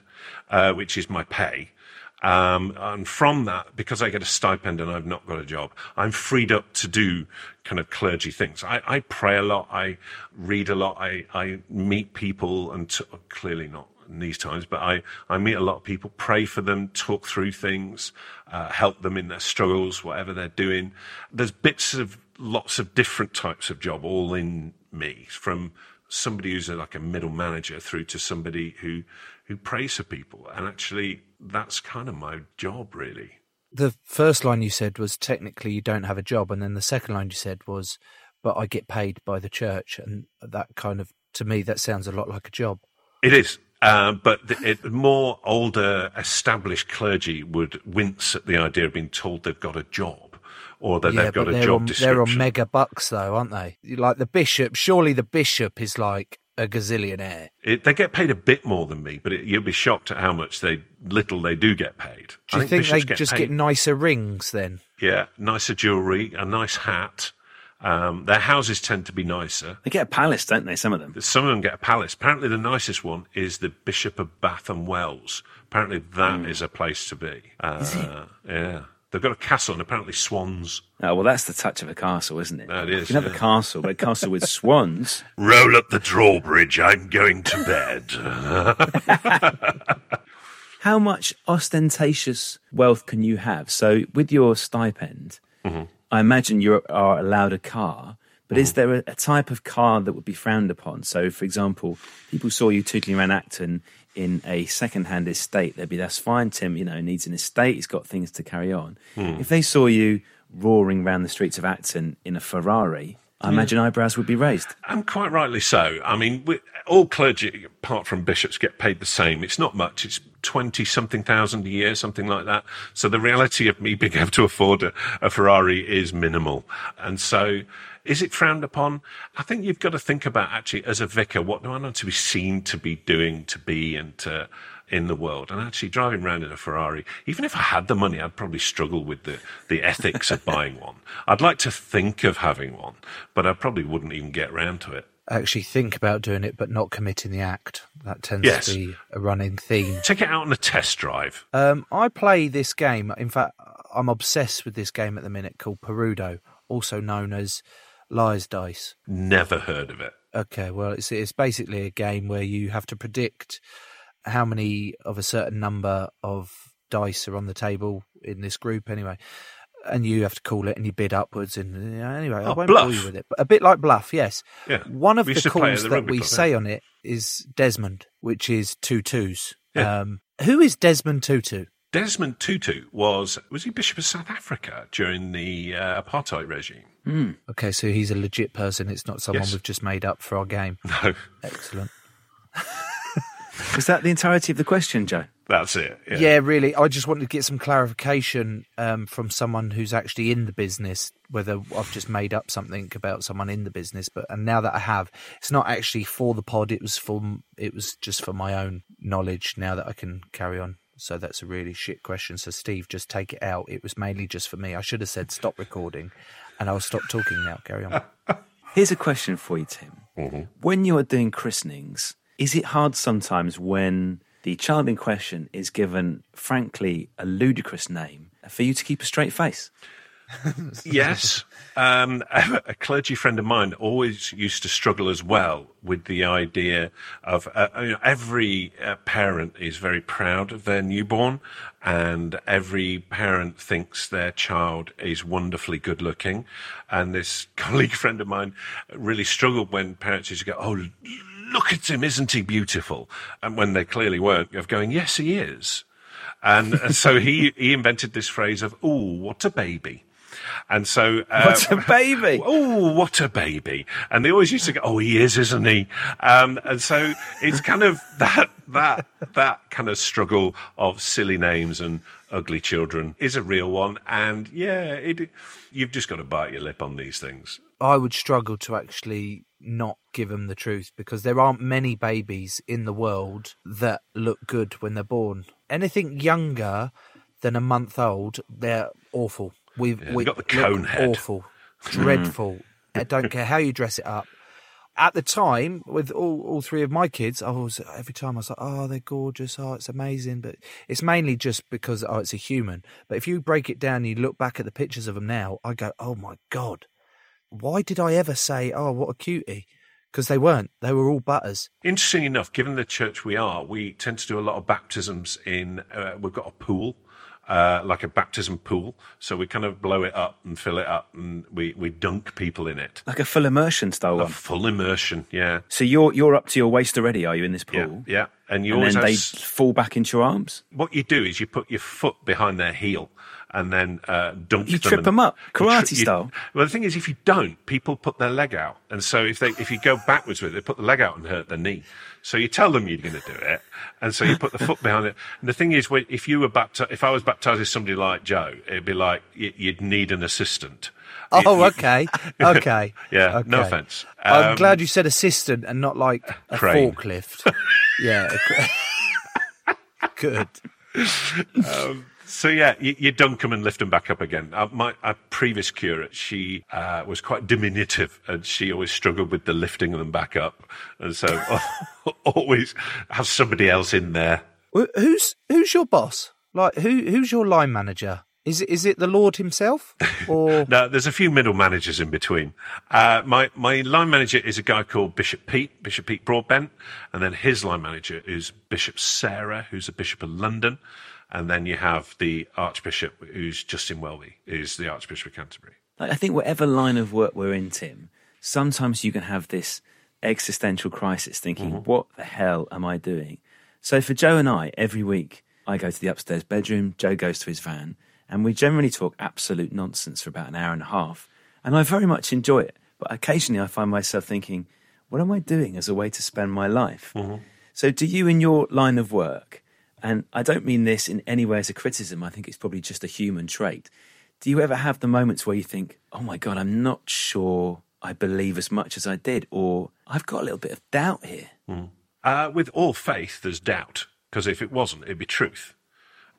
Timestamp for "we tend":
313.63-314.19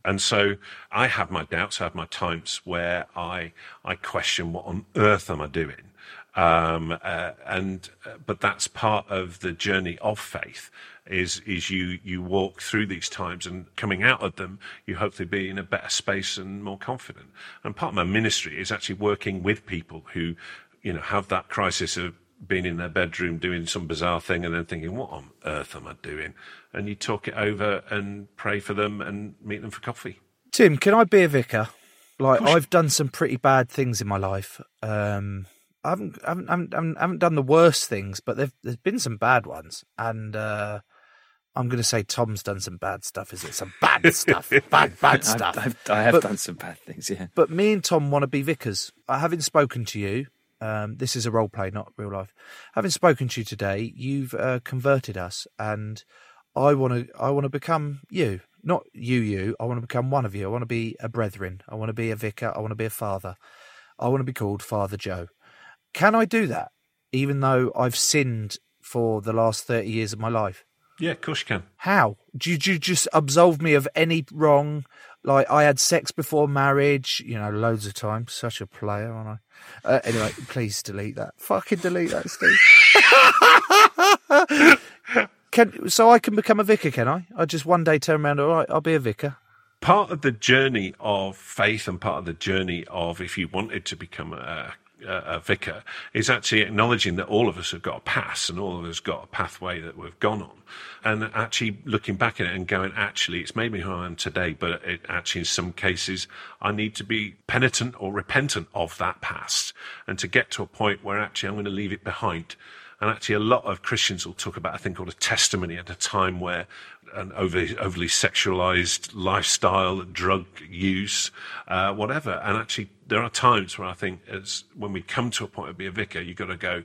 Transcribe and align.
And 0.04 0.20
so 0.20 0.54
I 0.90 1.06
have 1.08 1.30
my 1.30 1.44
doubts, 1.44 1.80
I 1.80 1.84
have 1.84 1.94
my 1.94 2.06
times 2.06 2.60
where 2.64 3.06
I, 3.16 3.52
I 3.84 3.94
question 3.94 4.52
what 4.52 4.66
on 4.66 4.86
earth 4.96 5.30
am 5.30 5.40
I 5.40 5.46
doing? 5.46 5.92
Um, 6.34 6.96
uh, 7.02 7.32
and, 7.46 7.88
uh, 8.06 8.10
but 8.24 8.40
that's 8.40 8.68
part 8.68 9.06
of 9.08 9.40
the 9.40 9.52
journey 9.52 9.98
of 10.00 10.20
faith 10.20 10.70
is, 11.06 11.40
is 11.46 11.68
you, 11.68 11.98
you 12.04 12.22
walk 12.22 12.60
through 12.60 12.86
these 12.86 13.08
times 13.08 13.46
and 13.46 13.74
coming 13.76 14.02
out 14.02 14.22
of 14.22 14.36
them, 14.36 14.60
you 14.86 14.96
hopefully 14.96 15.26
be 15.26 15.48
in 15.48 15.58
a 15.58 15.62
better 15.62 15.88
space 15.88 16.36
and 16.36 16.62
more 16.62 16.78
confident. 16.78 17.26
And 17.64 17.74
part 17.74 17.90
of 17.90 17.96
my 17.96 18.04
ministry 18.04 18.60
is 18.60 18.70
actually 18.70 18.96
working 18.96 19.42
with 19.42 19.66
people 19.66 20.04
who, 20.12 20.36
you 20.82 20.92
know, 20.92 21.00
have 21.00 21.28
that 21.28 21.48
crisis 21.48 21.96
of 21.96 22.14
being 22.46 22.64
in 22.66 22.76
their 22.76 22.88
bedroom 22.88 23.38
doing 23.38 23.66
some 23.66 23.86
bizarre 23.86 24.20
thing 24.20 24.44
and 24.44 24.54
then 24.54 24.64
thinking, 24.64 24.94
what 24.96 25.10
on 25.10 25.30
earth 25.44 25.74
am 25.74 25.86
I 25.86 25.94
doing? 26.02 26.34
And 26.72 26.88
you 26.88 26.94
talk 26.94 27.26
it 27.28 27.34
over 27.34 27.82
and 27.90 28.34
pray 28.36 28.60
for 28.60 28.74
them 28.74 29.00
and 29.00 29.34
meet 29.42 29.60
them 29.62 29.70
for 29.70 29.80
coffee. 29.80 30.20
Tim? 30.52 30.76
Can 30.76 30.94
I 30.94 31.04
be 31.04 31.22
a 31.24 31.28
vicar? 31.28 31.68
Like 32.20 32.40
I've 32.42 32.70
done 32.70 32.88
some 32.88 33.08
pretty 33.08 33.36
bad 33.36 33.68
things 33.68 34.00
in 34.00 34.08
my 34.08 34.16
life. 34.18 34.60
Um, 34.82 35.46
I 35.84 35.90
haven't, 35.90 36.18
I 36.24 36.28
haven't, 36.30 36.48
I 36.48 36.52
haven't, 36.52 36.74
I 36.96 37.00
haven't- 37.00 37.18
done 37.18 37.34
the 37.36 37.42
worst 37.42 37.88
things, 37.88 38.20
but 38.20 38.36
there've, 38.36 38.52
there's 38.62 38.76
been 38.76 38.98
some 38.98 39.16
bad 39.16 39.46
ones, 39.46 39.84
and 39.96 40.34
uh, 40.34 40.80
I'm 41.54 41.68
going 41.68 41.76
to 41.78 41.84
say 41.84 42.02
Tom's 42.02 42.42
done 42.42 42.58
some 42.60 42.76
bad 42.76 43.04
stuff. 43.04 43.32
Is 43.32 43.44
it 43.44 43.54
some 43.54 43.72
bad 43.80 44.12
stuff? 44.14 44.52
Bad, 44.70 44.98
bad 45.00 45.24
stuff. 45.24 45.56
I've, 45.56 45.66
I've, 45.86 45.90
I 45.90 46.02
have 46.02 46.12
But- 46.14 46.22
done 46.24 46.36
some 46.36 46.56
bad 46.56 46.78
things, 46.80 47.08
yeah. 47.08 47.28
But 47.36 47.50
me 47.50 47.72
and 47.72 47.82
Tom 47.84 48.10
want 48.10 48.24
to 48.24 48.26
be 48.26 48.42
vicars. 48.42 48.92
Uh, 49.08 49.18
having 49.20 49.40
spoken 49.40 49.84
to 49.86 50.00
you, 50.00 50.26
um, 50.60 50.96
this 50.96 51.16
is 51.16 51.26
a 51.26 51.30
role 51.30 51.48
play, 51.48 51.70
not 51.70 51.92
real 51.96 52.12
life. 52.12 52.34
Having 52.74 52.90
spoken 52.90 53.28
to 53.28 53.40
you 53.40 53.44
today, 53.44 53.92
you've 53.94 54.34
uh, 54.34 54.60
converted 54.64 55.16
us, 55.16 55.46
and 55.58 56.02
I 56.56 56.74
want 56.74 56.94
to. 56.94 57.08
I 57.18 57.30
want 57.30 57.44
to 57.44 57.50
become 57.50 58.00
you, 58.10 58.40
not 58.62 58.84
you. 58.92 59.20
You. 59.20 59.56
I 59.60 59.64
want 59.64 59.78
to 59.78 59.86
become 59.86 60.10
one 60.10 60.24
of 60.24 60.34
you. 60.34 60.46
I 60.46 60.50
want 60.50 60.62
to 60.62 60.66
be 60.66 60.96
a 61.00 61.08
brethren. 61.08 61.62
I 61.68 61.74
want 61.74 61.88
to 61.90 61.94
be 61.94 62.10
a 62.10 62.16
vicar. 62.16 62.52
I 62.54 62.60
want 62.60 62.70
to 62.72 62.76
be 62.76 62.84
a 62.86 62.90
father. 62.90 63.36
I 63.98 64.08
want 64.08 64.20
to 64.20 64.24
be 64.24 64.32
called 64.32 64.62
Father 64.62 64.96
Joe. 64.96 65.28
Can 65.94 66.14
I 66.14 66.24
do 66.24 66.46
that, 66.46 66.72
even 67.12 67.40
though 67.40 67.72
I've 67.76 67.96
sinned 67.96 68.58
for 68.80 69.20
the 69.20 69.32
last 69.32 69.64
thirty 69.64 69.90
years 69.90 70.12
of 70.12 70.18
my 70.18 70.28
life? 70.28 70.64
Yeah, 71.00 71.12
of 71.12 71.20
course 71.20 71.40
you 71.40 71.46
can. 71.46 71.62
How? 71.76 72.16
Do 72.36 72.50
you, 72.50 72.58
do 72.58 72.72
you 72.72 72.78
just 72.78 73.06
absolve 73.12 73.62
me 73.62 73.74
of 73.74 73.86
any 73.94 74.24
wrong? 74.32 74.84
Like 75.24 75.50
I 75.50 75.64
had 75.64 75.78
sex 75.80 76.10
before 76.10 76.48
marriage, 76.48 77.22
you 77.26 77.38
know, 77.38 77.50
loads 77.50 77.86
of 77.86 77.94
times. 77.94 78.32
Such 78.32 78.60
a 78.60 78.66
player, 78.66 79.12
aren't 79.12 79.40
I? 79.84 79.88
Uh, 79.88 80.00
anyway, 80.04 80.30
please 80.48 80.82
delete 80.82 81.16
that. 81.16 81.34
Fucking 81.36 81.80
delete 81.80 82.10
that, 82.10 82.30
Steve. 82.30 82.58
can 85.50 85.88
so 85.90 86.10
I 86.10 86.18
can 86.18 86.34
become 86.36 86.60
a 86.60 86.64
vicar? 86.64 86.90
Can 86.90 87.08
I? 87.08 87.26
I 87.36 87.44
just 87.44 87.66
one 87.66 87.84
day 87.84 87.98
turn 87.98 88.24
around. 88.24 88.40
All 88.40 88.48
right, 88.48 88.70
I'll 88.70 88.80
be 88.80 88.94
a 88.94 89.00
vicar. 89.00 89.36
part 89.80 90.10
of 90.10 90.22
the 90.22 90.32
journey 90.32 90.94
of 91.00 91.36
faith 91.36 91.88
and 91.88 92.00
part 92.00 92.18
of 92.18 92.24
the 92.24 92.32
journey 92.32 92.84
of 92.88 93.20
if 93.20 93.36
you 93.38 93.48
wanted 93.48 93.84
to 93.86 93.96
become 93.96 94.32
a, 94.32 94.74
Uh, 95.06 95.22
a 95.26 95.38
vicar 95.38 95.84
is 96.12 96.28
actually 96.28 96.60
acknowledging 96.62 97.14
that 97.14 97.26
all 97.28 97.48
of 97.48 97.56
us 97.56 97.70
have 97.70 97.82
got 97.82 97.98
a 97.98 98.00
past 98.00 98.50
and 98.50 98.58
all 98.58 98.80
of 98.80 98.84
us 98.84 98.98
got 98.98 99.22
a 99.22 99.26
pathway 99.28 99.80
that 99.80 99.96
we've 99.96 100.18
gone 100.18 100.42
on. 100.42 100.62
And 101.04 101.30
actually 101.34 101.78
looking 101.84 102.16
back 102.16 102.40
at 102.40 102.48
it 102.48 102.54
and 102.54 102.66
going 102.66 102.92
actually 102.96 103.40
it's 103.40 103.54
made 103.54 103.72
me 103.72 103.80
who 103.80 103.92
i 103.92 104.06
am 104.06 104.16
today 104.16 104.52
but 104.52 104.82
it 104.84 105.00
actually 105.08 105.40
in 105.40 105.44
some 105.44 105.72
cases 105.72 106.26
i 106.60 106.72
need 106.72 106.94
to 106.96 107.04
be 107.04 107.36
penitent 107.46 107.94
or 107.98 108.12
repentant 108.12 108.68
of 108.74 108.98
that 108.98 109.20
past 109.20 109.72
and 110.06 110.18
to 110.18 110.26
get 110.26 110.50
to 110.50 110.62
a 110.62 110.66
point 110.66 111.04
where 111.04 111.18
actually 111.18 111.48
i'm 111.48 111.54
going 111.54 111.64
to 111.64 111.70
leave 111.70 111.92
it 111.92 112.04
behind 112.04 112.56
and 113.00 113.10
actually, 113.10 113.36
a 113.36 113.40
lot 113.40 113.64
of 113.64 113.82
Christians 113.82 114.26
will 114.26 114.34
talk 114.34 114.56
about 114.56 114.74
a 114.74 114.78
thing 114.78 114.94
called 114.94 115.08
a 115.08 115.12
testimony 115.12 115.76
at 115.76 115.88
a 115.88 115.94
time 115.94 116.40
where 116.40 116.66
an 117.14 117.32
overly, 117.36 117.76
overly 117.78 118.06
sexualized 118.06 119.10
lifestyle, 119.14 120.02
drug 120.02 120.46
use, 120.68 121.30
uh, 121.68 121.94
whatever. 121.94 122.32
And 122.44 122.56
actually, 122.56 122.90
there 123.06 123.22
are 123.22 123.30
times 123.30 123.78
where 123.78 123.88
I 123.88 123.94
think, 123.94 124.20
as 124.28 124.64
when 124.76 124.92
we 124.92 125.02
come 125.02 125.30
to 125.32 125.44
a 125.44 125.48
point 125.48 125.70
of 125.70 125.78
being 125.78 125.88
a 125.88 125.92
vicar, 125.92 126.20
you've 126.20 126.36
got 126.36 126.46
to 126.46 126.56
go, 126.56 126.82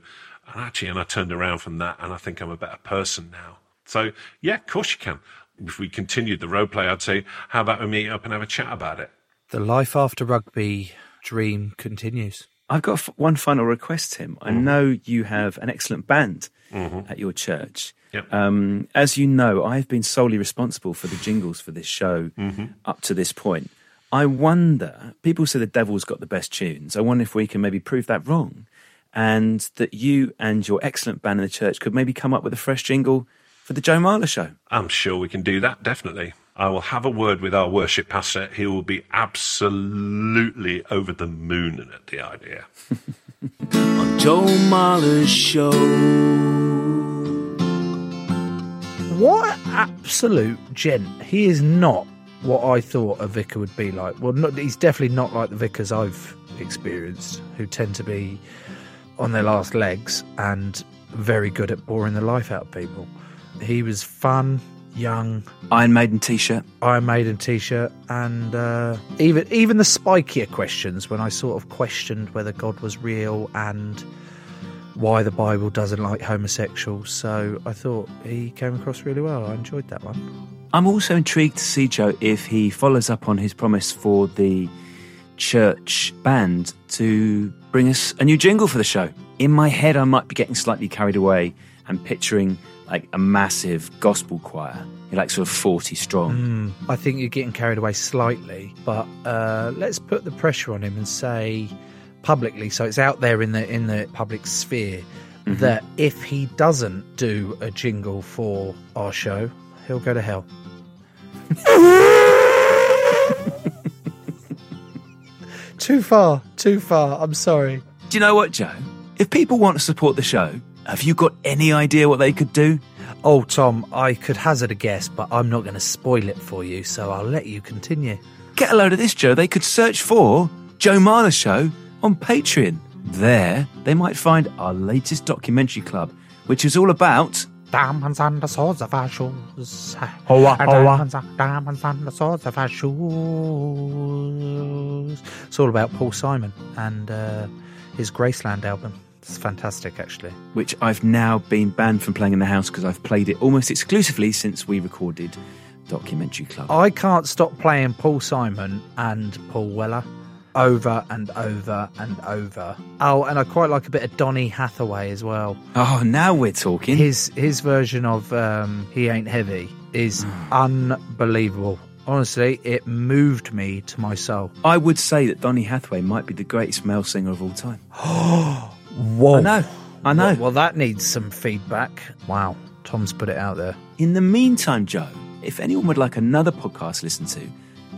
and 0.52 0.62
actually, 0.62 0.88
and 0.88 0.98
I 0.98 1.04
turned 1.04 1.32
around 1.32 1.58
from 1.58 1.78
that, 1.78 1.96
and 2.00 2.12
I 2.12 2.16
think 2.16 2.40
I'm 2.40 2.50
a 2.50 2.56
better 2.56 2.78
person 2.82 3.30
now. 3.32 3.58
So, 3.84 4.12
yeah, 4.40 4.56
of 4.56 4.66
course 4.66 4.92
you 4.92 4.98
can. 4.98 5.20
If 5.64 5.78
we 5.78 5.88
continued 5.88 6.40
the 6.40 6.48
role 6.48 6.66
play, 6.66 6.88
I'd 6.88 7.02
say, 7.02 7.24
how 7.48 7.60
about 7.60 7.80
we 7.80 7.86
meet 7.86 8.08
up 8.08 8.24
and 8.24 8.32
have 8.32 8.42
a 8.42 8.46
chat 8.46 8.72
about 8.72 9.00
it? 9.00 9.10
The 9.50 9.60
life 9.60 9.94
after 9.94 10.24
rugby 10.24 10.92
dream 11.22 11.74
continues. 11.76 12.48
I've 12.74 12.82
got 12.82 12.98
one 13.16 13.36
final 13.36 13.64
request, 13.64 14.14
Tim. 14.14 14.36
I 14.42 14.50
mm-hmm. 14.50 14.64
know 14.64 14.98
you 15.04 15.22
have 15.22 15.58
an 15.58 15.70
excellent 15.70 16.08
band 16.08 16.48
mm-hmm. 16.72 17.08
at 17.08 17.20
your 17.20 17.32
church. 17.32 17.94
Yep. 18.12 18.32
Um, 18.32 18.88
as 18.96 19.16
you 19.16 19.28
know, 19.28 19.62
I've 19.62 19.86
been 19.86 20.02
solely 20.02 20.38
responsible 20.38 20.92
for 20.92 21.06
the 21.06 21.14
jingles 21.14 21.60
for 21.60 21.70
this 21.70 21.86
show 21.86 22.30
mm-hmm. 22.36 22.64
up 22.84 23.00
to 23.02 23.14
this 23.14 23.30
point. 23.30 23.70
I 24.10 24.26
wonder, 24.26 25.14
people 25.22 25.46
say 25.46 25.60
the 25.60 25.66
devil's 25.66 26.04
got 26.04 26.18
the 26.18 26.26
best 26.26 26.52
tunes. 26.52 26.96
I 26.96 27.00
wonder 27.00 27.22
if 27.22 27.32
we 27.32 27.46
can 27.46 27.60
maybe 27.60 27.78
prove 27.78 28.08
that 28.08 28.26
wrong 28.26 28.66
and 29.12 29.60
that 29.76 29.94
you 29.94 30.34
and 30.40 30.66
your 30.66 30.80
excellent 30.82 31.22
band 31.22 31.38
in 31.38 31.44
the 31.44 31.50
church 31.50 31.78
could 31.78 31.94
maybe 31.94 32.12
come 32.12 32.34
up 32.34 32.42
with 32.42 32.52
a 32.52 32.56
fresh 32.56 32.82
jingle 32.82 33.28
for 33.62 33.74
the 33.74 33.80
Joe 33.80 33.98
Marler 33.98 34.26
show. 34.28 34.50
I'm 34.68 34.88
sure 34.88 35.16
we 35.16 35.28
can 35.28 35.42
do 35.42 35.60
that, 35.60 35.84
definitely. 35.84 36.32
I 36.56 36.68
will 36.68 36.82
have 36.82 37.04
a 37.04 37.10
word 37.10 37.40
with 37.40 37.52
our 37.52 37.68
worship 37.68 38.08
pastor. 38.08 38.48
He 38.54 38.64
will 38.64 38.82
be 38.82 39.04
absolutely 39.12 40.84
over 40.88 41.12
the 41.12 41.26
moon 41.26 41.90
at 41.92 42.06
the 42.06 42.20
idea. 42.20 42.66
On 43.74 44.18
Joe 44.20 44.46
Marler's 44.68 45.28
show. 45.28 45.72
What 49.18 49.58
an 49.58 49.60
absolute 49.66 50.58
gent. 50.74 51.08
He 51.24 51.46
is 51.46 51.60
not 51.60 52.06
what 52.42 52.62
I 52.62 52.80
thought 52.80 53.20
a 53.20 53.26
vicar 53.26 53.58
would 53.58 53.76
be 53.76 53.90
like. 53.90 54.20
Well, 54.20 54.32
not, 54.32 54.56
he's 54.56 54.76
definitely 54.76 55.16
not 55.16 55.34
like 55.34 55.50
the 55.50 55.56
vicars 55.56 55.90
I've 55.90 56.36
experienced, 56.60 57.42
who 57.56 57.66
tend 57.66 57.96
to 57.96 58.04
be 58.04 58.38
on 59.18 59.32
their 59.32 59.42
last 59.42 59.74
legs 59.74 60.22
and 60.38 60.84
very 61.08 61.50
good 61.50 61.72
at 61.72 61.84
boring 61.84 62.14
the 62.14 62.20
life 62.20 62.52
out 62.52 62.62
of 62.62 62.70
people. 62.70 63.08
He 63.60 63.82
was 63.82 64.04
fun, 64.04 64.60
young, 64.94 65.42
Iron 65.72 65.92
Maiden 65.92 66.18
t 66.18 66.36
shirt. 66.36 66.64
Iron 66.82 67.06
Maiden 67.06 67.36
t-shirt, 67.36 67.92
and 68.08 68.54
uh, 68.54 68.96
even 69.18 69.46
even 69.52 69.76
the 69.76 69.84
spikier 69.84 70.50
questions 70.50 71.10
when 71.10 71.20
I 71.20 71.28
sort 71.28 71.62
of 71.62 71.68
questioned 71.68 72.30
whether 72.30 72.52
God 72.52 72.80
was 72.80 72.98
real 72.98 73.50
and 73.54 74.00
why 74.94 75.22
the 75.22 75.30
Bible 75.30 75.70
doesn't 75.70 76.02
like 76.02 76.20
homosexuals. 76.22 77.10
So 77.10 77.60
I 77.66 77.72
thought 77.72 78.08
he 78.24 78.50
came 78.50 78.74
across 78.74 79.02
really 79.02 79.20
well. 79.20 79.46
I 79.46 79.54
enjoyed 79.54 79.88
that 79.88 80.04
one. 80.04 80.48
I'm 80.72 80.86
also 80.86 81.16
intrigued 81.16 81.56
to 81.58 81.64
see, 81.64 81.88
Joe, 81.88 82.16
if 82.20 82.46
he 82.46 82.70
follows 82.70 83.10
up 83.10 83.28
on 83.28 83.38
his 83.38 83.54
promise 83.54 83.92
for 83.92 84.28
the 84.28 84.68
church 85.36 86.12
band 86.22 86.74
to 86.88 87.50
bring 87.72 87.88
us 87.88 88.14
a 88.20 88.24
new 88.24 88.36
jingle 88.36 88.68
for 88.68 88.78
the 88.78 88.84
show. 88.84 89.08
In 89.38 89.50
my 89.50 89.68
head, 89.68 89.96
I 89.96 90.04
might 90.04 90.28
be 90.28 90.34
getting 90.34 90.54
slightly 90.54 90.88
carried 90.88 91.16
away 91.16 91.54
and 91.88 92.04
picturing 92.04 92.56
like 92.86 93.08
a 93.12 93.18
massive 93.18 93.90
gospel 94.00 94.38
choir, 94.40 94.84
like 95.12 95.30
sort 95.30 95.48
of 95.48 95.54
40 95.54 95.94
strong. 95.94 96.72
I 96.88 96.96
think 96.96 97.18
you're 97.18 97.28
getting 97.28 97.52
carried 97.52 97.78
away 97.78 97.92
slightly, 97.92 98.74
but 98.84 99.06
uh, 99.24 99.72
let's 99.76 99.98
put 99.98 100.24
the 100.24 100.30
pressure 100.32 100.74
on 100.74 100.82
him 100.82 100.96
and 100.96 101.08
say 101.08 101.68
publicly, 102.22 102.70
so 102.70 102.84
it's 102.84 102.98
out 102.98 103.20
there 103.20 103.42
in 103.42 103.52
the 103.52 103.68
in 103.68 103.86
the 103.86 104.08
public 104.12 104.46
sphere, 104.46 105.02
that 105.46 105.84
if 105.96 106.22
he 106.22 106.46
doesn't 106.56 107.16
do 107.16 107.56
a 107.60 107.70
jingle 107.70 108.22
for 108.22 108.74
our 108.96 109.12
show, 109.12 109.50
he'll 109.86 110.00
go 110.00 110.14
to 110.14 110.22
hell. 110.22 110.44
too 115.78 116.02
far, 116.02 116.42
too 116.56 116.80
far. 116.80 117.20
I'm 117.20 117.34
sorry. 117.34 117.82
Do 118.08 118.16
you 118.16 118.20
know 118.20 118.34
what, 118.34 118.52
Joe? 118.52 118.72
If 119.18 119.30
people 119.30 119.58
want 119.58 119.76
to 119.76 119.84
support 119.84 120.16
the 120.16 120.22
show, 120.22 120.60
have 120.86 121.02
you 121.02 121.14
got 121.14 121.34
any 121.44 121.72
idea 121.72 122.08
what 122.08 122.18
they 122.18 122.32
could 122.32 122.52
do? 122.52 122.78
Oh, 123.22 123.42
Tom, 123.42 123.86
I 123.92 124.14
could 124.14 124.36
hazard 124.36 124.70
a 124.70 124.74
guess, 124.74 125.08
but 125.08 125.28
I'm 125.32 125.48
not 125.48 125.62
going 125.62 125.74
to 125.74 125.80
spoil 125.80 126.28
it 126.28 126.38
for 126.38 126.64
you, 126.64 126.84
so 126.84 127.10
I'll 127.10 127.24
let 127.24 127.46
you 127.46 127.60
continue. 127.60 128.18
Get 128.56 128.72
a 128.72 128.76
load 128.76 128.92
of 128.92 128.98
this, 128.98 129.14
Joe. 129.14 129.34
They 129.34 129.48
could 129.48 129.64
search 129.64 130.02
for 130.02 130.50
Joe 130.78 130.98
Marler 130.98 131.32
Show 131.32 131.70
on 132.02 132.14
Patreon. 132.16 132.78
There, 133.06 133.66
they 133.84 133.94
might 133.94 134.16
find 134.16 134.50
our 134.58 134.74
latest 134.74 135.24
documentary 135.24 135.82
club, 135.82 136.12
which 136.46 136.64
is 136.64 136.76
all 136.76 136.90
about 136.90 137.46
Diamonds 137.74 138.20
on 138.20 138.38
the 138.38 138.46
soles 138.46 138.80
of 138.82 138.94
our 138.94 139.08
shoes. 139.08 139.96
Hoa, 140.26 140.54
hoa. 140.54 140.56
Diamonds 140.64 141.14
on, 141.14 141.36
diamonds 141.36 141.82
on 141.82 142.04
the 142.04 142.12
soles 142.12 142.46
of 142.46 142.56
our 142.56 142.68
shoes. 142.68 142.92
It's 145.48 145.58
all 145.58 145.68
about 145.68 145.92
Paul 145.94 146.12
Simon 146.12 146.52
and 146.76 147.10
uh, 147.10 147.48
his 147.96 148.12
Graceland 148.12 148.64
album. 148.64 148.92
It's 149.26 149.38
fantastic, 149.38 149.98
actually. 149.98 150.30
which 150.52 150.76
I've 150.82 151.02
now 151.02 151.38
been 151.38 151.70
banned 151.70 152.02
from 152.02 152.12
playing 152.12 152.34
in 152.34 152.40
the 152.40 152.44
house 152.44 152.68
because 152.68 152.84
I've 152.84 153.02
played 153.02 153.30
it 153.30 153.40
almost 153.40 153.70
exclusively 153.70 154.32
since 154.32 154.68
we 154.68 154.80
recorded 154.80 155.34
Documentary 155.88 156.44
Club. 156.44 156.70
I 156.70 156.90
can't 156.90 157.26
stop 157.26 157.58
playing 157.58 157.94
Paul 157.94 158.20
Simon 158.20 158.82
and 158.98 159.38
Paul 159.50 159.70
Weller 159.70 160.04
over 160.54 161.04
and 161.08 161.30
over 161.30 161.88
and 161.98 162.20
over. 162.20 162.76
Oh, 163.00 163.24
and 163.24 163.38
I 163.38 163.44
quite 163.44 163.70
like 163.70 163.86
a 163.86 163.90
bit 163.90 164.02
of 164.02 164.14
Donny 164.18 164.48
Hathaway 164.48 165.10
as 165.10 165.24
well. 165.24 165.56
Oh, 165.74 166.02
now 166.04 166.34
we're 166.34 166.52
talking. 166.52 166.98
His 166.98 167.32
his 167.34 167.60
version 167.60 168.04
of 168.04 168.30
um, 168.32 168.86
"He 168.92 169.08
Ain't 169.08 169.28
Heavy" 169.28 169.70
is 169.94 170.24
unbelievable. 170.52 171.78
Honestly, 172.06 172.60
it 172.62 172.86
moved 172.86 173.54
me 173.54 173.80
to 173.80 173.98
my 173.98 174.14
soul. 174.14 174.52
I 174.66 174.76
would 174.76 174.98
say 174.98 175.26
that 175.28 175.40
Donny 175.40 175.62
Hathaway 175.62 176.02
might 176.02 176.26
be 176.26 176.34
the 176.34 176.44
greatest 176.44 176.84
male 176.84 177.02
singer 177.04 177.30
of 177.30 177.42
all 177.42 177.54
time. 177.54 177.80
Whoa! 178.96 179.36
I 179.36 179.40
know, 179.40 179.64
I 180.04 180.12
know. 180.12 180.24
Well, 180.24 180.36
well, 180.36 180.50
that 180.52 180.76
needs 180.76 181.06
some 181.06 181.30
feedback. 181.30 182.02
Wow, 182.26 182.56
Tom's 182.84 183.12
put 183.12 183.28
it 183.28 183.36
out 183.36 183.56
there. 183.56 183.76
In 183.98 184.12
the 184.12 184.20
meantime, 184.20 184.86
Joe, 184.86 185.08
if 185.42 185.60
anyone 185.60 185.86
would 185.86 185.98
like 185.98 186.16
another 186.16 186.52
podcast 186.52 187.00
to 187.00 187.06
listen 187.06 187.26
to, 187.26 187.48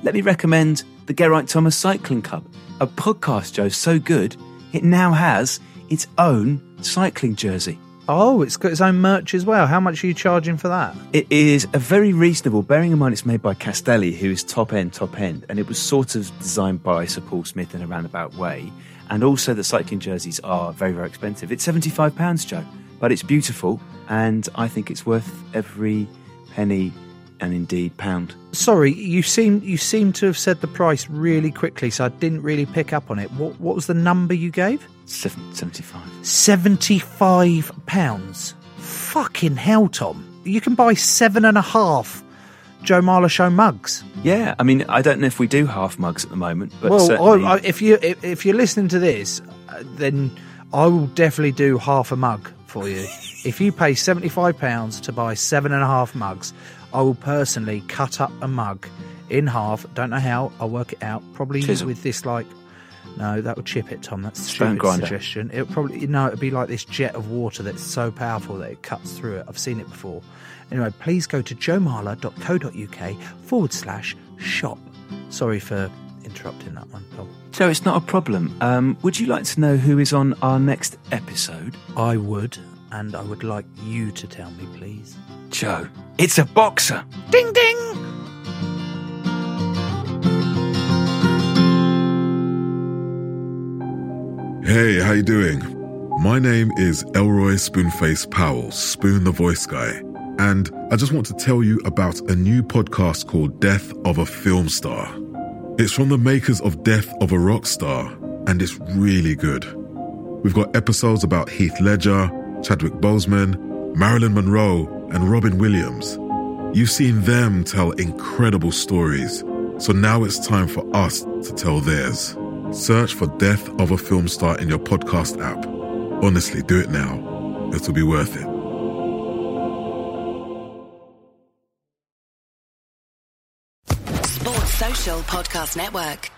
let 0.02 0.14
me 0.14 0.20
recommend 0.20 0.84
the 1.06 1.12
Geraint 1.12 1.48
Thomas 1.48 1.76
Cycling 1.76 2.22
Club, 2.22 2.44
a 2.80 2.86
podcast, 2.86 3.52
Joe, 3.54 3.68
so 3.68 3.98
good 3.98 4.36
it 4.72 4.84
now 4.84 5.12
has 5.12 5.60
its 5.88 6.06
own 6.18 6.60
cycling 6.82 7.34
jersey. 7.34 7.78
Oh, 8.08 8.42
it's 8.42 8.56
got 8.56 8.70
its 8.70 8.80
own 8.80 9.00
merch 9.00 9.34
as 9.34 9.44
well. 9.44 9.66
How 9.66 9.80
much 9.80 10.04
are 10.04 10.06
you 10.06 10.14
charging 10.14 10.56
for 10.56 10.68
that? 10.68 10.94
It 11.12 11.26
is 11.30 11.66
a 11.72 11.78
very 11.78 12.12
reasonable, 12.12 12.62
bearing 12.62 12.92
in 12.92 12.98
mind 12.98 13.12
it's 13.12 13.26
made 13.26 13.42
by 13.42 13.54
Castelli, 13.54 14.12
who 14.12 14.30
is 14.30 14.44
top 14.44 14.72
end, 14.72 14.92
top 14.92 15.18
end, 15.18 15.44
and 15.48 15.58
it 15.58 15.66
was 15.66 15.78
sort 15.78 16.14
of 16.14 16.30
designed 16.38 16.82
by 16.82 17.06
Sir 17.06 17.20
Paul 17.20 17.44
Smith 17.44 17.74
in 17.74 17.82
a 17.82 17.86
roundabout 17.86 18.34
way. 18.34 18.70
And 19.10 19.22
also, 19.22 19.54
the 19.54 19.64
cycling 19.64 20.00
jerseys 20.00 20.40
are 20.40 20.72
very, 20.72 20.92
very 20.92 21.06
expensive. 21.06 21.52
It's 21.52 21.66
£75, 21.66 22.46
Joe, 22.46 22.64
but 22.98 23.12
it's 23.12 23.22
beautiful, 23.22 23.80
and 24.08 24.48
I 24.56 24.68
think 24.68 24.90
it's 24.90 25.06
worth 25.06 25.32
every 25.54 26.08
penny 26.54 26.92
and 27.40 27.52
indeed 27.52 27.96
pound. 27.96 28.34
Sorry, 28.52 28.92
you 28.92 29.22
seem 29.22 29.62
you 29.62 29.76
seem 29.76 30.12
to 30.14 30.26
have 30.26 30.38
said 30.38 30.60
the 30.60 30.66
price 30.66 31.08
really 31.08 31.50
quickly, 31.50 31.90
so 31.90 32.06
I 32.06 32.08
didn't 32.08 32.42
really 32.42 32.66
pick 32.66 32.92
up 32.92 33.10
on 33.10 33.18
it. 33.18 33.30
What 33.32 33.60
what 33.60 33.74
was 33.74 33.86
the 33.86 33.94
number 33.94 34.34
you 34.34 34.50
gave? 34.50 34.86
Seven, 35.04 35.54
75. 35.54 36.02
Seventy 36.26 36.98
five 36.98 37.70
pounds. 37.86 38.54
Fucking 38.78 39.56
hell, 39.56 39.88
Tom! 39.88 40.24
You 40.44 40.60
can 40.60 40.74
buy 40.74 40.94
seven 40.94 41.44
and 41.44 41.58
a 41.58 41.62
half 41.62 42.22
Joe 42.86 43.00
Marler 43.00 43.28
show 43.28 43.50
mugs. 43.50 44.04
Yeah, 44.22 44.54
I 44.60 44.62
mean, 44.62 44.84
I 44.88 45.02
don't 45.02 45.20
know 45.20 45.26
if 45.26 45.40
we 45.40 45.48
do 45.48 45.66
half 45.66 45.98
mugs 45.98 46.24
at 46.24 46.30
the 46.30 46.36
moment, 46.36 46.72
but 46.80 46.92
well, 46.92 47.00
certainly, 47.00 47.44
I, 47.44 47.54
I, 47.54 47.60
if 47.64 47.82
you 47.82 47.98
if, 48.00 48.22
if 48.24 48.46
you're 48.46 48.54
listening 48.54 48.86
to 48.88 49.00
this, 49.00 49.42
uh, 49.68 49.82
then 49.96 50.30
I 50.72 50.86
will 50.86 51.08
definitely 51.08 51.50
do 51.50 51.78
half 51.78 52.12
a 52.12 52.16
mug 52.16 52.48
for 52.66 52.88
you. 52.88 53.00
if 53.44 53.60
you 53.60 53.72
pay 53.72 53.94
seventy 53.94 54.28
five 54.28 54.56
pounds 54.56 55.00
to 55.00 55.12
buy 55.12 55.34
seven 55.34 55.72
and 55.72 55.82
a 55.82 55.86
half 55.86 56.14
mugs, 56.14 56.54
I 56.94 57.02
will 57.02 57.16
personally 57.16 57.82
cut 57.88 58.20
up 58.20 58.32
a 58.40 58.46
mug 58.46 58.86
in 59.30 59.48
half. 59.48 59.84
Don't 59.94 60.10
know 60.10 60.20
how. 60.20 60.52
I'll 60.60 60.70
work 60.70 60.92
it 60.92 61.02
out. 61.02 61.24
Probably 61.34 61.62
Chisel. 61.62 61.88
with 61.88 62.04
this 62.04 62.24
like. 62.24 62.46
No, 63.16 63.40
that 63.40 63.56
would 63.56 63.64
chip 63.64 63.90
it, 63.90 64.02
Tom. 64.02 64.20
That's 64.22 64.38
a 64.38 64.42
stupid 64.42 64.78
grinder. 64.78 65.06
suggestion. 65.06 65.50
It 65.50 65.62
would 65.62 65.70
probably 65.70 66.06
no, 66.06 66.28
it'd 66.28 66.38
be 66.38 66.50
like 66.50 66.68
this 66.68 66.84
jet 66.84 67.14
of 67.14 67.30
water 67.30 67.62
that's 67.62 67.82
so 67.82 68.10
powerful 68.10 68.58
that 68.58 68.70
it 68.70 68.82
cuts 68.82 69.18
through 69.18 69.38
it. 69.38 69.46
I've 69.48 69.58
seen 69.58 69.80
it 69.80 69.88
before. 69.88 70.22
Anyway, 70.70 70.92
please 70.98 71.26
go 71.26 71.42
to 71.42 71.54
joemarler.co.uk 71.54 73.22
forward 73.44 73.72
slash 73.72 74.16
shop. 74.38 74.78
Sorry 75.30 75.60
for 75.60 75.90
interrupting 76.24 76.74
that 76.74 76.88
one, 76.88 77.04
Tom. 77.16 77.28
So 77.52 77.68
it's 77.68 77.84
not 77.84 78.02
a 78.02 78.04
problem. 78.06 78.54
Um, 78.60 78.98
would 79.02 79.18
you 79.18 79.26
like 79.26 79.44
to 79.44 79.60
know 79.60 79.76
who 79.76 79.98
is 79.98 80.12
on 80.12 80.34
our 80.42 80.58
next 80.58 80.98
episode? 81.12 81.76
I 81.96 82.16
would, 82.16 82.58
and 82.92 83.14
I 83.14 83.22
would 83.22 83.44
like 83.44 83.64
you 83.82 84.10
to 84.12 84.26
tell 84.26 84.50
me, 84.52 84.66
please. 84.76 85.16
Joe, 85.50 85.88
it's 86.18 86.38
a 86.38 86.44
boxer. 86.44 87.04
Ding 87.30 87.52
ding! 87.52 87.76
Hey, 94.64 95.00
how 95.00 95.12
you 95.12 95.22
doing? 95.22 95.62
My 96.22 96.40
name 96.40 96.72
is 96.76 97.04
Elroy 97.14 97.54
Spoonface 97.54 98.28
Powell, 98.30 98.72
Spoon 98.72 99.22
the 99.22 99.30
Voice 99.30 99.64
Guy, 99.64 100.00
and 100.38 100.70
I 100.90 100.96
just 100.96 101.12
want 101.12 101.26
to 101.26 101.34
tell 101.34 101.62
you 101.62 101.80
about 101.84 102.20
a 102.30 102.36
new 102.36 102.62
podcast 102.62 103.26
called 103.26 103.60
Death 103.60 103.92
of 104.04 104.18
a 104.18 104.26
Film 104.26 104.68
Star. 104.68 105.14
It's 105.78 105.92
from 105.92 106.08
the 106.08 106.18
makers 106.18 106.60
of 106.60 106.82
Death 106.82 107.12
of 107.20 107.32
a 107.32 107.38
Rock 107.38 107.66
Star, 107.66 108.06
and 108.46 108.60
it's 108.62 108.78
really 108.94 109.34
good. 109.34 109.64
We've 110.42 110.54
got 110.54 110.74
episodes 110.76 111.24
about 111.24 111.50
Heath 111.50 111.80
Ledger, 111.80 112.30
Chadwick 112.62 112.94
Boseman, 112.94 113.94
Marilyn 113.96 114.34
Monroe, 114.34 114.86
and 115.12 115.30
Robin 115.30 115.58
Williams. 115.58 116.18
You've 116.76 116.90
seen 116.90 117.22
them 117.22 117.64
tell 117.64 117.92
incredible 117.92 118.72
stories, 118.72 119.40
so 119.78 119.92
now 119.92 120.24
it's 120.24 120.46
time 120.46 120.68
for 120.68 120.84
us 120.94 121.22
to 121.22 121.52
tell 121.56 121.80
theirs. 121.80 122.36
Search 122.72 123.14
for 123.14 123.26
Death 123.38 123.68
of 123.80 123.90
a 123.90 123.98
Film 123.98 124.28
Star 124.28 124.58
in 124.58 124.68
your 124.68 124.78
podcast 124.78 125.42
app. 125.42 125.66
Honestly, 126.24 126.62
do 126.62 126.80
it 126.80 126.90
now. 126.90 127.70
It'll 127.74 127.94
be 127.94 128.02
worth 128.02 128.36
it. 128.36 128.55
Podcast 135.14 135.76
Network. 135.76 136.35